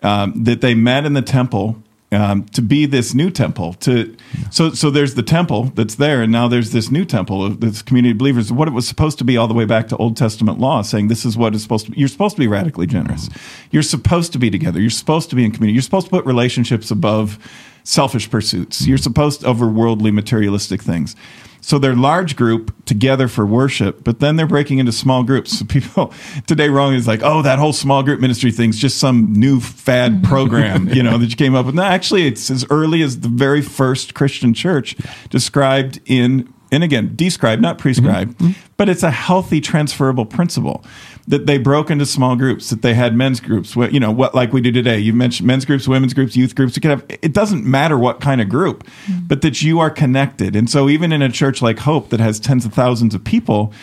Um, 0.03 0.43
that 0.43 0.61
they 0.61 0.73
met 0.73 1.05
in 1.05 1.13
the 1.13 1.21
temple 1.21 1.81
um, 2.11 2.43
to 2.47 2.61
be 2.61 2.85
this 2.85 3.13
new 3.13 3.29
temple. 3.29 3.73
To 3.73 4.15
so 4.49 4.71
so 4.71 4.89
there's 4.89 5.15
the 5.15 5.23
temple 5.23 5.65
that's 5.75 5.95
there, 5.95 6.21
and 6.21 6.31
now 6.31 6.47
there's 6.47 6.71
this 6.71 6.91
new 6.91 7.05
temple 7.05 7.45
of 7.45 7.61
this 7.61 7.81
community 7.81 8.11
of 8.11 8.17
believers. 8.17 8.51
What 8.51 8.67
it 8.67 8.73
was 8.73 8.87
supposed 8.87 9.17
to 9.19 9.23
be 9.23 9.37
all 9.37 9.47
the 9.47 9.53
way 9.53 9.65
back 9.65 9.87
to 9.89 9.97
Old 9.97 10.17
Testament 10.17 10.59
law, 10.59 10.81
saying 10.81 11.07
this 11.07 11.25
is 11.25 11.37
what 11.37 11.55
is 11.55 11.63
supposed 11.63 11.87
to. 11.87 11.97
You're 11.97 12.09
supposed 12.09 12.35
to 12.35 12.39
be 12.39 12.47
radically 12.47 12.87
generous. 12.87 13.29
You're 13.71 13.83
supposed 13.83 14.33
to 14.33 14.39
be 14.39 14.49
together. 14.49 14.81
You're 14.81 14.89
supposed 14.89 15.29
to 15.29 15.35
be 15.35 15.45
in 15.45 15.51
community. 15.51 15.73
You're 15.73 15.83
supposed 15.83 16.07
to 16.07 16.11
put 16.11 16.25
relationships 16.25 16.91
above 16.91 17.39
selfish 17.83 18.29
pursuits. 18.29 18.85
You're 18.85 18.97
supposed 18.97 19.41
to 19.41 19.47
over 19.47 19.67
worldly 19.67 20.11
materialistic 20.11 20.81
things. 20.81 21.15
So 21.61 21.77
they're 21.77 21.95
large 21.95 22.35
group 22.35 22.73
together 22.85 23.27
for 23.27 23.45
worship, 23.45 24.03
but 24.03 24.19
then 24.19 24.35
they're 24.35 24.47
breaking 24.47 24.79
into 24.79 24.91
small 24.91 25.23
groups. 25.23 25.59
So 25.59 25.65
people 25.65 26.13
today 26.47 26.69
wrong 26.69 26.93
is 26.93 27.07
like, 27.07 27.21
oh, 27.23 27.41
that 27.43 27.59
whole 27.59 27.73
small 27.73 28.03
group 28.03 28.19
ministry 28.19 28.51
thing's 28.51 28.77
just 28.77 28.97
some 28.97 29.33
new 29.33 29.59
fad 29.59 30.23
program, 30.23 30.89
you 30.89 31.03
know, 31.03 31.17
that 31.17 31.27
you 31.27 31.35
came 31.35 31.55
up 31.55 31.67
with. 31.67 31.75
No, 31.75 31.83
actually, 31.83 32.27
it's 32.27 32.49
as 32.49 32.65
early 32.69 33.01
as 33.03 33.19
the 33.19 33.29
very 33.29 33.61
first 33.61 34.13
Christian 34.15 34.53
church 34.53 34.95
described 35.29 35.99
in 36.05 36.51
and 36.71 36.85
again, 36.85 37.11
described, 37.15 37.61
not 37.61 37.77
prescribed, 37.77 38.37
mm-hmm. 38.37 38.51
but 38.77 38.87
it's 38.87 39.03
a 39.03 39.11
healthy 39.11 39.59
transferable 39.59 40.25
principle 40.25 40.85
that 41.27 41.45
they 41.45 41.57
broke 41.57 41.89
into 41.89 42.05
small 42.05 42.35
groups, 42.35 42.69
that 42.69 42.81
they 42.81 42.93
had 42.93 43.15
men's 43.15 43.39
groups, 43.39 43.75
you 43.75 43.99
know, 43.99 44.11
what 44.11 44.33
like 44.33 44.53
we 44.53 44.61
do 44.61 44.71
today. 44.71 44.99
You 44.99 45.13
mentioned 45.13 45.47
men's 45.47 45.65
groups, 45.65 45.87
women's 45.87 46.13
groups, 46.13 46.35
youth 46.35 46.55
groups. 46.55 46.75
You 46.75 46.81
can 46.81 46.91
have, 46.91 47.05
it 47.09 47.33
doesn't 47.33 47.65
matter 47.65 47.97
what 47.97 48.21
kind 48.21 48.41
of 48.41 48.49
group, 48.49 48.83
mm-hmm. 48.83 49.27
but 49.27 49.41
that 49.41 49.61
you 49.61 49.79
are 49.79 49.89
connected. 49.89 50.55
And 50.55 50.69
so 50.69 50.89
even 50.89 51.11
in 51.11 51.21
a 51.21 51.29
church 51.29 51.61
like 51.61 51.79
Hope 51.79 52.09
that 52.09 52.19
has 52.19 52.39
tens 52.39 52.65
of 52.65 52.73
thousands 52.73 53.13
of 53.13 53.23
people, 53.23 53.73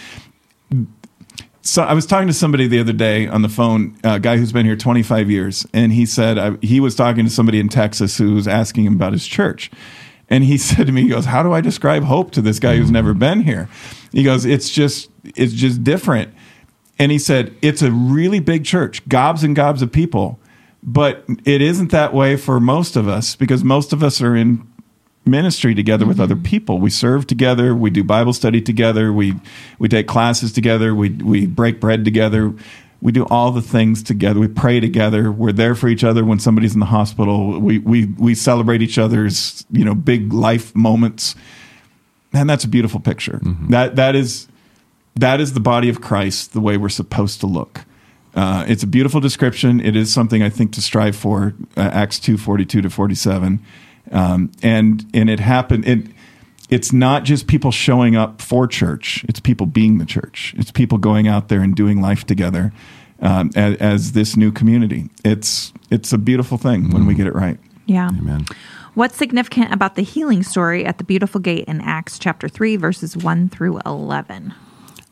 so 1.62 1.82
I 1.82 1.92
was 1.92 2.06
talking 2.06 2.28
to 2.28 2.34
somebody 2.34 2.66
the 2.66 2.80
other 2.80 2.94
day 2.94 3.26
on 3.26 3.42
the 3.42 3.48
phone, 3.48 3.96
a 4.02 4.18
guy 4.18 4.38
who's 4.38 4.52
been 4.52 4.64
here 4.64 4.76
25 4.76 5.30
years, 5.30 5.66
and 5.74 5.92
he 5.92 6.06
said 6.06 6.38
I, 6.38 6.56
he 6.62 6.80
was 6.80 6.94
talking 6.94 7.24
to 7.24 7.30
somebody 7.30 7.60
in 7.60 7.68
Texas 7.68 8.16
who 8.16 8.34
was 8.34 8.48
asking 8.48 8.84
him 8.84 8.94
about 8.94 9.12
his 9.12 9.26
church. 9.26 9.70
And 10.30 10.44
he 10.44 10.58
said 10.58 10.86
to 10.86 10.92
me, 10.92 11.02
he 11.02 11.08
goes, 11.08 11.26
How 11.26 11.42
do 11.42 11.52
I 11.52 11.60
describe 11.60 12.04
hope 12.04 12.30
to 12.32 12.42
this 12.42 12.58
guy 12.58 12.76
who's 12.76 12.90
never 12.90 13.14
been 13.14 13.42
here? 13.42 13.68
He 14.12 14.22
goes, 14.22 14.44
It's 14.44 14.70
just 14.70 15.10
it's 15.36 15.52
just 15.52 15.84
different. 15.84 16.32
And 16.98 17.12
he 17.12 17.18
said, 17.18 17.54
It's 17.62 17.82
a 17.82 17.90
really 17.90 18.40
big 18.40 18.64
church, 18.64 19.06
gobs 19.08 19.44
and 19.44 19.54
gobs 19.54 19.82
of 19.82 19.92
people. 19.92 20.38
But 20.82 21.24
it 21.44 21.60
isn't 21.60 21.90
that 21.90 22.14
way 22.14 22.36
for 22.36 22.60
most 22.60 22.96
of 22.96 23.08
us 23.08 23.34
because 23.34 23.64
most 23.64 23.92
of 23.92 24.02
us 24.02 24.22
are 24.22 24.36
in 24.36 24.66
ministry 25.26 25.74
together 25.74 26.04
mm-hmm. 26.04 26.10
with 26.10 26.20
other 26.20 26.36
people. 26.36 26.78
We 26.78 26.90
serve 26.90 27.26
together, 27.26 27.74
we 27.74 27.90
do 27.90 28.04
Bible 28.04 28.32
study 28.32 28.62
together, 28.62 29.12
we 29.12 29.34
we 29.78 29.88
take 29.88 30.06
classes 30.06 30.52
together, 30.52 30.94
we 30.94 31.10
we 31.10 31.46
break 31.46 31.80
bread 31.80 32.04
together 32.04 32.54
we 33.00 33.12
do 33.12 33.24
all 33.26 33.52
the 33.52 33.62
things 33.62 34.02
together. 34.02 34.40
We 34.40 34.48
pray 34.48 34.80
together. 34.80 35.30
We're 35.30 35.52
there 35.52 35.74
for 35.74 35.88
each 35.88 36.02
other 36.02 36.24
when 36.24 36.40
somebody's 36.40 36.74
in 36.74 36.80
the 36.80 36.86
hospital. 36.86 37.60
We 37.60 37.78
we 37.78 38.06
we 38.06 38.34
celebrate 38.34 38.82
each 38.82 38.98
other's 38.98 39.64
you 39.70 39.84
know 39.84 39.94
big 39.94 40.32
life 40.32 40.74
moments, 40.74 41.36
and 42.32 42.50
that's 42.50 42.64
a 42.64 42.68
beautiful 42.68 42.98
picture. 42.98 43.40
Mm-hmm. 43.42 43.68
That 43.68 43.96
that 43.96 44.16
is 44.16 44.48
that 45.20 45.40
is 45.40 45.52
the 45.52 45.60
body 45.60 45.88
of 45.88 46.00
Christ, 46.00 46.52
the 46.52 46.60
way 46.60 46.76
we're 46.76 46.88
supposed 46.88 47.40
to 47.40 47.46
look. 47.46 47.84
Uh, 48.34 48.64
it's 48.68 48.82
a 48.82 48.86
beautiful 48.86 49.20
description. 49.20 49.80
It 49.80 49.96
is 49.96 50.12
something 50.12 50.42
I 50.42 50.48
think 50.50 50.72
to 50.72 50.82
strive 50.82 51.16
for. 51.16 51.54
Uh, 51.76 51.80
Acts 51.92 52.20
two 52.20 52.36
forty 52.36 52.64
two 52.64 52.82
to 52.82 52.90
forty 52.90 53.14
seven, 53.14 53.60
um, 54.12 54.52
and 54.62 55.04
and 55.12 55.28
it 55.28 55.40
happened. 55.40 55.86
It 55.86 56.06
it's 56.68 56.92
not 56.92 57.24
just 57.24 57.46
people 57.46 57.70
showing 57.70 58.14
up 58.14 58.42
for 58.42 58.66
church, 58.66 59.24
it's 59.28 59.40
people 59.40 59.66
being 59.66 59.98
the 59.98 60.04
church. 60.04 60.54
It's 60.58 60.70
people 60.70 60.98
going 60.98 61.26
out 61.26 61.48
there 61.48 61.62
and 61.62 61.74
doing 61.74 62.00
life 62.00 62.24
together 62.26 62.72
um, 63.20 63.50
as, 63.56 63.76
as, 63.76 64.12
this 64.12 64.36
new 64.36 64.52
community. 64.52 65.08
It's, 65.24 65.72
it's 65.90 66.12
a 66.12 66.18
beautiful 66.18 66.58
thing 66.58 66.84
mm. 66.84 66.92
when 66.92 67.06
we 67.06 67.14
mm. 67.14 67.18
get 67.18 67.26
it 67.26 67.34
right. 67.34 67.58
Yeah. 67.86 68.08
Amen. 68.08 68.44
What's 68.94 69.16
significant 69.16 69.72
about 69.72 69.94
the 69.94 70.02
healing 70.02 70.42
story 70.42 70.84
at 70.84 70.98
the 70.98 71.04
beautiful 71.04 71.40
gate 71.40 71.64
in 71.66 71.80
Acts 71.80 72.18
chapter 72.18 72.48
3, 72.48 72.76
verses 72.76 73.16
1 73.16 73.48
through 73.48 73.80
11? 73.86 74.52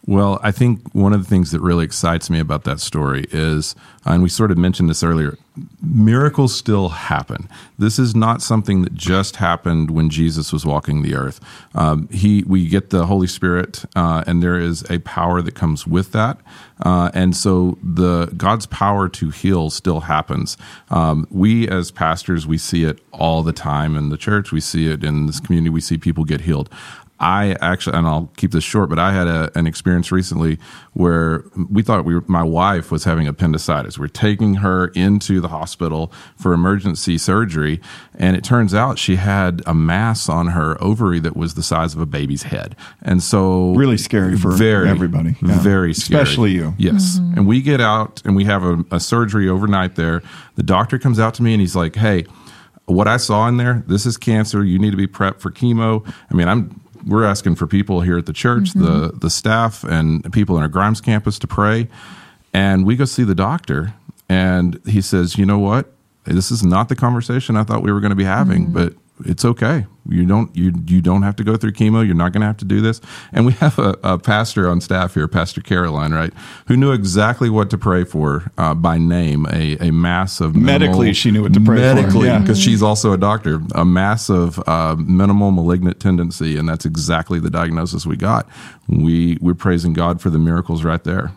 Well, 0.07 0.39
I 0.41 0.53
think 0.53 0.95
one 0.95 1.13
of 1.13 1.25
the 1.25 1.29
things 1.29 1.51
that 1.51 1.61
really 1.61 1.85
excites 1.85 2.31
me 2.31 2.39
about 2.39 2.63
that 2.63 2.79
story 2.79 3.27
is, 3.33 3.75
and 4.05 4.23
we 4.23 4.29
sort 4.29 4.53
of 4.53 4.59
mentioned 4.59 4.89
this 4.89 5.03
earlier, 5.03 5.37
miracles 5.83 6.55
still 6.55 6.91
happen. 6.91 7.49
This 7.77 7.99
is 7.99 8.15
not 8.15 8.41
something 8.41 8.83
that 8.83 8.95
just 8.95 9.37
happened 9.37 9.91
when 9.91 10.09
Jesus 10.09 10.53
was 10.53 10.65
walking 10.65 11.03
the 11.03 11.17
earth. 11.17 11.41
Um, 11.75 12.09
he, 12.13 12.45
we 12.47 12.69
get 12.69 12.91
the 12.91 13.07
Holy 13.07 13.27
Spirit, 13.27 13.85
uh, 13.97 14.23
and 14.29 14.41
there 14.45 14.61
is 14.61 14.89
a 14.89 15.01
power 15.01 15.43
that 15.43 15.57
comes 15.57 15.89
with 15.89 16.13
that, 16.13 16.39
uh, 16.83 17.11
and 17.13 17.37
so 17.37 17.77
the 17.83 18.27
God's 18.37 18.67
power 18.67 19.09
to 19.09 19.31
heal 19.31 19.71
still 19.71 20.01
happens. 20.01 20.57
Um, 20.89 21.27
we 21.31 21.69
as 21.69 21.91
pastors, 21.91 22.47
we 22.47 22.59
see 22.59 22.85
it 22.85 23.01
all 23.13 23.43
the 23.43 23.53
time 23.53 23.97
in 23.97 24.11
the 24.11 24.17
church. 24.17 24.53
We 24.53 24.61
see 24.61 24.87
it 24.87 25.03
in 25.03 25.27
this 25.27 25.41
community. 25.41 25.71
We 25.71 25.81
see 25.81 25.99
people 25.99 26.25
get 26.25 26.43
healed. 26.43 26.71
I 27.19 27.57
actually, 27.63 27.97
and 27.97 28.07
I'll 28.07 28.31
keep 28.37 28.51
this 28.51 28.65
short, 28.65 28.91
but 28.91 28.99
I 28.99 29.13
had 29.13 29.27
a, 29.27 29.51
an 29.55 29.67
experience 29.67 30.13
recently 30.13 30.59
where 30.93 31.45
we 31.71 31.83
thought 31.83 32.05
we 32.05 32.15
were, 32.15 32.25
my 32.27 32.43
wife 32.43 32.91
was 32.91 33.05
having 33.05 33.27
appendicitis. 33.27 33.99
We're 33.99 34.09
taking 34.09 34.57
her 34.57 34.89
into 34.89 35.41
the 35.41 35.49
hospital 35.49 36.13
for 36.37 36.53
emergency 36.53 37.17
surgery, 37.17 37.81
and 38.15 38.37
it 38.37 38.45
turns 38.45 38.75
out 38.75 38.99
she 38.99 39.17
had 39.17 39.63
a 39.67 39.75
mass 39.75 40.29
on 40.29 40.49
her 40.49 40.83
ovary 40.83 41.19
that 41.21 41.37
was 41.37 41.55
the 41.55 41.63
size 41.63 41.95
of 41.95 42.01
a 42.01 42.07
baby's 42.07 42.45
head. 42.45 42.77
And 43.01 43.23
so, 43.23 43.73
really 43.75 43.99
scary 43.99 44.37
for 44.37 44.53
very, 44.53 44.89
everybody, 44.89 45.37
yeah. 45.43 45.59
very 45.61 45.95
scary, 45.95 46.23
especially 46.23 46.51
you. 46.53 46.75
Yes, 46.77 47.19
mm-hmm. 47.19 47.39
and 47.39 47.47
we 47.47 47.63
get 47.63 47.81
out 47.81 48.21
and 48.27 48.37
we 48.37 48.45
have 48.45 48.63
a, 48.63 48.85
a 48.91 49.01
surgery 49.01 49.49
overnight 49.49 49.95
there. 49.95 50.23
The 50.57 50.63
doctor 50.63 50.99
comes 50.99 51.19
out 51.19 51.33
to 51.35 51.43
me 51.43 51.53
and 51.55 51.61
he's 51.61 51.77
like, 51.77 51.97
"Hey." 51.97 52.27
What 52.89 53.09
I 53.09 53.17
saw 53.17 53.49
in 53.49 53.57
there, 53.57 53.83
this 53.89 54.07
is 54.07 54.17
cancer. 54.17 54.63
You 54.63 54.79
need 54.79 54.93
to 54.93 54.97
be 54.97 55.09
prepped 55.09 55.41
for 55.41 55.51
chemo. 55.51 56.09
I 56.31 56.35
mean, 56.35 56.47
I'm 56.47 56.81
we're 57.07 57.25
asking 57.25 57.55
for 57.55 57.67
people 57.67 58.01
here 58.01 58.19
at 58.19 58.27
the 58.27 58.33
church, 58.33 58.75
mm-hmm. 58.75 58.83
the 58.83 59.13
the 59.13 59.31
staff, 59.31 59.85
and 59.85 60.31
people 60.33 60.57
in 60.57 60.63
our 60.63 60.69
Grimes 60.69 61.01
campus 61.01 61.39
to 61.39 61.47
pray. 61.47 61.89
And 62.53 62.87
we 62.87 62.97
go 62.97 63.05
see 63.05 63.23
the 63.23 63.35
doctor, 63.35 63.95
And 64.29 64.81
he 64.87 65.01
says, 65.01 65.39
You 65.39 65.47
know 65.47 65.59
what? 65.59 65.93
This 66.25 66.51
is 66.51 66.65
not 66.65 66.89
the 66.89 66.97
conversation 66.97 67.57
I 67.57 67.63
thought 67.63 67.83
we 67.83 67.93
were 67.93 68.01
going 68.01 68.11
to 68.11 68.17
be 68.17 68.25
having, 68.25 68.73
but 68.73 68.95
it's 69.25 69.45
okay. 69.45 69.87
You 70.09 70.25
don't 70.27 70.55
you 70.57 70.73
you 70.87 71.01
don't 71.01 71.23
have 71.23 71.35
to 71.37 71.45
go 71.45 71.57
through 71.57 71.73
chemo. 71.73 72.05
You're 72.07 72.15
not 72.15 72.33
going 72.33 72.43
to 72.43 72.47
have 72.47 72.59
to 72.59 72.65
do 72.65 72.81
this. 72.81 73.01
And 73.33 73.45
we 73.47 73.53
have 73.55 73.79
a, 73.79 73.97
a 74.05 74.19
pastor 74.19 74.69
on 74.69 74.81
staff 74.81 75.15
here, 75.15 75.27
Pastor 75.27 75.61
Caroline, 75.61 76.13
right, 76.13 76.33
who 76.69 76.77
knew 76.77 76.93
exactly 76.93 77.51
what 77.51 77.71
to 77.71 77.79
pray 77.79 78.05
for 78.05 78.53
uh, 78.59 78.75
by 78.75 78.99
name. 78.99 79.47
A 79.53 79.77
a 79.81 79.91
mass 79.91 80.41
of 80.41 80.55
Medically, 80.55 81.13
she 81.13 81.31
knew 81.31 81.43
what 81.43 81.55
to 81.55 81.61
pray 81.61 81.77
for. 81.79 81.95
medically, 81.95 82.27
Yeah. 82.29 82.39
because 82.39 82.61
she's 82.61 82.83
also 82.83 83.13
a 83.13 83.19
doctor. 83.19 83.61
A 83.75 83.85
mass 83.85 84.29
of 84.31 84.63
uh, 84.69 84.95
minimal 84.97 85.51
malignant 85.51 85.99
tendency, 85.99 86.57
and 86.57 86.69
that's 86.69 86.85
exactly 86.85 87.41
the 87.41 87.51
diagnosis 87.51 88.07
we 88.07 88.17
got. 88.17 88.49
We 88.89 89.39
we're 89.41 89.55
praising 89.55 89.93
God 89.93 90.21
for 90.21 90.31
the 90.31 90.39
miracles 90.39 90.85
right 90.85 91.03
there. 91.03 91.33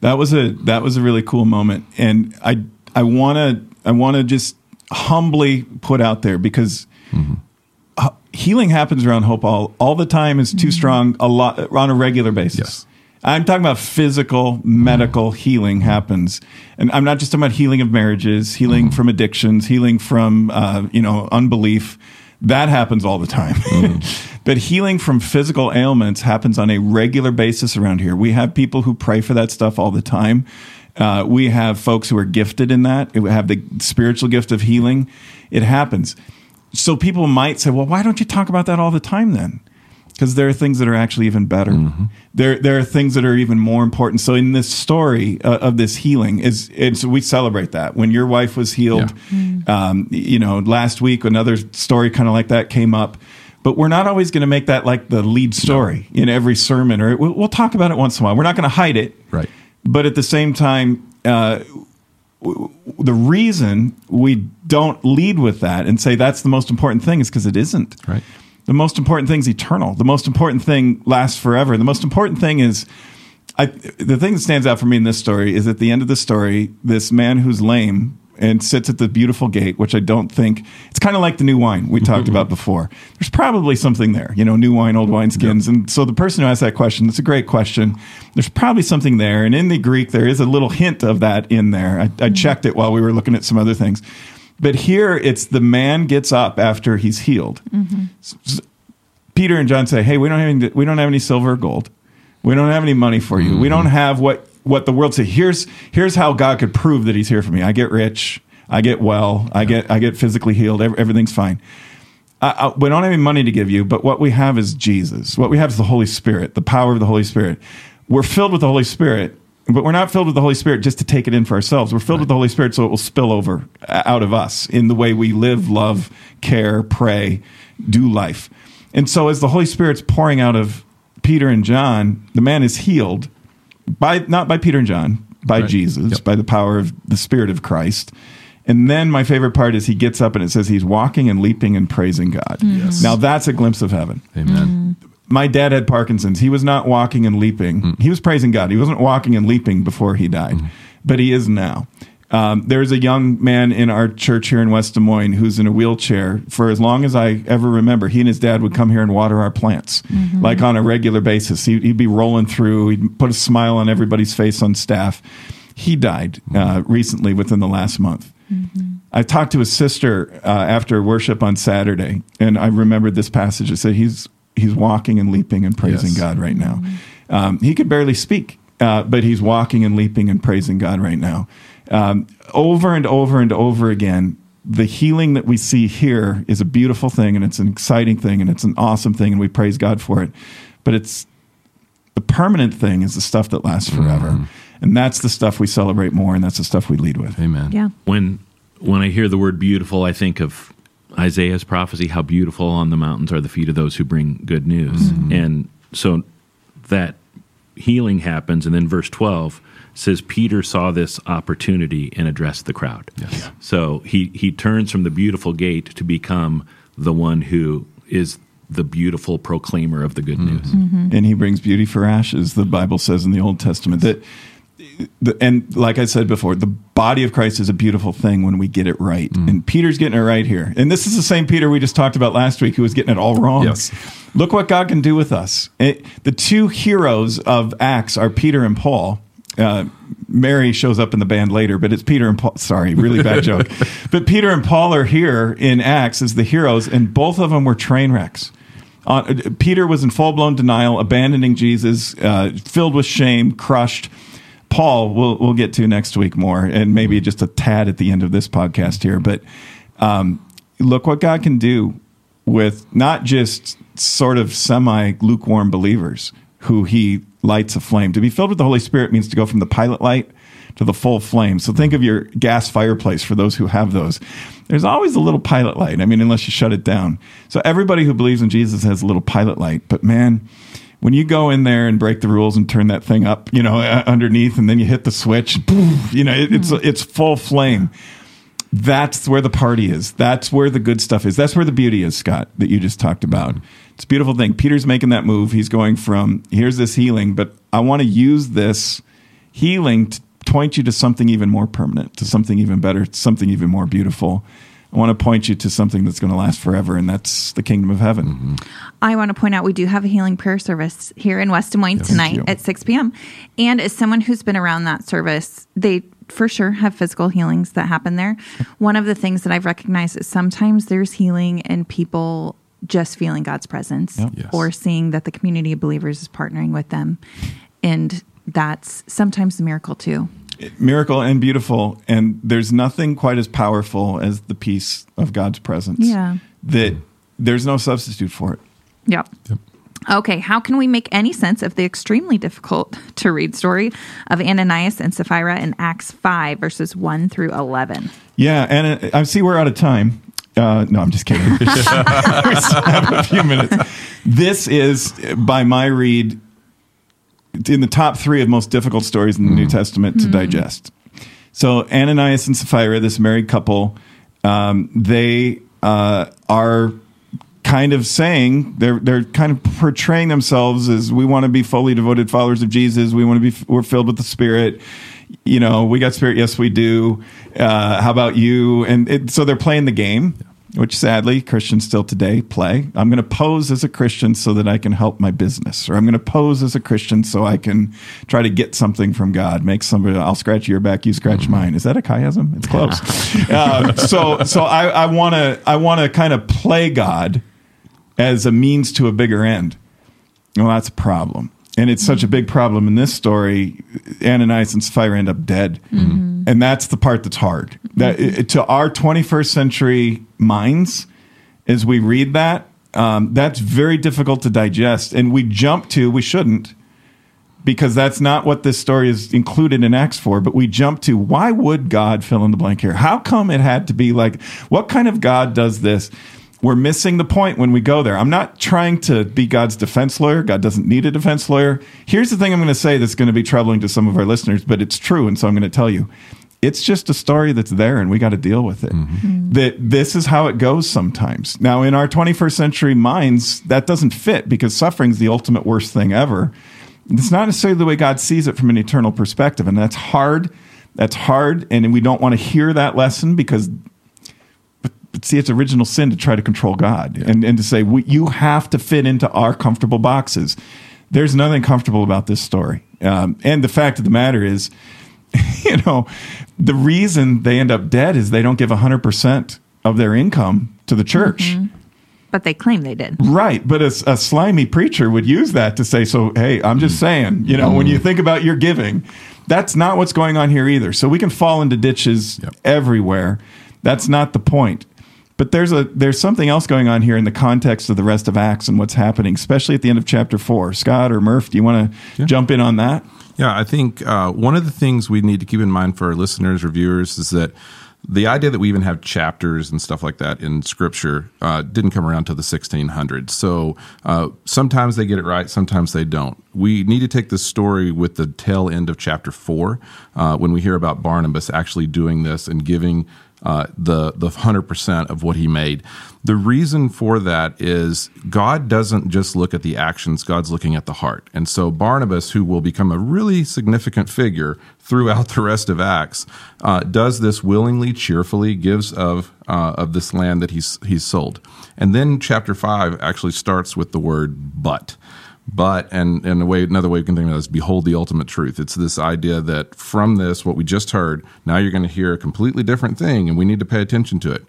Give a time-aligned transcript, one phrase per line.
[0.00, 3.92] That was a that was a really cool moment, and I I want to I
[3.92, 4.56] want to just
[4.90, 6.86] humbly put out there because
[7.96, 11.90] uh, healing happens around Hope all all the time is too strong a lot on
[11.90, 12.58] a regular basis.
[12.58, 12.86] Yes.
[13.24, 16.40] I'm talking about physical, medical healing happens,
[16.78, 20.88] and I'm not just talking about healing of marriages, healing from addictions, healing from uh,
[20.92, 21.98] you know unbelief.
[22.40, 23.56] That happens all the time.
[24.44, 28.14] but healing from physical ailments happens on a regular basis around here.
[28.14, 30.46] We have people who pray for that stuff all the time.
[30.98, 33.14] Uh, we have folks who are gifted in that.
[33.14, 35.08] We have the spiritual gift of healing.
[35.50, 36.16] It happens.
[36.72, 39.60] So people might say, well, why don't you talk about that all the time then?
[40.08, 41.70] Because there are things that are actually even better.
[42.34, 44.20] There, there are things that are even more important.
[44.20, 48.26] So in this story uh, of this healing, is it's we celebrate that when your
[48.26, 49.12] wife was healed.
[49.68, 53.16] Um, you know, last week another story kind of like that came up.
[53.62, 57.00] But we're not always going to make that like the lead story in every sermon,
[57.00, 58.36] or we'll, we'll talk about it once in a while.
[58.36, 59.48] We're not going to hide it, Right.
[59.88, 61.60] But at the same time, uh,
[62.42, 67.20] w- the reason we don't lead with that and say that's the most important thing
[67.20, 67.96] is because it isn't.
[68.06, 68.22] Right.
[68.66, 69.94] The most important thing is eternal.
[69.94, 71.78] The most important thing lasts forever.
[71.78, 72.84] The most important thing is,
[73.56, 76.02] I, the thing that stands out for me in this story is at the end
[76.02, 80.00] of the story, this man who's lame and sits at the beautiful gate, which I
[80.00, 82.32] don't think it's kind of like the new wine we talked mm-hmm.
[82.32, 82.90] about before.
[83.18, 85.68] There's probably something there, you know, new wine, old wine wineskins.
[85.68, 87.94] And so the person who asked that question, that's a great question.
[88.34, 89.44] There's probably something there.
[89.44, 92.00] And in the Greek, there is a little hint of that in there.
[92.00, 92.34] I, I mm-hmm.
[92.34, 94.02] checked it while we were looking at some other things.
[94.60, 97.62] But here it's the man gets up after he's healed.
[97.70, 98.58] Mm-hmm.
[99.34, 101.56] Peter and John say, "Hey, we don't have any, we don't have any silver or
[101.56, 101.90] gold.
[102.42, 103.56] We don't have any money for you.
[103.56, 105.24] We don't have what what the world say.
[105.24, 107.62] Here's here's how God could prove that He's here for me.
[107.62, 108.40] I get rich.
[108.68, 109.48] I get well.
[109.52, 110.82] I get I get physically healed.
[110.82, 111.60] Everything's fine.
[112.40, 114.74] I, I, we don't have any money to give you, but what we have is
[114.74, 115.36] Jesus.
[115.36, 117.58] What we have is the Holy Spirit, the power of the Holy Spirit.
[118.08, 120.98] We're filled with the Holy Spirit, but we're not filled with the Holy Spirit just
[120.98, 121.92] to take it in for ourselves.
[121.92, 124.68] We're filled with the Holy Spirit so it will spill over uh, out of us
[124.68, 126.10] in the way we live, love,
[126.40, 127.42] care, pray,
[127.88, 128.50] do life.
[128.94, 130.84] And so as the Holy Spirit's pouring out of
[131.22, 133.28] Peter and John, the man is healed
[133.98, 135.68] by not by Peter and John, by Right.
[135.68, 136.24] Jesus, Yep.
[136.24, 138.12] by the power of the Spirit of Christ.
[138.66, 141.40] And then my favorite part is he gets up and it says he's walking and
[141.40, 142.58] leaping and praising God.
[142.60, 142.78] Mm-hmm.
[142.84, 143.02] Yes.
[143.02, 144.20] Now that's a glimpse of heaven.
[144.36, 144.96] Amen.
[145.00, 145.08] Mm-hmm.
[145.30, 146.40] My dad had Parkinson's.
[146.40, 147.82] He was not walking and leaping.
[147.82, 148.00] Mm.
[148.02, 148.70] He was praising God.
[148.70, 150.66] He wasn't walking and leaping before he died, mm-hmm.
[151.04, 151.86] but he is now.
[152.30, 155.66] Um, there's a young man in our church here in West Des Moines who's in
[155.66, 156.42] a wheelchair.
[156.50, 159.14] For as long as I ever remember, he and his dad would come here and
[159.14, 160.02] water our plants,
[160.40, 161.64] like on a regular basis.
[161.64, 162.88] He'd, he'd be rolling through.
[162.90, 165.22] He'd put a smile on everybody's face on staff.
[165.74, 168.30] He died uh, recently, within the last month.
[169.12, 173.70] I talked to his sister uh, after worship on Saturday, and I remembered this passage.
[173.70, 176.18] It said he's he's walking and leaping and praising Yes.
[176.18, 176.82] God right now.
[177.30, 181.18] Um, he could barely speak, uh, but he's walking and leaping and praising God right
[181.18, 181.46] now.
[181.90, 186.64] Um, over and over and over again, the healing that we see here is a
[186.64, 189.78] beautiful thing, and it's an exciting thing, and it's an awesome thing, and we praise
[189.78, 190.30] God for it.
[190.84, 191.26] But it's
[192.14, 194.46] the permanent thing is the stuff that lasts forever,
[194.82, 197.38] and that's the stuff we celebrate more, and that's the stuff we lead with.
[197.40, 197.72] Amen.
[197.72, 197.88] Yeah.
[198.04, 198.40] when
[198.80, 200.72] when I hear the word beautiful, I think of
[201.18, 204.66] Isaiah's prophecy: "How beautiful on the mountains are the feet of those who bring good
[204.66, 206.22] news." And so
[206.88, 207.14] that
[207.76, 209.60] healing happens, and then verse twelve
[209.98, 213.10] says Peter saw this opportunity and addressed the crowd.
[213.16, 213.50] Yes.
[213.58, 218.38] So he he turns from the beautiful gate to become the one who is
[218.70, 220.56] the beautiful proclaimer of the good mm-hmm.
[220.56, 220.72] news.
[220.72, 221.08] Mm-hmm.
[221.16, 224.22] and he brings beauty for ashes the bible says in the old testament that
[225.22, 228.58] the, and like i said before the body of christ is a beautiful thing when
[228.58, 229.32] we get it right.
[229.32, 229.48] Mm.
[229.48, 230.72] And peter's getting it right here.
[230.76, 233.12] And this is the same peter we just talked about last week who was getting
[233.12, 233.64] it all wrong.
[233.64, 233.90] Yes.
[234.34, 235.70] look what god can do with us.
[235.78, 239.20] It- the two heroes of acts are peter and paul
[239.58, 239.84] uh,
[240.28, 242.56] Mary shows up in the band later, but it's Peter and Paul.
[242.56, 243.68] Sorry, really bad joke.
[244.10, 247.64] But Peter and Paul are here in Acts as the heroes, and both of them
[247.64, 248.52] were train wrecks.
[249.06, 254.08] Uh, Peter was in full blown denial, abandoning Jesus, uh, filled with shame, crushed.
[254.70, 258.10] Paul, we'll we'll get to next week more, and maybe just a tad at the
[258.10, 259.20] end of this podcast here.
[259.20, 259.42] But
[259.98, 260.44] um,
[260.78, 261.98] look what God can do
[262.44, 268.12] with not just sort of semi lukewarm believers who He lights a flame.
[268.12, 270.30] To be filled with the Holy Spirit means to go from the pilot light
[270.76, 271.58] to the full flame.
[271.58, 274.20] So think of your gas fireplace for those who have those.
[274.68, 276.00] There's always a little pilot light.
[276.00, 277.18] I mean, unless you shut it down.
[277.48, 279.82] So everybody who believes in Jesus has a little pilot light.
[279.88, 280.46] But man,
[281.00, 283.62] when you go in there and break the rules and turn that thing up, you
[283.62, 285.58] know, underneath, and then you hit the switch,
[286.12, 287.90] you know, it, it's it's full flame.
[288.72, 290.12] That's where the party is.
[290.12, 291.36] That's where the good stuff is.
[291.36, 293.56] That's where the beauty is, Scott, that you just talked about.
[293.94, 294.54] It's a beautiful thing.
[294.54, 295.52] Peter's making that move.
[295.52, 299.00] He's going from here's this healing, but I want to use this
[299.52, 303.70] healing to point you to something even more permanent, to something even better, something even
[303.70, 304.44] more beautiful.
[304.92, 307.62] I want to point you to something that's going to last forever, and that's the
[307.62, 308.26] kingdom of heaven.
[308.26, 308.54] Mm-hmm.
[309.02, 311.72] I want to point out we do have a healing prayer service here in West
[311.72, 313.12] Des Moines Yes, tonight at 6 p.m.
[313.58, 317.86] And as someone who's been around that service, they for sure have physical healings that
[317.88, 318.36] happen there.
[318.78, 322.56] One of the things that I've recognized is sometimes there's healing in people
[322.86, 324.32] just feeling God's presence Yep.
[324.36, 324.48] Yes.
[324.52, 327.18] or seeing that the community of believers is partnering with them.
[327.82, 330.28] And that's sometimes a miracle too.
[330.78, 336.00] Miracle and beautiful, and there's nothing quite as powerful as the peace of God's presence.
[336.00, 336.38] Yeah.
[336.64, 336.96] That
[337.38, 338.60] there's no substitute for it.
[339.06, 339.28] Yep.
[340.10, 343.92] Okay, how can we make any sense of the extremely difficult to read story
[344.28, 348.10] of Ananias and Sapphira in Acts 5, verses 1 through 11?
[348.36, 350.22] Yeah, and uh, I see we're out of time.
[350.56, 351.50] Uh, no, I'm just kidding.
[351.60, 353.76] we still have a few minutes.
[354.24, 356.40] This is, by my read,
[357.68, 360.92] in the top three of most difficult stories in the New Testament to digest.
[361.52, 363.96] So Ananias and Sapphira, this married couple,
[364.44, 366.92] um, they uh, are
[367.68, 371.94] kind of saying they're they're kind of portraying themselves as we want to be fully
[371.94, 373.12] devoted followers of Jesus.
[373.12, 374.80] We want to be we're filled with the Spirit.
[375.44, 376.38] You know, we got Spirit.
[376.38, 377.22] Yes, we do.
[377.54, 378.86] Uh, how about you?
[378.86, 380.34] And it, so they're playing the game.
[380.74, 382.90] Which sadly Christians still today play.
[382.94, 385.94] I'm going to pose as a Christian so that I can help my business, or
[385.94, 387.94] I'm going to pose as a Christian so I can
[388.26, 389.64] try to get something from God.
[389.64, 391.74] Make somebody, I'll scratch your back, you scratch mine.
[391.74, 392.54] Is that a chiasm?
[392.54, 393.00] It's close.
[393.50, 397.42] uh, so, so I, I want to, I want to kind of play God
[398.18, 399.76] as a means to a bigger end.
[400.56, 401.50] Well, that's a problem.
[401.76, 403.84] And it's such a big problem in this story.
[404.24, 405.80] Ananias and Sapphira end up dead.
[405.92, 407.78] And that's the part that's hard.
[407.96, 411.06] That it- to our 21st century minds,
[411.68, 415.12] as we read that, um, that's very difficult to digest.
[415.14, 416.74] And we jump to, we shouldn't,
[417.64, 420.40] because that's not what this story is included in Acts for.
[420.40, 422.94] But we jump to why would God fill in the blank here?
[422.94, 426.10] How come it had to be like, what kind of God does this?
[426.60, 428.16] We're missing the point when we go there.
[428.16, 430.42] I'm not trying to be God's defense lawyer.
[430.42, 431.80] God doesn't need a defense lawyer.
[432.04, 434.16] Here's the thing I'm going to say that's going to be troubling to some of
[434.16, 435.28] our listeners, but it's true.
[435.28, 436.08] And so I'm going to tell you
[436.60, 438.92] it's just a story that's there and we got to deal with it.
[438.92, 439.14] Mm-hmm.
[439.14, 439.52] Mm-hmm.
[439.52, 441.60] That this is how it goes sometimes.
[441.60, 446.12] Now, in our 21st century minds, that doesn't fit because suffering's the ultimate worst thing
[446.12, 446.52] ever.
[447.10, 449.68] It's not necessarily the way God sees it from an eternal perspective.
[449.68, 450.52] And that's hard.
[450.94, 451.66] That's hard.
[451.70, 453.97] And we don't want to hear that lesson because, but, but
[455.22, 458.26] see, it's original sin to try to control God and, and to say, we, you
[458.26, 460.56] have to fit into our comfortable boxes.
[461.10, 462.84] There's nothing comfortable about this story.
[463.00, 464.70] Um, and the fact of the matter is,
[465.64, 466.06] you know,
[466.58, 470.94] the reason they end up dead is they don't give 100% of their income to
[470.94, 471.54] the church.
[471.54, 471.74] Mm-hmm.
[472.30, 473.16] But they claim they did.
[473.20, 476.96] Right, but a, a slimy preacher would use that to say, "So, hey, I'm just
[476.96, 477.00] mm.
[477.00, 478.02] saying, you know, when you mm.
[478.02, 479.02] think about your giving,
[479.48, 480.92] that's not what's going on here either.
[480.92, 482.54] So we can fall into ditches Yep.
[482.64, 483.38] everywhere.
[483.82, 484.84] That's not the point.
[485.38, 488.26] But there's a there's something else going on here in the context of the rest
[488.26, 490.72] of Acts and what's happening, especially at the end of chapter four.
[490.74, 493.04] Scott or Murph, do you want to jump in on that?
[493.36, 496.08] Yeah, I think uh, one of the things we need to keep in mind for
[496.08, 497.52] our listeners or viewers is that
[498.08, 501.90] the idea that we even have chapters and stuff like that in Scripture uh, didn't
[501.90, 503.30] come around till the 1600s.
[503.30, 506.42] So uh, sometimes they get it right, sometimes they don't.
[506.54, 509.78] We need to take this story with the tail end of chapter four
[510.16, 513.06] uh, when we hear about Barnabas actually doing this and giving
[513.42, 515.82] uh, the the hundred percent of what he made.
[516.24, 520.86] The reason for that is God doesn't just look at the actions; God's looking at
[520.86, 521.28] the heart.
[521.32, 526.26] And so Barnabas, who will become a really significant figure throughout the rest of Acts,
[526.62, 531.40] uh, does this willingly, cheerfully, gives of uh, of this land that he's he's sold.
[531.76, 534.96] And then chapter five actually starts with the word "but."
[535.50, 537.94] But and and a way another way we can think of it is behold the
[537.94, 538.60] ultimate truth.
[538.60, 542.12] It's this idea that from this, what we just heard, now you're going to hear
[542.12, 544.44] a completely different thing, and we need to pay attention to it.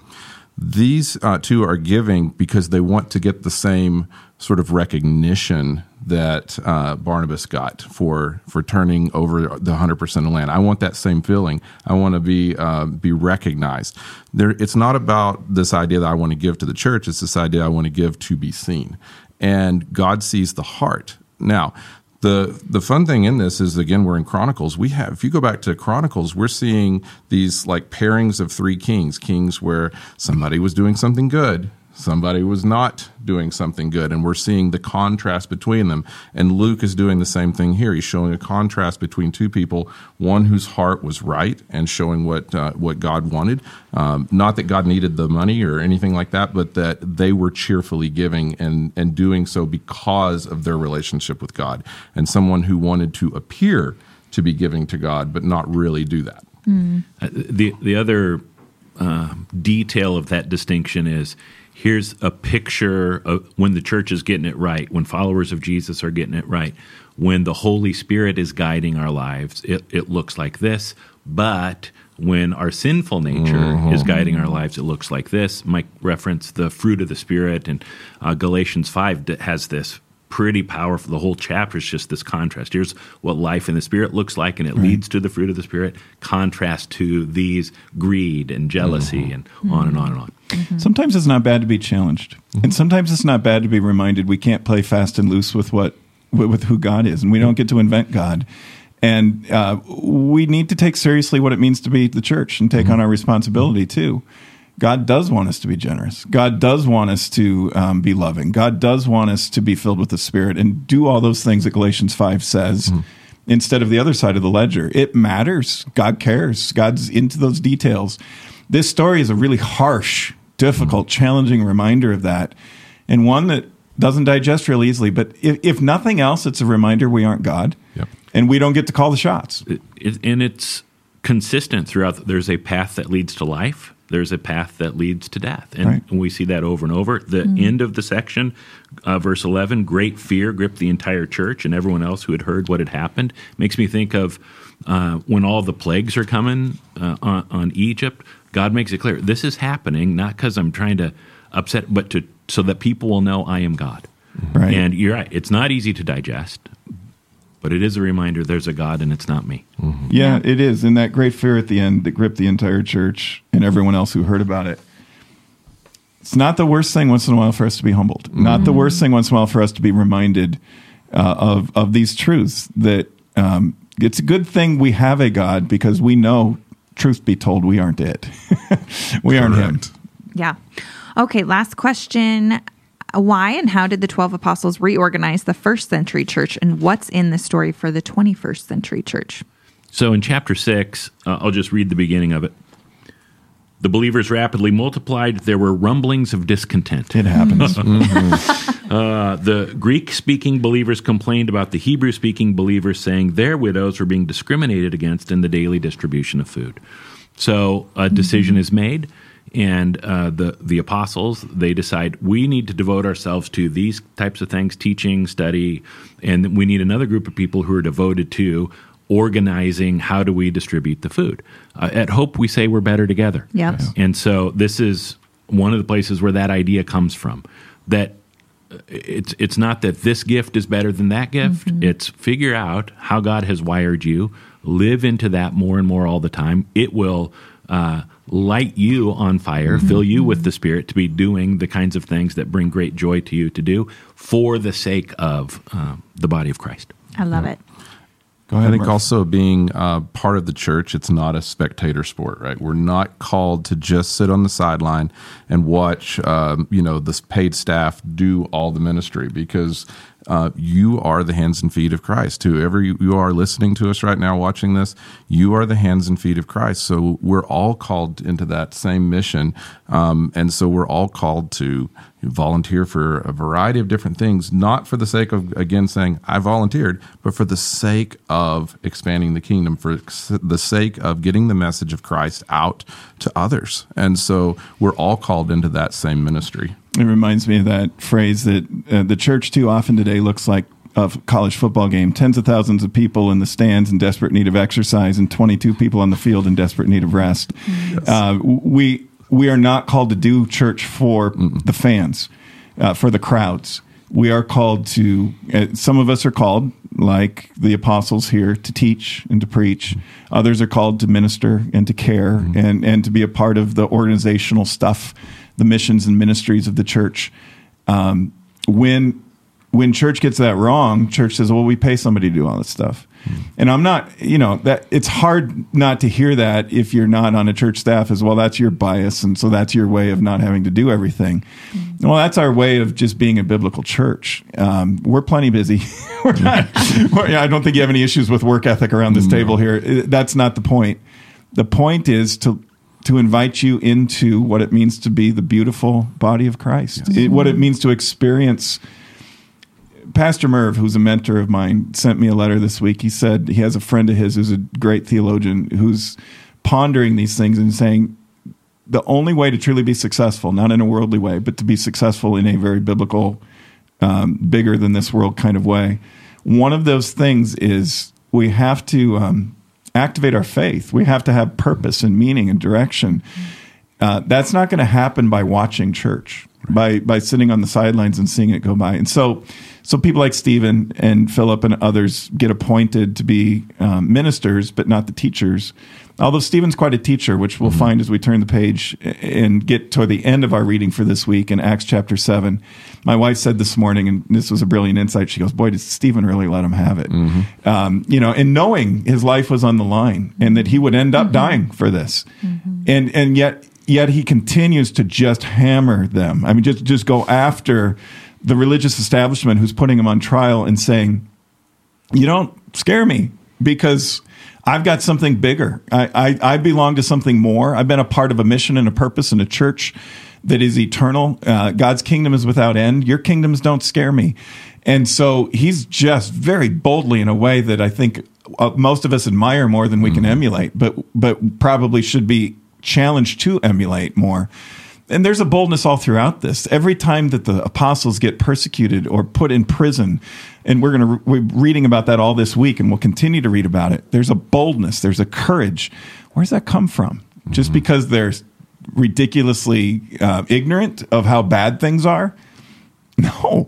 [0.57, 5.83] These uh, two are giving because they want to get the same sort of recognition
[6.05, 10.51] that uh, Barnabas got for for turning over the hundred percent of land.
[10.51, 11.61] I want that same feeling.
[11.85, 13.97] I want to be uh, be recognized.
[14.33, 17.07] There, it's not about this idea that I want to give to the church.
[17.07, 18.97] It's this idea I want to give to be seen
[19.39, 21.17] and God sees the heart.
[21.39, 21.73] Now,
[22.21, 24.77] the the fun thing in this is again we're in Chronicles.
[24.77, 28.75] We have if you go back to Chronicles, we're seeing these like pairings of three
[28.75, 34.23] kings, kings where somebody was doing something good, somebody was not doing something good and
[34.23, 36.05] we're seeing the contrast between them.
[36.33, 37.93] And luke is doing the same thing here.
[37.93, 42.55] He's showing a contrast between two people one whose heart was right and showing what
[42.55, 43.61] uh, what god wanted.
[43.93, 47.51] Um, not that god needed the money or anything like that but that they were
[47.51, 51.83] cheerfully giving and and doing so because of their relationship with god.
[52.15, 53.97] And someone who wanted to appear
[54.31, 56.45] to be giving to god but not really do that.
[57.21, 58.39] Uh, the the other
[58.99, 61.35] uh, detail of that distinction is
[61.79, 66.03] here's a picture of when the church is getting it right, when followers of Jesus
[66.03, 66.75] are getting it right,
[67.15, 70.93] when the Holy Spirit is guiding our lives, it, it looks like this.
[71.25, 75.63] But when our sinful nature is guiding our lives, it looks like this.
[75.63, 77.83] Mike referenced the fruit of the Spirit, and
[78.19, 81.11] uh, Galatians 5 has this pretty powerful.
[81.11, 82.73] The whole chapter is just this contrast.
[82.73, 85.55] Here's what life in the Spirit looks like, and it leads to the fruit of
[85.55, 85.95] the Spirit.
[86.19, 89.33] Contrast to these greed and jealousy, mm-hmm.
[89.33, 90.31] and on and on and on.
[90.49, 90.77] Mm-hmm.
[90.77, 92.65] Sometimes it's not bad to be challenged, mm-hmm.
[92.65, 95.73] and sometimes it's not bad to be reminded we can't play fast and loose with
[95.73, 95.95] what
[96.31, 98.45] with with who God is, and we don't get to invent God.
[99.01, 102.69] And uh, we need to take seriously what it means to be the church and
[102.69, 104.21] take on our responsibility too.
[104.79, 106.25] God does want us to be generous.
[106.25, 108.51] God does want us to um, be loving.
[108.51, 111.65] God does want us to be filled with the Spirit and do all those things
[111.65, 112.91] that Galatians 5 says
[113.45, 114.89] instead of the other side of the ledger.
[114.95, 115.85] It matters.
[115.95, 116.71] God cares.
[116.71, 118.17] God's into those details.
[118.69, 122.55] This story is a really harsh, difficult, challenging reminder of that,
[123.07, 123.65] and one that
[123.97, 125.09] doesn't digest real easily.
[125.09, 128.07] But if, if nothing else, it's a reminder we aren't God, Yep.
[128.33, 129.63] and we don't get to call the shots.
[129.67, 130.83] It, it- and it's
[131.23, 132.27] consistent throughout.
[132.27, 133.93] There's a path that leads to life.
[134.09, 136.11] There's a path that leads to death, and Right.
[136.11, 137.19] we see that over and over.
[137.19, 138.53] The end of the section,
[139.03, 142.69] uh, verse eleven, great fear gripped the entire church and everyone else who had heard
[142.69, 143.33] what had happened.
[143.57, 144.39] Makes me think of
[144.87, 148.25] uh, when all the plagues are coming uh, on, on Egypt.
[148.51, 151.13] God makes it clear this is happening not because I'm trying to
[151.51, 154.07] upset, but to so that people will know I am God.
[154.53, 154.73] Right.
[154.73, 156.61] And you're right; it's not easy to digest,
[157.61, 159.65] but it is a reminder there's a God and it's not me.
[160.09, 160.83] Yeah, it is.
[160.83, 164.13] And that great fear at the end that gripped the entire church and everyone else
[164.13, 164.79] who heard about it.
[166.21, 168.33] It's not the worst thing once in a while for us to be humbled.
[168.35, 170.59] Not the worst thing once in a while for us to be reminded
[171.13, 172.67] uh, of of these truths.
[172.75, 176.57] That um, it's a good thing we have a God because we know,
[176.95, 178.29] truth be told, we aren't it.
[179.23, 179.79] we aren't Him.
[180.35, 180.55] Yeah.
[181.17, 182.61] Okay, last question.
[183.13, 187.29] Why and how did the 12 apostles reorganize the first century church, and what's in
[187.29, 189.43] the story for the 21st century church?
[189.91, 192.53] So in chapter 6, uh, I'll just read the beginning of it.
[193.81, 195.39] The believers rapidly multiplied.
[195.41, 197.15] There were rumblings of discontent.
[197.15, 197.77] It happens.
[198.89, 204.05] Uh, the Greek speaking believers complained about the Hebrew speaking believers, saying their widows were
[204.07, 206.79] being discriminated against in the daily distribution of food.
[207.37, 209.07] So a decision is made,
[209.53, 214.41] and uh, the, the apostles, they decide we need to devote ourselves to these types
[214.41, 215.83] of things teaching, study,
[216.21, 218.71] and we need another group of people who are devoted to
[219.07, 221.41] organizing how do we distribute the food.
[221.75, 223.47] Uh, at Hope, we say we're better together.
[223.53, 223.81] Yep.
[223.97, 225.15] And so this is
[225.47, 227.43] one of the places where that idea comes from.
[227.87, 228.13] That
[228.87, 231.71] it's it's not that this gift is better than that gift.
[231.81, 234.31] It's figure out how God has wired you,
[234.63, 236.67] live into that more and more all the time.
[236.75, 237.33] It will
[237.67, 241.95] uh, light you on fire, fill you with the Spirit to be doing the kinds
[241.95, 245.95] of things that bring great joy to you to do for the sake of uh,
[246.15, 246.93] the body of Christ.
[247.17, 247.59] I love it.
[248.49, 248.89] Go I think Murph.
[248.89, 252.59] also being uh, part of the church, it's not a spectator sport, right?
[252.59, 255.11] We're not called to just sit on the sideline
[255.47, 259.85] and watch, um, you know, the paid staff do all the ministry because
[260.29, 262.43] uh, you are the hands and feet of Christ.
[262.43, 264.95] Whoever you, are listening to us right now, watching this,
[265.27, 266.83] you are the hands and feet of Christ.
[266.83, 269.55] So we're all called into that same mission,
[269.87, 271.89] um, and so we're all called to
[272.21, 276.39] volunteer for a variety of different things, not for the sake of again saying I
[276.39, 281.55] volunteered, but for the sake of expanding the kingdom, for the sake of getting the
[281.55, 282.83] message of Christ out
[283.19, 283.87] to others.
[283.95, 286.75] And so we're all called into that same ministry.
[286.97, 290.65] It reminds me of that phrase that uh, the church too often today looks like
[290.95, 292.11] a college football game.
[292.13, 295.73] Tens of thousands of people in the stands in desperate need of exercise, and 22
[295.75, 297.53] people on the field in desperate need of rest.
[298.07, 302.29] Uh, we we are not called to do church for the fans,
[302.79, 303.81] uh, for the crowds.
[304.09, 305.33] We are called to.
[305.53, 309.95] Uh, some of us are called, like the apostles here, to teach and to preach.
[310.31, 313.75] Others are called to minister and to care and and to be a part of
[313.75, 315.13] the organizational stuff,
[315.59, 317.31] the missions and ministries of the church.
[317.87, 318.33] Um,
[318.67, 319.23] when
[319.71, 322.69] when church gets that wrong, church says, "Well, we pay somebody to do all this
[322.69, 323.05] stuff."
[323.57, 327.35] And I'm not, you know, that it's hard not to hear that if you're not
[327.35, 328.35] on a church staff as well.
[328.35, 331.43] That's your bias, and so that's your way of not having to do everything.
[331.99, 334.43] Well, that's our way of just being a biblical church.
[334.57, 335.81] Um, we're plenty busy.
[336.25, 336.67] we're not,
[337.11, 339.75] we're- I don't think you have any issues with work ethic around this table here.
[339.85, 340.99] Uh, That's not the point.
[341.53, 342.63] The point is to
[343.05, 347.15] to invite you into what it means to be the beautiful body of Christ.
[347.15, 348.79] It- what it means to experience
[350.13, 353.01] Pastor Merv, who's a mentor of mine, sent me a letter this week.
[353.03, 356.17] He said he has a friend of his who's a great theologian who's
[356.63, 358.15] pondering these things and saying
[358.87, 361.75] the only way to truly be successful, not in a worldly way, but to be
[361.75, 363.39] successful in a very biblical,
[364.01, 365.99] um, bigger than this world kind of way,
[366.43, 369.55] one of those things is we have to um,
[369.99, 370.93] activate our faith.
[370.93, 373.21] We have to have purpose and meaning and direction.
[373.99, 378.17] Uh, that's not going to happen by watching church, by by sitting on the sidelines
[378.17, 378.93] and seeing it go by.
[378.95, 379.43] And so,
[379.83, 384.87] so people like Stephen and Philip and others get appointed to be um, ministers, but
[384.87, 385.73] not the teachers.
[386.19, 387.79] Although Stephen's quite a teacher, which we'll mm-hmm.
[387.79, 391.03] find as we turn the page and get toward the end of our reading for
[391.05, 392.61] this week in Acts chapter seven.
[393.05, 395.29] My wife said this morning, and this was a brilliant insight.
[395.29, 397.67] She goes, "Boy, did Stephen really let him have it?" Mm-hmm.
[397.67, 400.93] Um, you know, and knowing his life was on the line and that he would
[400.93, 401.33] end up mm-hmm.
[401.33, 402.25] dying for this,
[402.85, 406.43] and and yet yet he continues to just hammer them.
[406.43, 407.95] I mean, just just go after
[408.43, 411.27] the religious establishment who's putting him on trial and saying,
[412.13, 414.21] "You don't scare me because."
[414.69, 415.81] I've got something bigger.
[415.91, 417.75] I, I, I belong to something more.
[417.75, 419.95] I've been a part of a mission and a purpose and a church
[420.43, 421.39] that is eternal.
[421.43, 423.07] Uh, God's kingdom is without end.
[423.07, 424.35] Your kingdoms don't scare me.
[424.83, 428.27] And so he's just very boldly in a way that I think
[428.59, 432.55] uh, most of us admire more than we can emulate, but but probably should be
[432.81, 434.49] challenged to emulate more.
[435.09, 436.67] And there's a boldness all throughout this.
[436.71, 440.21] Every time that the apostles get persecuted or put in prison,
[440.65, 443.49] and we're going to we're reading about that all this week, and we'll continue to
[443.49, 444.11] read about it.
[444.11, 445.91] There's a boldness, there's a courage.
[446.33, 447.23] Where's that come from?
[447.49, 448.33] Just because they're
[448.93, 452.35] ridiculously uh, ignorant of how bad things are?
[453.19, 453.67] No.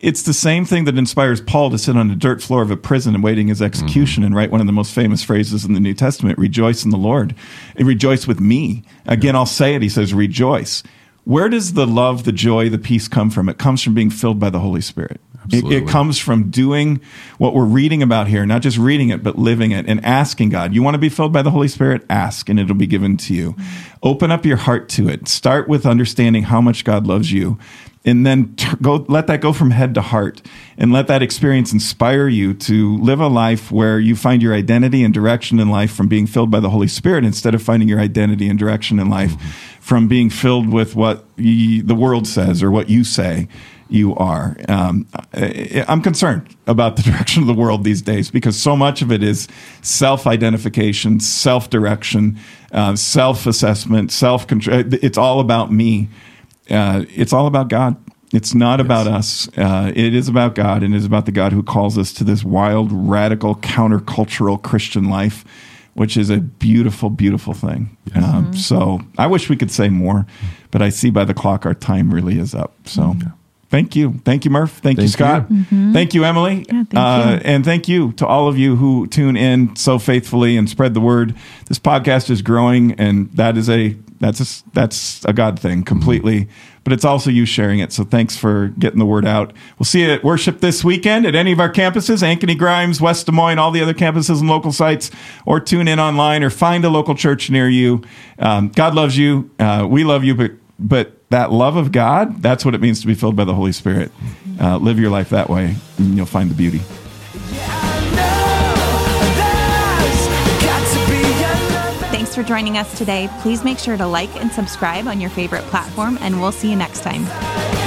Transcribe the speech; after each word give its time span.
It's 0.00 0.22
the 0.22 0.32
same 0.32 0.64
thing 0.64 0.84
that 0.84 0.96
inspires 0.96 1.40
Paul 1.40 1.70
to 1.70 1.78
sit 1.78 1.96
on 1.96 2.06
the 2.06 2.14
dirt 2.14 2.40
floor 2.40 2.62
of 2.62 2.70
a 2.70 2.76
prison 2.76 3.16
awaiting 3.16 3.48
his 3.48 3.60
execution 3.60 4.22
and 4.22 4.34
write 4.34 4.52
one 4.52 4.60
of 4.60 4.68
the 4.68 4.72
most 4.72 4.94
famous 4.94 5.24
phrases 5.24 5.64
in 5.64 5.72
the 5.72 5.80
New 5.80 5.94
Testament 5.94 6.38
rejoice 6.38 6.84
in 6.84 6.90
the 6.90 6.96
Lord. 6.96 7.34
And 7.74 7.86
rejoice 7.86 8.26
with 8.26 8.38
me. 8.38 8.84
Again, 9.06 9.34
I'll 9.34 9.44
say 9.44 9.74
it. 9.74 9.82
He 9.82 9.88
says, 9.88 10.14
rejoice. 10.14 10.84
Where 11.24 11.48
does 11.48 11.72
the 11.72 11.86
love, 11.86 12.24
the 12.24 12.32
joy, 12.32 12.68
the 12.68 12.78
peace 12.78 13.08
come 13.08 13.28
from? 13.28 13.48
It 13.48 13.58
comes 13.58 13.82
from 13.82 13.94
being 13.94 14.08
filled 14.08 14.38
by 14.38 14.50
the 14.50 14.60
Holy 14.60 14.80
Spirit. 14.80 15.20
It, 15.52 15.64
it 15.64 15.88
comes 15.88 16.18
from 16.18 16.50
doing 16.50 17.00
what 17.38 17.54
we're 17.54 17.64
reading 17.64 18.02
about 18.02 18.28
here, 18.28 18.44
not 18.44 18.62
just 18.62 18.78
reading 18.78 19.08
it, 19.08 19.22
but 19.22 19.38
living 19.38 19.70
it 19.70 19.86
and 19.88 20.04
asking 20.04 20.50
God. 20.50 20.74
You 20.74 20.82
want 20.82 20.94
to 20.94 20.98
be 20.98 21.08
filled 21.08 21.32
by 21.32 21.42
the 21.42 21.50
Holy 21.50 21.68
Spirit? 21.68 22.04
Ask, 22.10 22.48
and 22.48 22.58
it'll 22.58 22.74
be 22.74 22.86
given 22.86 23.16
to 23.18 23.34
you. 23.34 23.56
Open 24.02 24.30
up 24.30 24.44
your 24.44 24.56
heart 24.56 24.88
to 24.90 25.08
it. 25.08 25.28
Start 25.28 25.68
with 25.68 25.86
understanding 25.86 26.44
how 26.44 26.60
much 26.60 26.84
God 26.84 27.06
loves 27.06 27.32
you, 27.32 27.58
and 28.04 28.24
then 28.26 28.54
t- 28.54 28.68
go 28.80 29.04
let 29.08 29.26
that 29.26 29.40
go 29.40 29.52
from 29.52 29.70
head 29.70 29.94
to 29.94 30.00
heart, 30.00 30.42
and 30.76 30.92
let 30.92 31.06
that 31.08 31.22
experience 31.22 31.72
inspire 31.72 32.28
you 32.28 32.54
to 32.54 32.96
live 32.98 33.20
a 33.20 33.28
life 33.28 33.72
where 33.72 33.98
you 33.98 34.16
find 34.16 34.42
your 34.42 34.54
identity 34.54 35.02
and 35.02 35.12
direction 35.12 35.58
in 35.58 35.68
life 35.68 35.92
from 35.92 36.08
being 36.08 36.26
filled 36.26 36.50
by 36.50 36.60
the 36.60 36.70
Holy 36.70 36.88
Spirit 36.88 37.24
instead 37.24 37.54
of 37.54 37.62
finding 37.62 37.88
your 37.88 38.00
identity 38.00 38.48
and 38.48 38.58
direction 38.58 38.98
in 38.98 39.08
life 39.08 39.32
mm-hmm. 39.32 39.48
from 39.80 40.08
being 40.08 40.30
filled 40.30 40.72
with 40.72 40.94
what 40.94 41.24
ye, 41.36 41.80
the 41.80 41.94
world 41.94 42.26
says 42.26 42.62
or 42.62 42.70
what 42.70 42.88
you 42.88 43.02
say 43.04 43.48
you 43.88 44.14
are. 44.16 44.56
Um, 44.68 45.06
I, 45.34 45.84
I'm 45.88 46.02
concerned 46.02 46.54
about 46.66 46.96
the 46.96 47.02
direction 47.10 47.42
of 47.42 47.46
the 47.46 47.54
world 47.54 47.84
these 47.84 48.02
days 48.02 48.30
because 48.30 48.60
so 48.60 48.76
much 48.76 49.02
of 49.02 49.10
it 49.12 49.22
is 49.22 49.48
self 49.82 50.26
identification, 50.26 51.20
self 51.20 51.70
direction, 51.70 52.38
uh, 52.72 52.96
self 52.96 53.46
assessment, 53.46 54.12
self 54.12 54.46
control. 54.46 54.84
It's 54.92 55.18
all 55.18 55.40
about 55.40 55.72
me. 55.72 56.08
Uh, 56.70 57.04
it's 57.14 57.32
all 57.32 57.46
about 57.46 57.68
God. 57.68 57.96
It's 58.30 58.54
not 58.54 58.78
about 58.78 59.06
us. 59.06 59.48
Uh, 59.56 59.90
it 59.96 60.14
is 60.14 60.28
about 60.28 60.54
God, 60.54 60.82
and 60.82 60.94
it 60.94 60.98
is 60.98 61.06
about 61.06 61.24
the 61.24 61.32
God 61.32 61.52
who 61.52 61.62
calls 61.62 61.96
us 61.96 62.12
to 62.14 62.24
this 62.24 62.44
wild, 62.44 62.90
radical, 62.92 63.56
countercultural 63.56 64.62
Christian 64.62 65.08
life, 65.08 65.46
which 65.94 66.14
is 66.18 66.28
a 66.28 66.36
beautiful, 66.36 67.08
beautiful 67.08 67.54
thing. 67.54 67.96
Um, 68.14 68.54
so 68.54 69.00
I 69.16 69.26
wish 69.26 69.48
we 69.48 69.56
could 69.56 69.70
say 69.70 69.88
more, 69.88 70.26
but 70.70 70.82
I 70.82 70.90
see 70.90 71.08
by 71.08 71.24
the 71.24 71.32
clock 71.32 71.64
our 71.64 71.72
time 71.72 72.12
really 72.12 72.38
is 72.38 72.54
up. 72.54 72.74
So. 72.84 73.16
Thank 73.70 73.94
you. 73.94 74.14
Thank 74.24 74.46
you, 74.46 74.50
Murph. 74.50 74.78
Thank, 74.78 74.98
you, 74.98 75.08
Thank 75.08 75.12
Scott. 75.12 75.46
Thank 75.92 76.14
you, 76.14 76.24
Emily. 76.24 76.64
Yeah, 76.68 76.84
thank 76.84 76.94
uh, 76.94 77.30
you. 77.32 77.40
And 77.44 77.64
thank 77.64 77.86
you 77.86 78.12
to 78.12 78.26
all 78.26 78.48
of 78.48 78.56
you 78.56 78.76
who 78.76 79.06
tune 79.08 79.36
in 79.36 79.76
so 79.76 79.98
faithfully 79.98 80.56
and 80.56 80.68
spread 80.70 80.94
the 80.94 81.00
word. 81.00 81.34
This 81.66 81.78
podcast 81.78 82.30
is 82.30 82.40
growing, 82.40 82.92
and 82.92 83.30
that 83.32 83.58
is 83.58 83.68
a 83.68 83.94
that's 84.20 84.40
a, 84.40 84.70
that's 84.72 85.24
a 85.26 85.34
God 85.34 85.60
thing 85.60 85.84
completely. 85.84 86.48
But 86.82 86.94
it's 86.94 87.04
also 87.04 87.28
you 87.28 87.44
sharing 87.44 87.80
it. 87.80 87.92
So 87.92 88.04
thanks 88.04 88.38
for 88.38 88.68
getting 88.78 88.98
the 88.98 89.04
word 89.04 89.26
out. 89.26 89.52
We'll 89.78 89.84
see 89.84 90.00
you 90.00 90.12
at 90.12 90.24
worship 90.24 90.60
this 90.60 90.82
weekend 90.82 91.26
at 91.26 91.34
any 91.34 91.52
of 91.52 91.60
our 91.60 91.70
campuses: 91.70 92.22
Ankeny, 92.22 92.56
Grimes, 92.56 93.02
West 93.02 93.26
Des 93.26 93.32
Moines, 93.32 93.58
all 93.58 93.70
the 93.70 93.82
other 93.82 93.92
campuses 93.92 94.40
and 94.40 94.48
local 94.48 94.72
sites. 94.72 95.10
Or 95.44 95.60
tune 95.60 95.88
in 95.88 96.00
online, 96.00 96.42
or 96.42 96.48
find 96.48 96.86
a 96.86 96.88
local 96.88 97.14
church 97.14 97.50
near 97.50 97.68
you. 97.68 98.02
Um, 98.38 98.70
God 98.70 98.94
loves 98.94 99.18
you. 99.18 99.50
Uh, 99.58 99.86
we 99.88 100.04
love 100.04 100.24
you, 100.24 100.34
but 100.34 100.52
but 100.78 101.17
that 101.30 101.52
love 101.52 101.76
of 101.76 101.92
God, 101.92 102.42
that's 102.42 102.64
what 102.64 102.74
it 102.74 102.80
means 102.80 103.00
to 103.02 103.06
be 103.06 103.14
filled 103.14 103.36
by 103.36 103.44
the 103.44 103.54
Holy 103.54 103.72
Spirit. 103.72 104.12
Uh, 104.60 104.76
live 104.78 104.98
your 104.98 105.10
life 105.10 105.30
that 105.30 105.48
way, 105.48 105.74
and 105.98 106.16
you'll 106.16 106.26
find 106.26 106.50
the 106.50 106.54
beauty. 106.54 106.78
Thanks 112.10 112.34
for 112.34 112.42
joining 112.42 112.78
us 112.78 112.96
today. 112.98 113.28
Please 113.40 113.62
make 113.62 113.78
sure 113.78 113.96
to 113.96 114.06
like 114.06 114.34
and 114.36 114.50
subscribe 114.50 115.06
on 115.06 115.20
your 115.20 115.30
favorite 115.30 115.62
platform, 115.64 116.18
and 116.20 116.40
we'll 116.40 116.52
see 116.52 116.70
you 116.70 116.76
next 116.76 117.02
time. 117.02 117.77